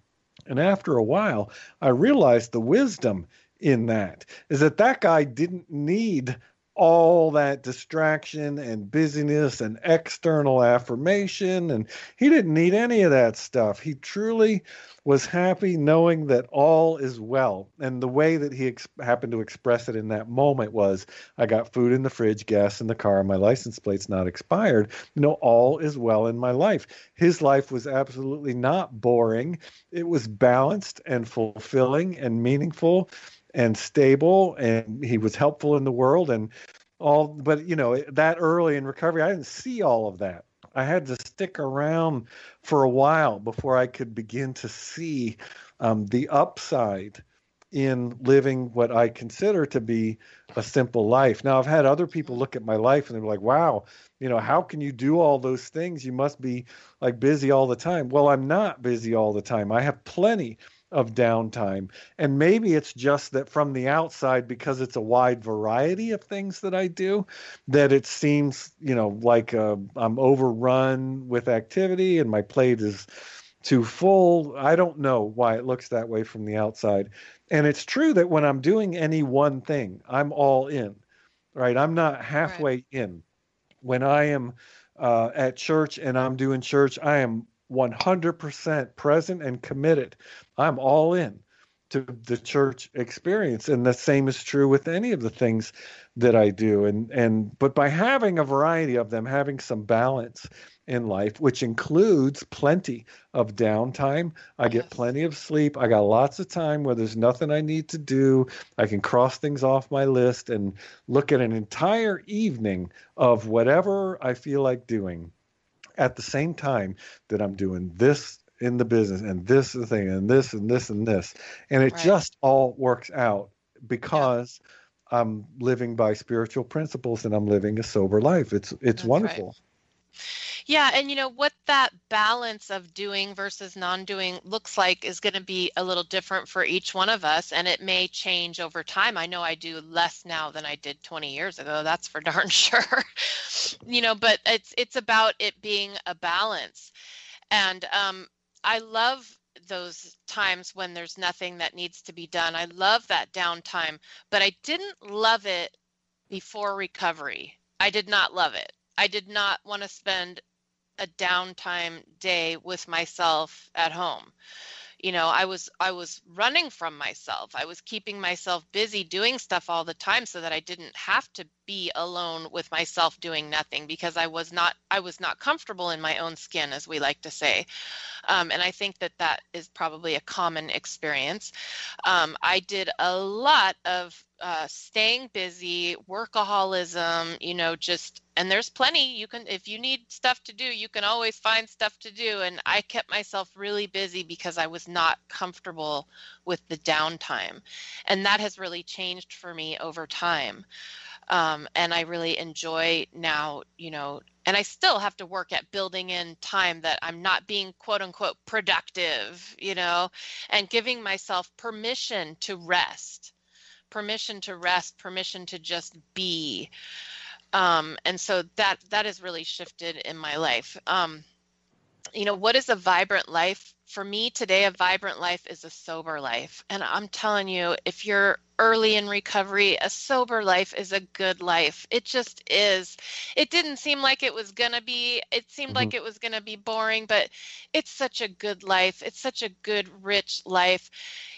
And 0.46 0.60
after 0.60 0.98
a 0.98 1.04
while, 1.04 1.52
I 1.82 1.88
realized 1.90 2.52
the 2.52 2.60
wisdom 2.60 3.28
in 3.62 3.86
that 3.86 4.26
is 4.50 4.60
that 4.60 4.78
that 4.78 5.00
guy 5.00 5.24
didn't 5.24 5.70
need 5.70 6.36
all 6.82 7.30
that 7.30 7.62
distraction 7.62 8.58
and 8.58 8.90
busyness 8.90 9.62
and 9.62 9.80
external 9.84 10.64
affirmation. 10.64 11.70
And 11.70 11.88
he 12.18 12.28
didn't 12.28 12.56
need 12.56 12.74
any 12.74 13.04
of 13.04 13.12
that 13.12 13.38
stuff. 13.38 13.80
He 13.80 13.94
truly 13.94 14.64
was 15.06 15.28
happy 15.28 15.78
knowing 15.78 16.26
that 16.28 16.48
all 16.52 16.98
is 16.98 17.20
well. 17.20 17.70
And 17.80 18.02
the 18.02 18.08
way 18.08 18.38
that 18.38 18.52
he 18.52 18.68
ex- 18.70 18.88
happened 19.00 19.32
to 19.34 19.42
express 19.42 19.90
it 19.90 19.96
in 19.96 20.08
that 20.08 20.28
moment 20.28 20.74
was 20.74 21.06
I 21.38 21.46
got 21.46 21.72
food 21.72 21.92
in 21.92 22.02
the 22.02 22.10
fridge, 22.10 22.48
gas 22.48 22.82
in 22.82 22.88
the 22.88 22.96
car, 22.96 23.24
my 23.24 23.36
license 23.36 23.78
plate's 23.78 24.10
not 24.10 24.26
expired. 24.26 24.90
You 25.14 25.22
know, 25.22 25.34
all 25.34 25.78
is 25.78 26.00
well 26.00 26.26
in 26.26 26.40
my 26.40 26.52
life. 26.52 26.88
His 27.14 27.44
life 27.44 27.72
was 27.72 27.86
absolutely 27.86 28.56
not 28.56 29.00
boring, 29.00 29.60
it 29.92 30.08
was 30.08 30.28
balanced 30.28 31.00
and 31.06 31.28
fulfilling 31.28 32.18
and 32.18 32.42
meaningful 32.42 33.12
and 33.54 33.78
stable 33.78 34.56
and 34.56 35.04
he 35.04 35.18
was 35.18 35.36
helpful 35.36 35.76
in 35.76 35.84
the 35.84 35.92
world 35.92 36.30
and 36.30 36.50
all 37.00 37.28
but 37.28 37.66
you 37.66 37.76
know 37.76 37.98
that 38.10 38.38
early 38.40 38.76
in 38.78 38.86
recovery 38.86 39.22
i 39.22 39.30
didn't 39.30 39.46
see 39.46 39.82
all 39.82 40.08
of 40.08 40.20
that. 40.20 40.46
I 40.74 40.86
had 40.86 41.08
to 41.08 41.16
stick 41.16 41.60
around 41.60 42.28
for 42.64 42.84
a 42.84 42.90
while 42.90 43.40
before 43.40 43.78
i 43.78 43.88
could 43.88 44.16
begin 44.16 44.54
to 44.56 44.70
see 44.70 45.38
um, 45.80 46.06
the 46.06 46.30
upside 46.30 47.24
in 47.72 48.18
living 48.22 48.72
what 48.74 48.92
i 48.96 49.10
consider 49.10 49.66
to 49.66 49.82
be 49.82 50.18
a 50.56 50.64
simple 50.64 51.08
life. 51.08 51.44
Now 51.44 51.60
i've 51.60 51.66
had 51.66 51.86
other 51.86 52.08
people 52.08 52.38
look 52.38 52.56
at 52.56 52.66
my 52.66 52.76
life 52.76 53.10
and 53.10 53.18
they're 53.18 53.28
like 53.28 53.42
wow 53.42 53.86
you 54.20 54.30
know 54.30 54.40
how 54.40 54.62
can 54.62 54.80
you 54.82 54.92
do 54.92 55.20
all 55.20 55.40
those 55.40 55.68
things? 55.70 56.06
You 56.06 56.14
must 56.14 56.40
be 56.40 56.66
like 57.02 57.20
busy 57.20 57.52
all 57.52 57.68
the 57.68 57.76
time. 57.76 58.10
Well 58.10 58.30
i'm 58.30 58.48
not 58.48 58.82
busy 58.82 59.16
all 59.16 59.34
the 59.34 59.42
time. 59.42 59.72
I 59.72 59.82
have 59.82 60.04
plenty 60.04 60.58
of 60.92 61.14
downtime. 61.14 61.90
And 62.18 62.38
maybe 62.38 62.74
it's 62.74 62.94
just 62.94 63.32
that 63.32 63.50
from 63.50 63.74
the 63.74 63.88
outside, 63.88 64.48
because 64.48 64.82
it's 64.82 64.96
a 64.96 65.02
wide 65.02 65.44
variety 65.44 66.12
of 66.12 66.22
things 66.22 66.60
that 66.62 66.76
I 66.76 66.88
do, 66.88 67.26
that 67.70 67.92
it 67.92 68.06
seems, 68.06 68.72
you 68.82 68.96
know, 68.96 69.18
like 69.22 69.54
uh, 69.54 69.78
I'm 69.96 70.20
overrun 70.20 71.28
with 71.28 71.48
activity 71.48 72.20
and 72.20 72.30
my 72.30 72.42
plate 72.42 72.82
is 72.82 73.08
too 73.64 73.84
full. 73.84 74.56
I 74.58 74.76
don't 74.76 75.00
know 75.00 75.22
why 75.22 75.56
it 75.56 75.66
looks 75.66 75.90
that 75.90 76.10
way 76.10 76.24
from 76.24 76.46
the 76.46 76.58
outside. 76.58 77.10
And 77.50 77.68
it's 77.68 77.86
true 77.86 78.14
that 78.14 78.30
when 78.30 78.44
I'm 78.44 78.62
doing 78.62 78.98
any 78.98 79.24
one 79.24 79.62
thing, 79.62 80.02
I'm 80.10 80.32
all 80.34 80.68
in, 80.68 80.96
right? 81.54 81.78
I'm 81.78 81.94
not 81.94 82.24
halfway 82.24 82.76
right. 82.76 82.86
in. 82.92 83.24
When 83.82 84.04
I 84.04 84.26
am 84.26 84.54
uh, 84.98 85.30
at 85.34 85.56
church 85.56 85.98
and 85.98 86.18
I'm 86.18 86.36
doing 86.36 86.62
church, 86.62 87.00
I 87.02 87.18
am 87.18 87.48
100% 87.72 88.96
present 88.96 89.42
and 89.42 89.62
committed. 89.62 90.16
I'm 90.58 90.80
all 90.80 91.14
in 91.14 91.40
to 91.92 92.06
the 92.24 92.38
church 92.38 92.90
experience. 92.94 93.70
And 93.70 93.86
the 93.86 93.94
same 93.94 94.28
is 94.28 94.44
true 94.44 94.68
with 94.68 94.88
any 94.88 95.12
of 95.12 95.22
the 95.22 95.30
things 95.30 95.74
that 96.16 96.36
I 96.36 96.50
do. 96.50 96.86
And 96.86 97.12
and 97.12 97.58
but 97.60 97.76
by 97.76 97.90
having 97.90 98.40
a 98.40 98.44
variety 98.44 98.96
of 98.96 99.10
them 99.10 99.26
having 99.26 99.60
some 99.60 99.84
balance 99.84 100.48
in 100.88 101.08
life 101.08 101.40
which 101.40 101.62
includes 101.64 102.44
plenty 102.44 103.06
of 103.34 103.56
downtime 103.56 104.32
I 104.58 104.68
get 104.68 104.90
plenty 104.90 105.24
of 105.24 105.38
sleep. 105.38 105.78
I 105.78 105.88
got 105.88 106.02
lots 106.02 106.40
of 106.40 106.48
time 106.48 106.84
where 106.84 106.96
there's 106.96 107.16
nothing 107.18 107.52
I 107.52 107.62
need 107.62 107.90
to 107.90 107.98
do. 107.98 108.48
I 108.78 108.88
can 108.88 109.02
cross 109.02 109.38
things 109.38 109.64
off 109.64 109.92
my 109.92 110.06
list 110.06 110.50
and 110.50 110.74
look 111.08 111.32
at 111.32 111.42
an 111.42 111.52
entire 111.52 112.22
evening 112.26 112.92
of 113.18 113.48
whatever 113.48 114.18
I 114.26 114.34
feel 114.34 114.62
like 114.62 114.88
doing 114.88 115.32
at 115.98 116.16
the 116.16 116.22
same 116.22 116.54
time 116.54 116.96
that 117.30 117.42
I'm 117.42 117.56
doing 117.56 117.92
this 117.96 118.40
in 118.62 118.78
the 118.78 118.86
business 118.86 119.22
and 119.22 119.46
this 119.46 119.74
the 119.74 119.86
thing 119.86 120.08
and 120.08 120.30
this 120.30 120.54
and 120.54 120.70
this 120.70 120.90
and 120.90 121.06
this 121.06 121.34
and 121.70 121.84
it 121.84 121.94
right. 121.94 122.04
just 122.04 122.38
all 122.42 122.76
works 122.78 123.10
out 123.12 123.50
because 123.88 124.62
yeah. 125.12 125.20
i'm 125.20 125.46
living 125.60 125.96
by 125.96 126.14
spiritual 126.14 126.64
principles 126.64 127.26
and 127.26 127.34
i'm 127.34 127.48
living 127.48 127.80
a 127.80 127.84
sober 127.84 128.22
life 128.22 128.54
it's 128.54 128.72
it's 128.74 128.82
That's 128.82 129.04
wonderful 129.04 129.48
right. 129.48 129.56
Yeah, 130.66 130.92
and 130.94 131.10
you 131.10 131.16
know 131.16 131.30
what 131.30 131.54
that 131.68 131.92
balance 132.10 132.70
of 132.72 132.94
doing 132.94 133.36
versus 133.36 133.76
non-doing 133.76 134.40
looks 134.44 134.78
like 134.78 135.06
is 135.06 135.20
going 135.20 135.34
to 135.34 135.42
be 135.42 135.72
a 135.78 135.84
little 135.84 136.04
different 136.04 136.48
for 136.48 136.64
each 136.66 136.94
one 136.94 137.10
of 137.10 137.24
us 137.26 137.52
and 137.52 137.68
it 137.68 137.82
may 137.82 138.08
change 138.08 138.60
over 138.60 138.84
time. 138.84 139.18
I 139.18 139.26
know 139.28 139.42
I 139.42 139.56
do 139.56 139.82
less 139.82 140.26
now 140.26 140.52
than 140.52 140.66
I 140.66 140.76
did 140.76 141.02
20 141.04 141.34
years 141.36 141.60
ago, 141.60 141.84
that's 141.84 142.08
for 142.08 142.22
darn 142.22 142.50
sure. 142.50 143.04
you 143.86 144.02
know, 144.02 144.16
but 144.16 144.40
it's 144.46 144.74
it's 144.78 144.96
about 144.96 145.34
it 145.40 145.62
being 145.62 145.92
a 146.06 146.16
balance. 146.16 146.92
And 147.52 147.86
um 147.94 148.28
I 148.64 148.80
love 148.80 149.38
those 149.68 150.18
times 150.28 150.76
when 150.76 150.94
there's 150.94 151.18
nothing 151.18 151.58
that 151.60 151.76
needs 151.76 152.02
to 152.04 152.14
be 152.14 152.28
done. 152.28 152.56
I 152.56 152.66
love 152.66 153.08
that 153.08 153.34
downtime, 153.34 154.00
but 154.30 154.42
I 154.42 154.52
didn't 154.64 155.12
love 155.12 155.46
it 155.46 155.76
before 156.30 156.76
recovery. 156.76 157.58
I 157.80 157.90
did 157.90 158.08
not 158.10 158.34
love 158.34 158.54
it. 158.56 158.72
I 158.98 159.08
did 159.08 159.28
not 159.28 159.60
want 159.66 159.82
to 159.84 159.90
spend 159.90 160.42
a 161.02 161.08
downtime 161.08 162.04
day 162.20 162.58
with 162.58 162.88
myself 162.88 163.70
at 163.76 163.92
home. 163.92 164.32
You 165.00 165.12
know 165.12 165.28
i 165.28 165.46
was 165.46 165.68
i 165.80 165.92
was 165.94 166.22
running 166.28 166.70
from 166.70 166.96
myself. 166.96 167.56
I 167.56 167.66
was 167.66 167.82
keeping 167.82 168.22
myself 168.22 168.64
busy 168.72 169.04
doing 169.04 169.40
stuff 169.40 169.68
all 169.68 169.84
the 169.84 169.96
time 169.96 170.28
so 170.28 170.42
that 170.42 170.54
i 170.54 170.60
didn't 170.60 170.96
have 170.96 171.28
to 171.34 171.48
be 171.66 171.92
alone 171.96 172.48
with 172.52 172.70
myself 172.70 173.20
doing 173.20 173.50
nothing 173.50 173.88
because 173.88 174.16
i 174.16 174.28
was 174.28 174.54
not 174.54 174.76
i 174.92 175.00
was 175.00 175.20
not 175.20 175.40
comfortable 175.40 175.90
in 175.90 176.02
my 176.02 176.20
own 176.20 176.36
skin 176.36 176.72
as 176.72 176.88
we 176.88 177.00
like 177.00 177.20
to 177.22 177.32
say. 177.32 177.66
Um, 178.28 178.52
and 178.52 178.62
i 178.62 178.70
think 178.70 179.00
that 179.00 179.18
that 179.18 179.42
is 179.54 179.70
probably 179.70 180.14
a 180.16 180.22
common 180.22 180.70
experience. 180.70 181.52
Um, 182.06 182.38
i 182.44 182.60
did 182.60 182.92
a 183.00 183.18
lot 183.18 183.76
of 183.86 184.24
uh, 184.42 184.68
staying 184.68 185.30
busy, 185.34 185.96
workaholism, 186.10 187.38
you 187.40 187.54
know, 187.54 187.76
just, 187.76 188.22
and 188.36 188.50
there's 188.50 188.70
plenty 188.70 189.16
you 189.16 189.28
can, 189.28 189.46
if 189.48 189.68
you 189.68 189.78
need 189.78 190.00
stuff 190.10 190.44
to 190.44 190.54
do, 190.54 190.64
you 190.64 190.90
can 190.90 191.04
always 191.04 191.38
find 191.38 191.70
stuff 191.70 191.98
to 192.00 192.12
do. 192.12 192.42
And 192.42 192.60
I 192.66 192.82
kept 192.82 193.10
myself 193.10 193.52
really 193.56 193.88
busy 193.88 194.24
because 194.24 194.58
I 194.58 194.68
was 194.68 194.88
not 194.88 195.20
comfortable 195.30 196.08
with 196.44 196.68
the 196.70 196.78
downtime. 196.78 197.62
And 198.06 198.26
that 198.26 198.40
has 198.40 198.58
really 198.58 198.84
changed 198.84 199.34
for 199.34 199.54
me 199.54 199.78
over 199.78 200.08
time. 200.08 200.66
Um, 201.30 201.68
and 201.76 201.94
I 201.94 202.02
really 202.02 202.38
enjoy 202.40 203.06
now, 203.14 203.62
you 203.78 203.92
know, 203.92 204.22
and 204.46 204.58
I 204.58 204.64
still 204.64 204.98
have 204.98 205.16
to 205.18 205.26
work 205.26 205.54
at 205.54 205.70
building 205.72 206.10
in 206.10 206.36
time 206.42 206.82
that 206.82 207.00
I'm 207.04 207.22
not 207.22 207.46
being 207.46 207.74
quote 207.78 208.02
unquote 208.02 208.38
productive, 208.46 209.56
you 209.60 209.76
know, 209.76 210.10
and 210.50 210.70
giving 210.70 211.04
myself 211.04 211.56
permission 211.58 212.36
to 212.42 212.56
rest 212.56 213.34
permission 213.92 214.42
to 214.42 214.56
rest, 214.56 214.98
permission 214.98 215.46
to 215.48 215.60
just 215.60 215.96
be. 216.16 216.70
Um, 217.54 217.98
and 218.06 218.20
so 218.20 218.44
that 218.56 218.78
that 218.90 219.06
has 219.06 219.22
really 219.22 219.44
shifted 219.44 219.98
in 219.98 220.18
my 220.18 220.38
life. 220.38 220.78
Um, 220.88 221.24
you 222.14 222.26
know, 222.26 222.36
what 222.36 222.56
is 222.56 222.70
a 222.70 222.76
vibrant 222.76 223.30
life? 223.30 223.74
For 223.86 224.04
me 224.04 224.30
today, 224.30 224.66
a 224.66 224.72
vibrant 224.72 225.20
life 225.20 225.46
is 225.48 225.64
a 225.64 225.70
sober 225.70 226.20
life. 226.20 226.64
And 226.70 226.82
I'm 226.82 227.10
telling 227.10 227.48
you, 227.48 227.76
if 227.86 228.06
you're 228.06 228.40
early 228.58 228.96
in 228.96 229.08
recovery, 229.08 229.78
a 229.82 229.90
sober 229.90 230.44
life 230.44 230.74
is 230.74 230.94
a 230.94 231.02
good 231.02 231.42
life. 231.42 231.86
It 231.92 232.06
just 232.06 232.42
is. 232.50 232.96
It 233.36 233.50
didn't 233.50 233.78
seem 233.78 234.02
like 234.02 234.24
it 234.24 234.34
was 234.34 234.52
going 234.54 234.72
to 234.72 234.82
be, 234.82 235.22
it 235.32 235.52
seemed 235.52 235.70
mm-hmm. 235.70 235.78
like 235.78 235.94
it 235.94 236.04
was 236.04 236.20
going 236.20 236.34
to 236.34 236.42
be 236.42 236.56
boring, 236.56 237.06
but 237.06 237.30
it's 237.74 237.92
such 237.92 238.22
a 238.22 238.30
good 238.30 238.64
life. 238.64 239.04
It's 239.06 239.20
such 239.20 239.42
a 239.42 239.50
good, 239.50 239.90
rich 240.02 240.42
life. 240.46 240.90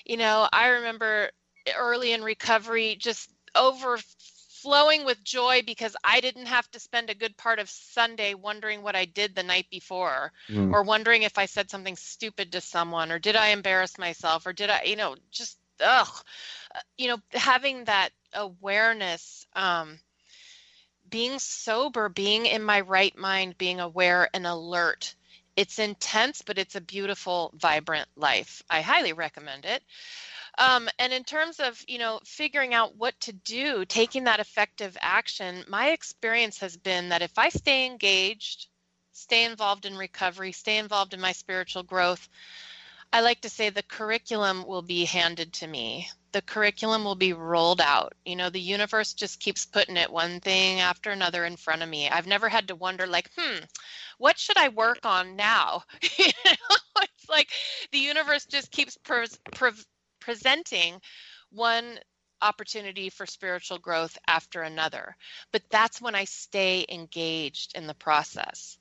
You 0.05 0.17
know, 0.17 0.47
I 0.51 0.67
remember 0.67 1.31
early 1.77 2.13
in 2.13 2.21
recovery 2.23 2.95
just 2.99 3.29
overflowing 3.55 5.05
with 5.05 5.23
joy 5.23 5.61
because 5.65 5.95
I 6.03 6.21
didn't 6.21 6.47
have 6.47 6.69
to 6.71 6.79
spend 6.79 7.09
a 7.09 7.15
good 7.15 7.37
part 7.37 7.59
of 7.59 7.69
Sunday 7.69 8.33
wondering 8.33 8.81
what 8.81 8.95
I 8.95 9.05
did 9.05 9.35
the 9.35 9.43
night 9.43 9.67
before 9.69 10.31
mm. 10.49 10.73
or 10.73 10.83
wondering 10.83 11.23
if 11.23 11.37
I 11.37 11.45
said 11.45 11.69
something 11.69 11.95
stupid 11.95 12.51
to 12.53 12.61
someone 12.61 13.11
or 13.11 13.19
did 13.19 13.35
I 13.35 13.49
embarrass 13.49 13.97
myself 13.97 14.45
or 14.45 14.53
did 14.53 14.69
I, 14.69 14.83
you 14.83 14.95
know, 14.95 15.15
just, 15.31 15.57
ugh, 15.83 16.23
uh, 16.73 16.79
you 16.97 17.07
know, 17.09 17.17
having 17.31 17.85
that 17.85 18.09
awareness, 18.33 19.45
um, 19.55 19.99
being 21.09 21.37
sober, 21.37 22.09
being 22.09 22.47
in 22.47 22.63
my 22.63 22.81
right 22.81 23.15
mind, 23.15 23.55
being 23.57 23.79
aware 23.79 24.29
and 24.33 24.47
alert. 24.47 25.13
It's 25.55 25.77
intense, 25.77 26.41
but 26.41 26.57
it's 26.57 26.75
a 26.75 26.81
beautiful, 26.81 27.53
vibrant 27.55 28.07
life. 28.15 28.63
I 28.67 28.81
highly 28.81 29.13
recommend 29.13 29.65
it. 29.65 29.83
Um, 30.57 30.87
and 30.99 31.11
in 31.11 31.23
terms 31.23 31.59
of, 31.59 31.83
you 31.87 31.97
know, 31.97 32.19
figuring 32.25 32.73
out 32.73 32.95
what 32.95 33.19
to 33.21 33.33
do, 33.33 33.85
taking 33.85 34.25
that 34.25 34.39
effective 34.39 34.95
action, 35.01 35.63
my 35.67 35.89
experience 35.89 36.59
has 36.59 36.77
been 36.77 37.09
that 37.09 37.21
if 37.23 37.37
I 37.37 37.49
stay 37.49 37.85
engaged, 37.85 38.67
stay 39.13 39.45
involved 39.45 39.85
in 39.85 39.97
recovery, 39.97 40.51
stay 40.51 40.77
involved 40.77 41.13
in 41.13 41.21
my 41.21 41.31
spiritual 41.31 41.83
growth, 41.83 42.29
I 43.13 43.21
like 43.21 43.41
to 43.41 43.49
say 43.49 43.69
the 43.69 43.83
curriculum 43.83 44.65
will 44.65 44.81
be 44.81 45.05
handed 45.05 45.53
to 45.53 45.67
me. 45.67 46.09
The 46.31 46.41
curriculum 46.41 47.03
will 47.03 47.13
be 47.13 47.33
rolled 47.33 47.79
out. 47.79 48.13
You 48.25 48.35
know, 48.35 48.49
the 48.49 48.59
universe 48.59 49.13
just 49.13 49.39
keeps 49.39 49.67
putting 49.67 49.97
it 49.97 50.11
one 50.11 50.39
thing 50.39 50.79
after 50.79 51.11
another 51.11 51.45
in 51.45 51.55
front 51.55 51.83
of 51.83 51.89
me. 51.89 52.09
I've 52.09 52.25
never 52.25 52.49
had 52.49 52.67
to 52.69 52.75
wonder, 52.75 53.05
like, 53.05 53.29
hmm, 53.37 53.59
what 54.17 54.39
should 54.39 54.57
I 54.57 54.69
work 54.69 55.05
on 55.05 55.35
now? 55.35 55.83
you 56.17 56.31
know, 56.43 56.77
it's 57.03 57.29
like 57.29 57.49
the 57.91 57.99
universe 57.99 58.45
just 58.45 58.71
keeps 58.71 58.97
presenting 60.23 61.01
one 61.51 61.99
opportunity 62.41 63.09
for 63.09 63.25
spiritual 63.25 63.77
growth 63.77 64.17
after 64.27 64.61
another. 64.61 65.15
But 65.51 65.63
that's 65.69 66.01
when 66.01 66.15
I 66.15 66.23
stay 66.25 66.85
engaged 66.89 67.75
in 67.75 67.87
the 67.87 67.93
process. 67.93 68.77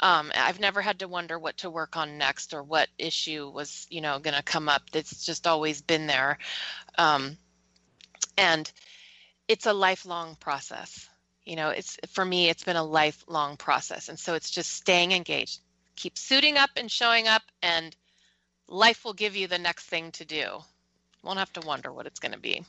Um, 0.00 0.32
I've 0.34 0.60
never 0.60 0.80
had 0.80 0.98
to 1.00 1.08
wonder 1.08 1.38
what 1.38 1.58
to 1.58 1.70
work 1.70 1.96
on 1.96 2.18
next 2.18 2.54
or 2.54 2.62
what 2.62 2.88
issue 2.98 3.50
was, 3.50 3.86
you 3.90 4.00
know, 4.00 4.18
going 4.18 4.36
to 4.36 4.42
come 4.42 4.68
up. 4.68 4.82
It's 4.94 5.26
just 5.26 5.46
always 5.46 5.82
been 5.82 6.06
there. 6.06 6.38
Um, 6.96 7.36
and 8.38 8.70
it's 9.48 9.66
a 9.66 9.72
lifelong 9.72 10.36
process. 10.36 11.08
You 11.44 11.56
know, 11.56 11.70
it's 11.70 11.98
for 12.08 12.24
me, 12.24 12.48
it's 12.48 12.64
been 12.64 12.76
a 12.76 12.84
lifelong 12.84 13.56
process. 13.56 14.08
And 14.08 14.18
so 14.18 14.34
it's 14.34 14.50
just 14.50 14.72
staying 14.72 15.12
engaged, 15.12 15.60
keep 15.96 16.16
suiting 16.16 16.56
up 16.56 16.70
and 16.76 16.90
showing 16.90 17.28
up, 17.28 17.42
and 17.62 17.94
life 18.70 19.04
will 19.04 19.12
give 19.12 19.36
you 19.36 19.46
the 19.46 19.58
next 19.58 19.84
thing 19.86 20.12
to 20.12 20.24
do. 20.24 20.36
You 20.36 20.62
won't 21.24 21.38
have 21.38 21.52
to 21.54 21.60
wonder 21.66 21.92
what 21.92 22.06
it's 22.06 22.20
going 22.20 22.32
to 22.32 22.38
be. 22.38 22.64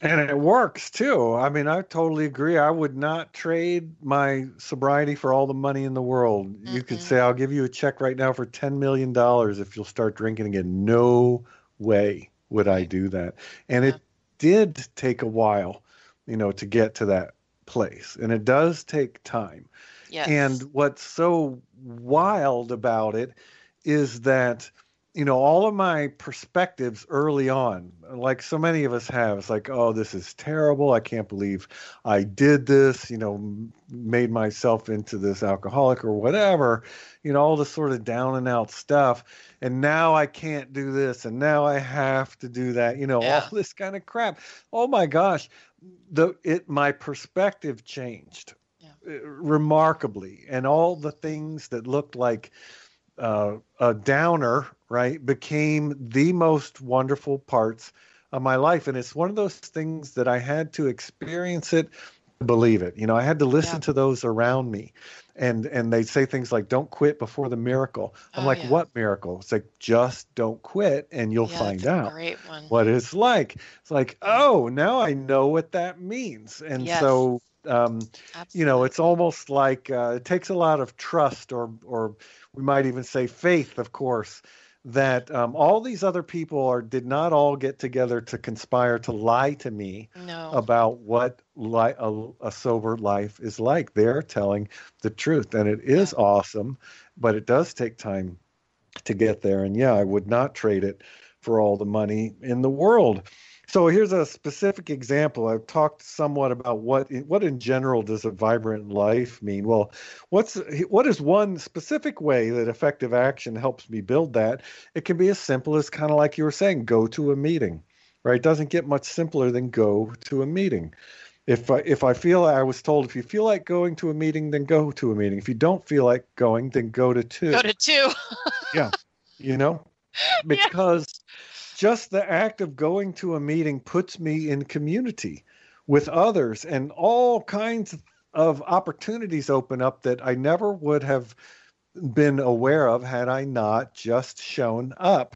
And 0.00 0.20
it 0.20 0.36
works 0.36 0.90
too. 0.90 1.34
I 1.34 1.48
mean, 1.48 1.68
I 1.68 1.82
totally 1.82 2.24
agree. 2.24 2.58
I 2.58 2.70
would 2.70 2.96
not 2.96 3.32
trade 3.32 3.94
my 4.02 4.46
sobriety 4.58 5.14
for 5.14 5.32
all 5.32 5.46
the 5.46 5.54
money 5.54 5.84
in 5.84 5.94
the 5.94 6.02
world. 6.02 6.46
Mm-hmm. 6.46 6.74
You 6.74 6.82
could 6.82 7.00
say, 7.00 7.20
I'll 7.20 7.34
give 7.34 7.52
you 7.52 7.62
a 7.64 7.68
check 7.68 8.00
right 8.00 8.16
now 8.16 8.32
for 8.32 8.44
$10 8.44 8.78
million 8.78 9.12
if 9.60 9.76
you'll 9.76 9.84
start 9.84 10.16
drinking 10.16 10.46
again. 10.46 10.84
No 10.84 11.44
way 11.78 12.30
would 12.50 12.66
I 12.66 12.84
do 12.84 13.08
that. 13.10 13.34
And 13.68 13.84
yeah. 13.84 13.90
it 13.90 14.00
did 14.38 14.88
take 14.96 15.22
a 15.22 15.26
while, 15.26 15.82
you 16.26 16.36
know, 16.36 16.50
to 16.50 16.66
get 16.66 16.96
to 16.96 17.06
that 17.06 17.34
place. 17.66 18.16
And 18.20 18.32
it 18.32 18.44
does 18.44 18.82
take 18.82 19.22
time. 19.22 19.68
Yes. 20.10 20.28
And 20.28 20.62
what's 20.72 21.02
so 21.02 21.62
wild 21.80 22.72
about 22.72 23.14
it 23.14 23.34
is 23.84 24.22
that 24.22 24.68
you 25.14 25.26
know, 25.26 25.36
all 25.36 25.66
of 25.66 25.74
my 25.74 26.08
perspectives 26.08 27.04
early 27.10 27.50
on, 27.50 27.92
like 28.10 28.40
so 28.40 28.56
many 28.56 28.84
of 28.84 28.94
us 28.94 29.08
have, 29.08 29.38
it's 29.38 29.50
like, 29.50 29.68
oh, 29.68 29.92
this 29.92 30.14
is 30.14 30.32
terrible. 30.32 30.92
I 30.92 31.00
can't 31.00 31.28
believe 31.28 31.68
I 32.04 32.22
did 32.22 32.64
this, 32.64 33.10
you 33.10 33.18
know, 33.18 33.68
made 33.90 34.30
myself 34.30 34.88
into 34.88 35.18
this 35.18 35.42
alcoholic 35.42 36.02
or 36.02 36.12
whatever, 36.14 36.84
you 37.22 37.32
know, 37.34 37.42
all 37.42 37.56
this 37.56 37.70
sort 37.70 37.92
of 37.92 38.04
down 38.04 38.36
and 38.36 38.48
out 38.48 38.70
stuff. 38.70 39.22
And 39.60 39.82
now 39.82 40.14
I 40.14 40.24
can't 40.24 40.72
do 40.72 40.92
this. 40.92 41.26
And 41.26 41.38
now 41.38 41.66
I 41.66 41.78
have 41.78 42.38
to 42.38 42.48
do 42.48 42.72
that, 42.72 42.96
you 42.96 43.06
know, 43.06 43.22
yeah. 43.22 43.40
all 43.40 43.48
this 43.52 43.74
kind 43.74 43.94
of 43.94 44.06
crap. 44.06 44.40
Oh 44.72 44.86
my 44.86 45.04
gosh. 45.04 45.50
The, 46.10 46.34
it, 46.42 46.70
my 46.70 46.90
perspective 46.90 47.84
changed 47.84 48.54
yeah. 48.80 48.88
Uh, 49.06 49.26
remarkably. 49.26 50.44
And 50.48 50.66
all 50.66 50.96
the 50.96 51.12
things 51.12 51.68
that 51.68 51.86
looked 51.86 52.16
like, 52.16 52.50
uh, 53.18 53.56
a 53.78 53.94
downer, 53.94 54.66
right, 54.88 55.24
became 55.24 55.94
the 56.08 56.32
most 56.32 56.80
wonderful 56.80 57.38
parts 57.38 57.92
of 58.32 58.42
my 58.42 58.56
life. 58.56 58.88
And 58.88 58.96
it's 58.96 59.14
one 59.14 59.30
of 59.30 59.36
those 59.36 59.56
things 59.56 60.12
that 60.14 60.28
I 60.28 60.38
had 60.38 60.72
to 60.74 60.86
experience 60.86 61.72
it 61.72 61.88
to 62.42 62.46
believe 62.46 62.82
it. 62.82 62.96
You 62.96 63.06
know, 63.06 63.16
I 63.16 63.22
had 63.22 63.38
to 63.40 63.44
listen 63.44 63.76
yeah. 63.76 63.80
to 63.80 63.92
those 63.92 64.24
around 64.24 64.70
me. 64.70 64.92
And 65.34 65.64
and 65.64 65.90
they 65.90 66.02
say 66.02 66.26
things 66.26 66.52
like, 66.52 66.68
"Don't 66.68 66.90
quit 66.90 67.18
before 67.18 67.48
the 67.48 67.56
miracle." 67.56 68.14
I'm 68.34 68.44
oh, 68.44 68.46
like, 68.46 68.58
yeah. 68.58 68.68
"What 68.68 68.94
miracle?" 68.94 69.38
It's 69.40 69.50
like, 69.50 69.64
"Just 69.78 70.32
don't 70.34 70.60
quit, 70.60 71.08
and 71.10 71.32
you'll 71.32 71.48
yeah, 71.48 71.58
find 71.58 71.86
out 71.86 72.12
what 72.68 72.86
it's 72.86 73.14
like." 73.14 73.56
It's 73.80 73.90
like, 73.90 74.18
"Oh, 74.20 74.68
now 74.68 75.00
I 75.00 75.14
know 75.14 75.46
what 75.46 75.72
that 75.72 75.98
means." 75.98 76.60
And 76.60 76.84
yes. 76.84 77.00
so, 77.00 77.40
um, 77.66 78.00
you 78.52 78.66
know, 78.66 78.84
it's 78.84 78.98
almost 78.98 79.48
like 79.48 79.90
uh, 79.90 80.16
it 80.16 80.26
takes 80.26 80.50
a 80.50 80.54
lot 80.54 80.80
of 80.80 80.98
trust, 80.98 81.50
or 81.50 81.70
or 81.86 82.14
we 82.54 82.62
might 82.62 82.84
even 82.86 83.02
say 83.02 83.26
faith, 83.26 83.78
of 83.78 83.92
course, 83.92 84.42
that 84.84 85.30
um, 85.34 85.56
all 85.56 85.80
these 85.80 86.02
other 86.02 86.22
people 86.22 86.66
are 86.66 86.82
did 86.82 87.06
not 87.06 87.32
all 87.32 87.56
get 87.56 87.78
together 87.78 88.20
to 88.20 88.36
conspire 88.36 88.98
to 88.98 89.12
lie 89.12 89.54
to 89.54 89.70
me 89.70 90.10
no. 90.14 90.50
about 90.52 90.98
what 90.98 91.40
li- 91.56 91.94
a, 91.96 92.28
a, 92.42 92.52
sober 92.52 92.96
life 92.98 93.40
is 93.40 93.58
like. 93.58 93.94
They're 93.94 94.22
telling 94.22 94.68
the 95.00 95.08
truth, 95.08 95.54
and 95.54 95.68
it 95.68 95.80
is 95.82 96.12
yeah. 96.16 96.22
awesome, 96.22 96.76
but 97.16 97.36
it 97.36 97.46
does 97.46 97.72
take 97.72 97.96
time 97.96 98.38
to 99.04 99.14
get 99.14 99.40
there. 99.40 99.64
And 99.64 99.74
yeah, 99.74 99.94
I 99.94 100.04
would 100.04 100.26
not 100.26 100.54
trade 100.54 100.84
it 100.84 101.02
for 101.40 101.60
all 101.60 101.76
the 101.76 101.86
money 101.86 102.34
in 102.42 102.60
the 102.60 102.70
world. 102.70 103.22
So 103.72 103.86
here's 103.86 104.12
a 104.12 104.26
specific 104.26 104.90
example. 104.90 105.48
I've 105.48 105.66
talked 105.66 106.02
somewhat 106.02 106.52
about 106.52 106.80
what 106.80 107.10
what 107.26 107.42
in 107.42 107.58
general 107.58 108.02
does 108.02 108.26
a 108.26 108.30
vibrant 108.30 108.90
life 108.90 109.40
mean. 109.40 109.66
Well, 109.66 109.92
what's 110.28 110.60
what 110.90 111.06
is 111.06 111.22
one 111.22 111.56
specific 111.56 112.20
way 112.20 112.50
that 112.50 112.68
effective 112.68 113.14
action 113.14 113.56
helps 113.56 113.88
me 113.88 114.02
build 114.02 114.34
that? 114.34 114.60
It 114.94 115.06
can 115.06 115.16
be 115.16 115.28
as 115.28 115.38
simple 115.38 115.76
as 115.76 115.88
kind 115.88 116.10
of 116.10 116.18
like 116.18 116.36
you 116.36 116.44
were 116.44 116.50
saying, 116.50 116.84
go 116.84 117.06
to 117.06 117.32
a 117.32 117.36
meeting. 117.36 117.82
Right? 118.24 118.36
It 118.36 118.42
doesn't 118.42 118.68
get 118.68 118.86
much 118.86 119.04
simpler 119.04 119.50
than 119.50 119.70
go 119.70 120.12
to 120.26 120.42
a 120.42 120.46
meeting. 120.46 120.92
If 121.46 121.70
I, 121.70 121.78
if 121.78 122.04
I 122.04 122.12
feel 122.12 122.44
I 122.44 122.62
was 122.62 122.82
told 122.82 123.06
if 123.06 123.16
you 123.16 123.22
feel 123.22 123.44
like 123.44 123.64
going 123.64 123.96
to 123.96 124.10
a 124.10 124.14
meeting, 124.14 124.50
then 124.50 124.64
go 124.64 124.90
to 124.92 125.12
a 125.12 125.14
meeting. 125.14 125.38
If 125.38 125.48
you 125.48 125.54
don't 125.54 125.88
feel 125.88 126.04
like 126.04 126.26
going, 126.36 126.68
then 126.68 126.90
go 126.90 127.14
to 127.14 127.24
two. 127.24 127.52
Go 127.52 127.62
to 127.62 127.72
two. 127.72 128.10
yeah, 128.74 128.90
you 129.38 129.56
know, 129.56 129.82
because 130.46 131.06
just 131.82 132.12
the 132.12 132.30
act 132.30 132.60
of 132.60 132.76
going 132.76 133.12
to 133.12 133.34
a 133.34 133.40
meeting 133.40 133.80
puts 133.80 134.20
me 134.20 134.48
in 134.50 134.64
community 134.64 135.42
with 135.88 136.08
others 136.08 136.64
and 136.64 136.92
all 136.92 137.42
kinds 137.42 137.98
of 138.32 138.62
opportunities 138.62 139.50
open 139.50 139.82
up 139.82 140.00
that 140.04 140.24
I 140.24 140.36
never 140.36 140.72
would 140.72 141.02
have 141.02 141.34
been 142.14 142.38
aware 142.38 142.86
of 142.86 143.02
had 143.02 143.28
I 143.28 143.46
not 143.46 143.94
just 143.94 144.40
shown 144.40 144.94
up. 144.96 145.34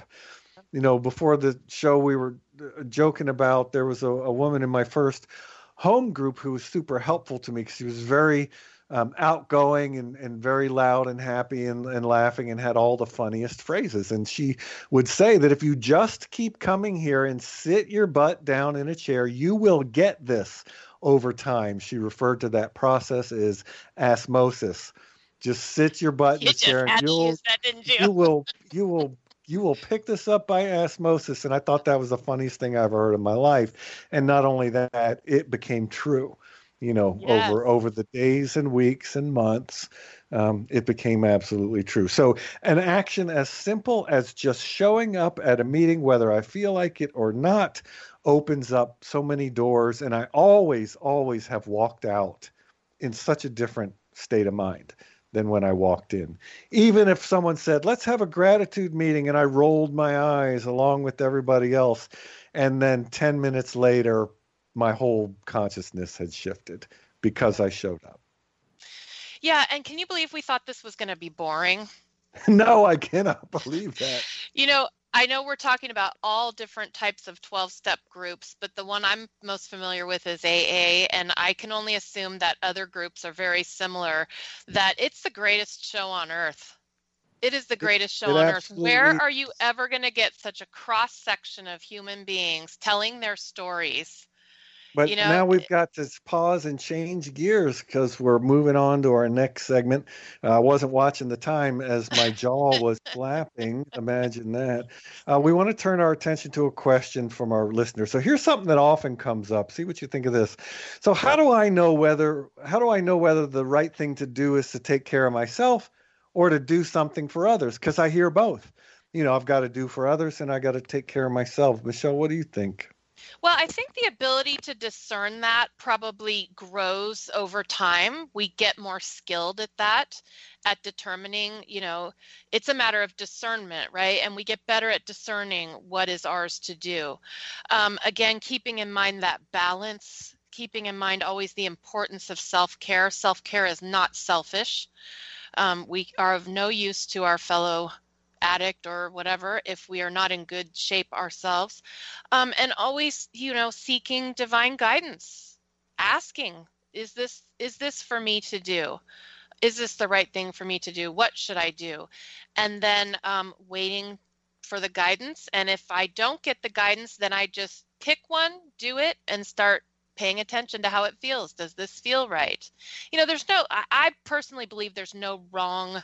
You 0.71 0.81
know, 0.83 1.01
before 1.01 1.37
the 1.37 1.59
show, 1.67 1.99
we 1.99 2.15
were 2.15 2.37
uh, 2.61 2.85
joking 2.85 3.29
about 3.29 3.73
there 3.73 3.85
was 3.85 4.05
a, 4.05 4.09
a 4.09 4.33
woman 4.33 4.63
in 4.63 4.71
my 4.71 4.85
first 4.85 5.27
home 5.75 6.13
group 6.13 6.39
who 6.39 6.53
was 6.53 6.65
super 6.65 7.01
helpful 7.01 7.41
to 7.41 7.51
me 7.51 7.63
because 7.63 7.75
she 7.75 7.83
was 7.83 8.01
very 8.01 8.51
um, 8.91 9.15
outgoing 9.19 9.99
and, 9.99 10.17
and 10.17 10.41
very 10.41 10.69
loud 10.69 11.09
and 11.09 11.21
happy 11.21 11.67
and, 11.67 11.87
and 11.87 12.07
laughing 12.07 12.51
and 12.51 12.61
had 12.61 12.77
all 12.77 12.97
the 12.97 13.07
funniest 13.07 13.61
phrases. 13.61 14.13
And 14.13 14.29
she 14.29 14.57
would 14.91 15.09
say 15.09 15.39
that 15.39 15.53
if 15.53 15.63
you 15.63 15.75
just 15.75 16.31
keep 16.31 16.59
coming 16.59 16.97
here 16.97 17.25
and 17.25 17.43
sit 17.43 17.89
your 17.89 18.07
butt 18.07 18.45
down 18.45 18.77
in 18.77 18.89
a 18.89 18.95
chair, 18.95 19.27
you 19.27 19.55
will 19.55 19.83
get 19.83 20.25
this 20.25 20.65
over 21.03 21.33
time. 21.33 21.79
She 21.79 21.99
referred 21.99 22.41
to 22.43 22.49
that 22.51 22.75
process 22.75 23.33
as 23.33 23.65
osmosis. 23.99 24.93
Just 25.41 25.65
sit 25.65 26.01
your 26.01 26.13
butt 26.13 26.43
in 26.43 26.49
a 26.49 26.53
chair 26.53 26.87
and 26.87 27.03
you'll, 27.03 27.33
that, 27.47 27.59
you? 27.85 27.97
you 28.01 28.11
will 28.11 28.47
you 28.73 28.87
will 28.87 29.17
you 29.49 29.61
will 29.61 29.77
pick 29.77 30.07
this 30.07 30.27
up 30.27 30.47
by 30.47 30.73
osmosis. 30.73 31.45
And 31.45 31.55
I 31.55 31.59
thought 31.59 31.85
that 31.85 32.01
was 32.01 32.11
the 32.11 32.19
funniest 32.19 32.59
thing 32.59 32.77
I 32.77 32.85
ever 32.85 32.97
heard 32.97 33.15
in 33.15 33.21
my 33.21 33.35
life. 33.35 34.07
And 34.11 34.27
not 34.27 34.45
only 34.45 34.71
that, 34.71 35.21
it 35.25 35.51
became 35.51 35.87
true 35.87 36.37
you 36.81 36.93
know, 36.95 37.21
Yes. 37.21 37.25
over 37.25 37.67
over 37.67 37.91
the 37.91 38.05
days 38.13 38.57
and 38.57 38.73
weeks 38.73 39.17
and 39.17 39.33
months, 39.33 39.89
um, 40.33 40.67
it 40.71 40.87
became 40.87 41.25
absolutely 41.25 41.83
true. 41.83 42.09
So, 42.09 42.37
an 42.63 42.79
action 42.79 43.31
as 43.31 43.49
simple 43.49 44.07
as 44.11 44.33
just 44.35 44.63
showing 44.63 45.17
up 45.17 45.41
at 45.43 45.61
a 45.61 45.65
meeting, 45.65 46.03
whether 46.03 46.31
I 46.33 46.41
feel 46.43 46.73
like 46.73 47.01
it 47.01 47.11
or 47.15 47.33
not, 47.33 47.83
opens 48.25 48.73
up 48.73 48.99
so 49.05 49.23
many 49.23 49.51
doors. 49.51 50.03
And 50.03 50.15
I 50.15 50.25
always, 50.35 50.97
always 50.97 51.47
have 51.47 51.67
walked 51.67 52.05
out 52.05 52.51
in 53.01 53.13
such 53.13 53.45
a 53.45 53.51
different 53.51 53.95
state 54.15 54.47
of 54.47 54.55
mind 54.55 54.95
than 55.33 55.49
when 55.49 55.65
I 55.65 55.73
walked 55.73 56.15
in. 56.15 56.39
Even 56.71 57.09
if 57.09 57.25
someone 57.25 57.57
said, 57.57 57.85
let's 57.85 58.05
have 58.05 58.21
a 58.23 58.27
gratitude 58.27 58.95
meeting, 58.95 59.29
and 59.29 59.37
I 59.37 59.45
rolled 59.45 59.95
my 59.95 60.19
eyes 60.19 60.65
along 60.65 61.03
with 61.03 61.21
everybody 61.21 61.75
else. 61.75 62.09
And 62.55 62.81
then 62.81 63.05
10 63.05 63.41
minutes 63.41 63.77
later, 63.77 64.29
my 64.77 64.93
whole 64.93 65.35
consciousness 65.47 66.17
had 66.17 66.33
shifted 66.33 66.87
because 67.23 67.59
I 67.59 67.71
showed 67.71 68.05
up. 68.05 68.21
Yeah, 69.41 69.65
and 69.71 69.83
can 69.83 69.99
you 69.99 70.07
believe 70.07 70.33
we 70.33 70.43
thought 70.43 70.67
this 70.67 70.85
was 70.85 70.97
going 70.97 71.09
to 71.09 71.17
be 71.17 71.31
boring? 71.31 71.89
no, 72.49 72.85
I 72.85 72.97
cannot 72.97 73.51
believe 73.51 73.99
that. 73.99 74.23
You 74.53 74.67
know, 74.67 74.89
I 75.15 75.25
know 75.25 75.45
we're 75.45 75.57
talking 75.57 75.91
about 75.91 76.13
all 76.23 76.53
different 76.53 76.93
types 76.93 77.27
of 77.27 77.41
12 77.41 77.73
step 77.73 77.99
groups, 78.11 78.55
but 78.61 78.75
the 78.75 78.85
one 78.85 79.03
I'm 79.05 79.29
most 79.43 79.71
familiar 79.71 80.05
with 80.05 80.27
is 80.27 80.45
AA, 80.45 81.07
and 81.11 81.33
I 81.39 81.55
can 81.55 81.73
only 81.73 81.95
assume 81.95 82.39
that 82.39 82.59
other 82.63 82.85
groups 82.85 83.25
are 83.25 83.33
very 83.33 83.63
similar, 83.63 84.29
that 84.69 84.95
it's 84.99 85.23
the 85.23 85.31
greatest 85.31 85.85
show 85.85 86.09
on 86.09 86.31
earth. 86.31 86.77
It 87.41 87.55
is 87.55 87.67
the 87.67 87.77
greatest 87.77 88.15
show 88.15 88.31
it 88.31 88.37
on 88.37 88.49
earth. 88.51 88.71
Where 88.75 89.15
are 89.21 89.31
you 89.31 89.51
ever 89.61 89.89
going 89.89 90.03
to 90.03 90.11
get 90.11 90.39
such 90.39 90.61
a 90.61 90.67
cross 90.67 91.15
section 91.15 91.67
of 91.67 91.81
human 91.81 92.25
beings 92.25 92.77
telling 92.77 93.21
their 93.21 93.37
stories? 93.37 94.27
But 94.97 95.11
You 95.11 95.17
know, 95.17 95.29
now 95.29 95.45
we've 95.45 95.69
got 95.69 95.93
to 95.95 96.11
pause 96.25 96.65
and 96.65 96.81
change 96.81 97.35
gears 97.35 97.83
because 97.83 98.19
we're 98.19 98.39
moving 98.39 98.77
on 98.77 99.03
to 99.03 99.13
our 99.13 99.29
next 99.29 99.67
segment. 99.67 100.07
Uh, 100.43 100.57
I 100.57 100.59
wasn't 100.59 100.93
watching 100.93 101.29
the 101.29 101.37
time 101.37 101.83
as 101.83 102.11
my 102.11 102.31
jaw 102.31 102.77
was 102.77 102.99
flapping. 103.13 103.85
Imagine 103.95 104.53
that. 104.53 104.87
Uh, 105.31 105.39
we 105.39 105.53
want 105.53 105.69
to 105.69 105.75
turn 105.75 106.01
our 106.01 106.13
attention 106.13 106.51
to 106.53 106.65
a 106.65 106.73
question 106.73 107.29
from 107.29 107.53
our 107.53 107.71
listener. 107.71 108.07
So 108.07 108.21
here's 108.21 108.43
something 108.43 108.69
that 108.69 108.79
often 108.79 109.17
comes 109.17 109.53
up. 109.53 109.71
See 109.71 109.85
what 109.85 110.01
you 110.01 110.09
think 110.09 110.25
of 110.27 110.33
this. 110.33 110.57
So 111.01 111.13
how 111.15 111.37
do 111.37 111.53
I 111.53 111.69
know 111.69 111.93
whether 111.93 112.49
how 112.65 112.79
do 112.79 112.89
I 112.89 113.01
know 113.01 113.19
whether 113.19 113.47
the 113.47 113.67
right 113.67 113.95
thing 113.95 114.15
to 114.17 114.27
do 114.27 114.57
is 114.57 114.73
to 114.73 114.79
take 114.79 115.05
care 115.05 115.27
of 115.27 115.33
myself 115.35 115.91
or 116.35 116.49
to 116.51 116.59
do 116.59 116.85
something 116.85 117.29
for 117.29 117.47
others? 117.47 117.79
Because 117.79 117.99
I 117.99 118.09
hear 118.09 118.31
both. 118.31 118.73
You 119.13 119.25
know, 119.25 119.35
I've 119.37 119.45
got 119.45 119.61
to 119.61 119.69
do 119.69 119.89
for 119.89 120.09
others 120.09 120.41
and 120.41 120.51
I 120.51 120.59
got 120.59 120.73
to 120.73 120.81
take 120.81 121.07
care 121.07 121.27
of 121.27 121.33
myself. 121.33 121.85
Michelle, 121.85 122.17
what 122.17 122.31
do 122.31 122.37
you 122.37 122.45
think? 122.45 122.89
Well, 123.43 123.55
I 123.57 123.67
think 123.67 123.95
the 123.95 124.09
ability 124.09 124.57
to 124.63 124.75
discern 124.75 125.41
that 125.41 125.69
probably 125.79 126.51
grows 126.55 127.31
over 127.35 127.63
time. 127.63 128.29
We 128.35 128.49
get 128.49 128.79
more 128.79 129.01
skilled 129.01 129.61
at 129.61 129.71
that, 129.79 130.21
at 130.65 130.83
determining, 130.83 131.65
you 131.67 131.81
know, 131.81 132.13
it's 132.53 132.69
a 132.69 132.75
matter 132.75 133.03
of 133.03 133.17
discernment, 133.17 133.91
right? 133.93 134.21
And 134.23 134.37
we 134.37 134.45
get 134.45 134.67
better 134.67 134.91
at 134.91 135.07
discerning 135.07 135.71
what 135.89 136.09
is 136.09 136.27
ours 136.27 136.59
to 136.61 136.75
do. 136.75 137.19
Um, 137.71 137.99
again, 138.05 138.41
keeping 138.41 138.79
in 138.79 138.93
mind 138.93 139.23
that 139.23 139.41
balance, 139.53 140.35
keeping 140.51 140.87
in 140.87 140.97
mind 140.97 141.23
always 141.23 141.53
the 141.53 141.67
importance 141.67 142.31
of 142.31 142.41
self 142.41 142.79
care. 142.81 143.11
Self 143.11 143.43
care 143.45 143.67
is 143.67 143.83
not 143.83 144.17
selfish. 144.17 144.89
Um, 145.57 145.87
we 145.89 146.09
are 146.19 146.35
of 146.35 146.49
no 146.49 146.69
use 146.69 147.07
to 147.07 147.25
our 147.25 147.39
fellow 147.39 147.91
addict 148.43 148.87
or 148.87 149.11
whatever 149.11 149.61
if 149.65 149.89
we 149.89 150.03
are 150.03 150.11
not 150.11 150.33
in 150.33 150.45
good 150.45 150.77
shape 150.77 151.13
ourselves. 151.13 151.83
Um, 152.33 152.53
and 152.59 152.73
always 152.77 153.29
you 153.33 153.55
know 153.55 153.71
seeking 153.71 154.33
divine 154.35 154.77
guidance 154.77 155.59
asking 155.99 156.67
is 156.93 157.13
this 157.13 157.43
is 157.59 157.77
this 157.77 158.03
for 158.03 158.19
me 158.19 158.41
to 158.43 158.59
do? 158.59 158.99
Is 159.63 159.77
this 159.77 159.97
the 159.97 160.09
right 160.09 160.31
thing 160.33 160.53
for 160.53 160.65
me 160.65 160.79
to 160.81 160.93
do? 160.93 161.11
What 161.13 161.37
should 161.37 161.57
i 161.57 161.71
do? 161.71 162.09
And 162.57 162.81
then 162.83 163.17
um, 163.25 163.55
waiting 163.69 164.19
for 164.63 164.81
the 164.81 164.89
guidance. 164.89 165.49
And 165.53 165.69
if 165.69 165.85
i 165.91 166.07
don't 166.09 166.43
get 166.43 166.63
the 166.63 166.69
guidance 166.69 167.17
then 167.17 167.33
i 167.33 167.47
just 167.47 167.85
pick 168.01 168.19
one 168.29 168.53
do 168.79 168.99
it 168.99 169.17
and 169.29 169.47
start 169.47 169.83
paying 170.17 170.41
attention 170.41 170.83
to 170.83 170.89
how 170.89 171.05
it 171.05 171.21
feels. 171.21 171.53
Does 171.53 171.75
this 171.75 172.01
feel 172.01 172.29
right? 172.29 172.71
You 173.13 173.19
know 173.19 173.27
there's 173.27 173.49
no 173.49 173.65
i, 173.71 173.85
I 173.91 174.11
personally 174.25 174.67
believe 174.67 174.95
there's 174.95 175.15
no 175.15 175.45
wrong 175.53 176.03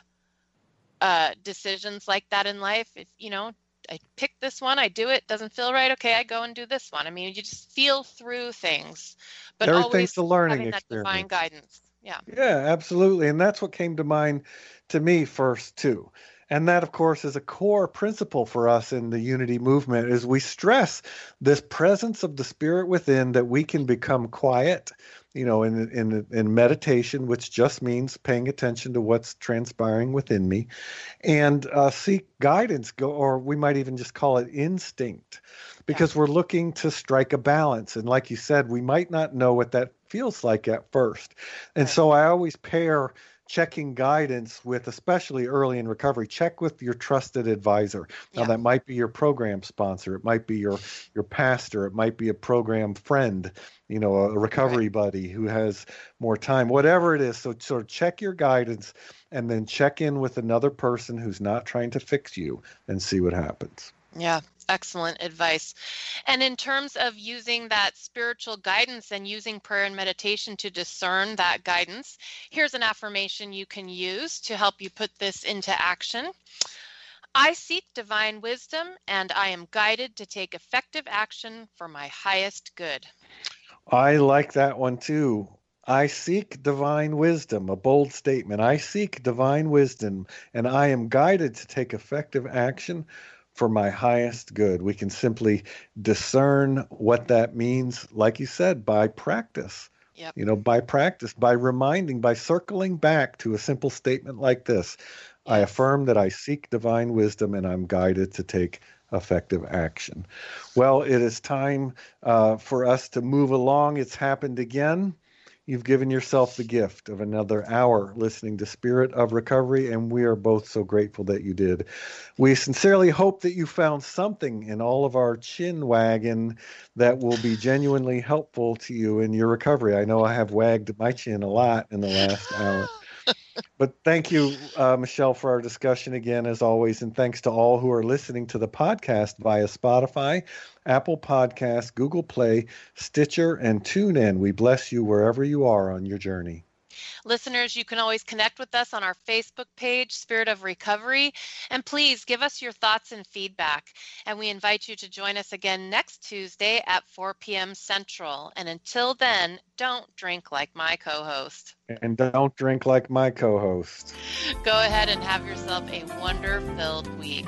uh, 1.03 1.33
decisions 1.43 2.07
like 2.07 2.23
that 2.31 2.47
in 2.47 2.61
life. 2.61 2.89
If 2.95 3.09
you 3.19 3.29
know, 3.29 3.51
I 3.91 3.99
pick 4.15 4.31
this 4.39 4.61
one, 4.61 4.79
I 4.79 4.87
do 4.87 5.09
it, 5.09 5.27
doesn't 5.27 5.51
feel 5.53 5.73
right. 5.73 5.91
Okay, 5.91 6.13
I 6.15 6.23
go 6.23 6.43
and 6.43 6.55
do 6.55 6.65
this 6.65 6.91
one. 6.91 7.05
I 7.07 7.11
mean, 7.11 7.27
you 7.35 7.43
just 7.43 7.71
feel 7.73 8.03
through 8.03 8.53
things, 8.53 9.17
but 9.59 9.67
Everything's 9.67 9.83
always 9.83 10.17
a 10.17 10.23
learning 10.23 10.59
having 10.59 10.71
that 10.71 10.83
divine 10.89 11.27
experience. 11.27 11.29
guidance. 11.29 11.81
Yeah. 12.01 12.19
Yeah, 12.25 12.57
absolutely. 12.71 13.27
And 13.27 13.39
that's 13.39 13.61
what 13.61 13.73
came 13.73 13.97
to 13.97 14.05
mind 14.05 14.43
to 14.89 14.99
me 14.99 15.25
first 15.25 15.75
too. 15.75 16.09
And 16.49 16.69
that 16.69 16.83
of 16.83 16.91
course 16.91 17.25
is 17.25 17.35
a 17.35 17.41
core 17.41 17.87
principle 17.87 18.45
for 18.45 18.69
us 18.69 18.93
in 18.93 19.09
the 19.09 19.19
unity 19.19 19.59
movement 19.59 20.09
is 20.09 20.25
we 20.25 20.39
stress 20.39 21.01
this 21.41 21.61
presence 21.61 22.23
of 22.23 22.37
the 22.37 22.43
spirit 22.45 22.87
within 22.87 23.33
that 23.33 23.47
we 23.47 23.65
can 23.65 23.85
become 23.85 24.29
quiet, 24.29 24.91
you 25.33 25.45
know, 25.45 25.63
in 25.63 25.89
in 25.91 26.25
in 26.31 26.53
meditation, 26.53 27.27
which 27.27 27.51
just 27.51 27.81
means 27.81 28.17
paying 28.17 28.47
attention 28.47 28.93
to 28.93 29.01
what's 29.01 29.33
transpiring 29.35 30.13
within 30.13 30.47
me. 30.47 30.67
And 31.21 31.65
uh, 31.67 31.89
seek 31.89 32.27
guidance 32.39 32.91
go 32.91 33.11
or 33.11 33.39
we 33.39 33.55
might 33.55 33.77
even 33.77 33.97
just 33.97 34.13
call 34.13 34.37
it 34.37 34.49
instinct 34.53 35.41
because 35.85 36.15
we're 36.15 36.27
looking 36.27 36.73
to 36.73 36.91
strike 36.91 37.33
a 37.33 37.37
balance. 37.37 37.95
And 37.95 38.07
like 38.07 38.29
you 38.29 38.37
said 38.37 38.69
we 38.69 38.81
might 38.81 39.11
not 39.11 39.35
know 39.35 39.53
what 39.53 39.71
that 39.71 39.93
feels 40.09 40.43
like 40.43 40.67
at 40.67 40.91
first. 40.91 41.33
And 41.75 41.83
Right. 41.85 41.89
so 41.89 42.11
i 42.11 42.25
always 42.25 42.55
pair 42.55 43.13
checking 43.47 43.93
guidance 43.93 44.63
with 44.63 44.87
especially 44.87 45.47
early 45.47 45.79
in 45.79 45.87
recovery 45.87 46.27
check 46.27 46.61
with 46.61 46.81
your 46.81 46.93
trusted 46.93 47.47
advisor. 47.47 48.07
Now 48.33 48.41
Yeah. 48.43 48.47
that 48.49 48.59
might 48.59 48.85
be 48.85 48.95
your 48.95 49.07
program 49.07 49.63
sponsor. 49.63 50.15
It 50.15 50.23
might 50.23 50.47
be 50.47 50.57
your 50.57 50.79
your 51.13 51.23
pastor. 51.23 51.85
It 51.85 51.93
might 51.93 52.17
be 52.17 52.29
a 52.29 52.33
program 52.33 52.93
friend 52.93 53.51
you 53.89 53.99
know 53.99 54.15
a 54.15 54.39
recovery 54.39 54.87
buddy 54.89 55.27
who 55.27 55.45
has 55.45 55.85
more 56.19 56.37
time 56.37 56.69
whatever 56.69 57.15
it 57.15 57.21
is. 57.21 57.37
So 57.37 57.53
sort 57.59 57.81
of 57.81 57.87
check 57.87 58.21
your 58.21 58.33
guidance 58.33 58.93
and 59.31 59.49
then 59.49 59.65
check 59.65 60.01
in 60.01 60.19
with 60.19 60.37
another 60.37 60.69
person 60.69 61.17
who's 61.17 61.41
not 61.41 61.65
trying 61.65 61.91
to 61.91 61.99
fix 61.99 62.37
you 62.37 62.61
and 62.87 63.01
see 63.01 63.19
what 63.19 63.33
happens. 63.33 63.93
Yeah, 64.15 64.41
excellent 64.69 65.21
advice. 65.21 65.73
And 66.27 66.43
in 66.43 66.55
terms 66.55 66.95
of 66.95 67.17
using 67.17 67.69
that 67.69 67.97
spiritual 67.97 68.57
guidance 68.57 69.11
and 69.11 69.27
using 69.27 69.59
prayer 69.59 69.85
and 69.85 69.95
meditation 69.95 70.57
to 70.57 70.69
discern 70.69 71.35
that 71.35 71.63
guidance, 71.63 72.17
here's 72.49 72.73
an 72.73 72.83
affirmation 72.83 73.53
you 73.53 73.65
can 73.65 73.89
use 73.89 74.39
to 74.41 74.57
help 74.57 74.81
you 74.81 74.89
put 74.89 75.11
this 75.19 75.43
into 75.43 75.71
action. 75.81 76.31
I 77.35 77.53
seek 77.53 77.85
divine 77.95 78.41
wisdom 78.41 78.87
and 79.07 79.31
I 79.31 79.49
am 79.49 79.67
guided 79.71 80.15
to 80.17 80.25
take 80.25 80.53
effective 80.53 81.05
action 81.07 81.67
for 81.75 81.87
my 81.87 82.07
highest 82.07 82.75
good. 82.75 83.07
I 83.87 84.17
like 84.17 84.53
that 84.53 84.77
one 84.77 84.97
too. 84.97 85.49
I 85.85 86.07
seek 86.07 86.63
divine 86.63 87.17
wisdom, 87.17 87.69
a 87.69 87.75
bold 87.75 88.13
statement. 88.13 88.61
I 88.61 88.77
seek 88.77 89.21
divine 89.21 89.69
wisdom, 89.69 90.27
and 90.53 90.65
I 90.65 90.87
am 90.87 91.09
guided 91.09 91.55
to 91.55 91.67
take 91.67 91.93
effective 91.93 92.47
action 92.47 93.05
for 93.53 93.69
my 93.69 93.89
highest 93.89 94.53
good. 94.53 94.81
We 94.81 94.93
can 94.93 95.09
simply 95.09 95.63
discern 96.01 96.85
what 96.89 97.27
that 97.27 97.55
means, 97.55 98.07
like 98.11 98.39
you 98.39 98.45
said, 98.45 98.85
by 98.85 99.07
practice. 99.07 99.89
Yep. 100.15 100.33
You 100.35 100.45
know, 100.45 100.55
by 100.55 100.79
practice, 100.79 101.33
by 101.33 101.53
reminding, 101.53 102.21
by 102.21 102.35
circling 102.35 102.97
back 102.97 103.37
to 103.39 103.53
a 103.53 103.57
simple 103.59 103.89
statement 103.89 104.39
like 104.39 104.65
this 104.65 104.97
I 105.45 105.59
affirm 105.59 106.05
that 106.05 106.17
I 106.17 106.29
seek 106.29 106.69
divine 106.69 107.13
wisdom 107.13 107.53
and 107.53 107.67
I'm 107.67 107.85
guided 107.85 108.33
to 108.33 108.43
take 108.43 108.79
effective 109.11 109.65
action. 109.65 110.25
Well, 110.75 111.01
it 111.01 111.21
is 111.21 111.39
time 111.39 111.93
uh, 112.23 112.57
for 112.57 112.85
us 112.85 113.09
to 113.09 113.21
move 113.21 113.51
along. 113.51 113.97
It's 113.97 114.15
happened 114.15 114.59
again. 114.59 115.15
You've 115.65 115.85
given 115.85 116.09
yourself 116.11 116.57
the 116.57 116.65
gift 116.65 117.07
of 117.07 117.21
another 117.21 117.65
hour 117.65 118.13
listening 118.17 118.57
to 118.57 118.65
Spirit 118.65 119.13
of 119.13 119.31
Recovery, 119.31 119.93
and 119.93 120.11
we 120.11 120.23
are 120.23 120.35
both 120.35 120.67
so 120.67 120.83
grateful 120.83 121.23
that 121.25 121.43
you 121.43 121.53
did. 121.53 121.85
We 122.37 122.55
sincerely 122.55 123.09
hope 123.09 123.41
that 123.43 123.53
you 123.53 123.65
found 123.65 124.03
something 124.03 124.63
in 124.63 124.81
all 124.81 125.05
of 125.05 125.15
our 125.15 125.37
chin 125.37 125.87
wagging 125.87 126.57
that 126.97 127.19
will 127.19 127.37
be 127.37 127.55
genuinely 127.55 128.19
helpful 128.19 128.75
to 128.75 128.93
you 128.93 129.21
in 129.21 129.31
your 129.31 129.47
recovery. 129.47 129.95
I 129.95 130.03
know 130.03 130.21
I 130.25 130.33
have 130.33 130.51
wagged 130.51 130.99
my 130.99 131.13
chin 131.13 131.43
a 131.43 131.47
lot 131.47 131.87
in 131.91 132.01
the 132.01 132.09
last 132.09 132.51
hour. 132.51 132.91
But 133.77 133.95
thank 134.03 134.31
you, 134.31 134.71
uh, 134.75 134.97
Michelle, 134.97 135.33
for 135.33 135.51
our 135.51 135.61
discussion 135.61 136.13
again, 136.13 136.45
as 136.47 136.61
always. 136.61 137.01
And 137.01 137.15
thanks 137.15 137.41
to 137.41 137.51
all 137.51 137.79
who 137.79 137.91
are 137.91 138.03
listening 138.03 138.47
to 138.47 138.57
the 138.57 138.67
podcast 138.67 139.37
via 139.39 139.65
Spotify, 139.65 140.43
Apple 140.85 141.17
Podcasts, 141.17 141.93
Google 141.93 142.23
Play, 142.23 142.65
Stitcher, 142.95 143.55
and 143.55 143.83
TuneIn. 143.83 144.37
We 144.39 144.51
bless 144.51 144.91
you 144.91 145.03
wherever 145.03 145.43
you 145.43 145.65
are 145.65 145.91
on 145.91 146.05
your 146.05 146.17
journey. 146.17 146.65
Listeners, 147.25 147.75
you 147.75 147.85
can 147.85 147.99
always 147.99 148.23
connect 148.23 148.59
with 148.59 148.73
us 148.75 148.93
on 148.93 149.03
our 149.03 149.15
Facebook 149.27 149.65
page, 149.77 150.13
Spirit 150.13 150.47
of 150.47 150.63
Recovery, 150.63 151.33
and 151.69 151.85
please 151.85 152.25
give 152.25 152.41
us 152.41 152.61
your 152.61 152.73
thoughts 152.73 153.11
and 153.11 153.25
feedback. 153.27 153.93
And 154.25 154.37
we 154.37 154.49
invite 154.49 154.87
you 154.87 154.95
to 154.97 155.09
join 155.09 155.37
us 155.37 155.53
again 155.53 155.89
next 155.89 156.27
Tuesday 156.27 156.81
at 156.85 157.07
4 157.07 157.35
p.m. 157.35 157.75
Central. 157.75 158.51
And 158.55 158.67
until 158.67 159.13
then, 159.13 159.59
don't 159.77 160.13
drink 160.15 160.51
like 160.51 160.75
my 160.75 160.97
co 160.97 161.23
host. 161.23 161.75
And 162.01 162.17
don't 162.17 162.55
drink 162.55 162.85
like 162.85 163.09
my 163.09 163.29
co 163.29 163.59
host. 163.59 164.13
Go 164.63 164.71
ahead 164.71 165.09
and 165.09 165.23
have 165.23 165.45
yourself 165.45 165.89
a 165.91 166.03
wonder 166.19 166.61
filled 166.75 167.07
week. 167.19 167.47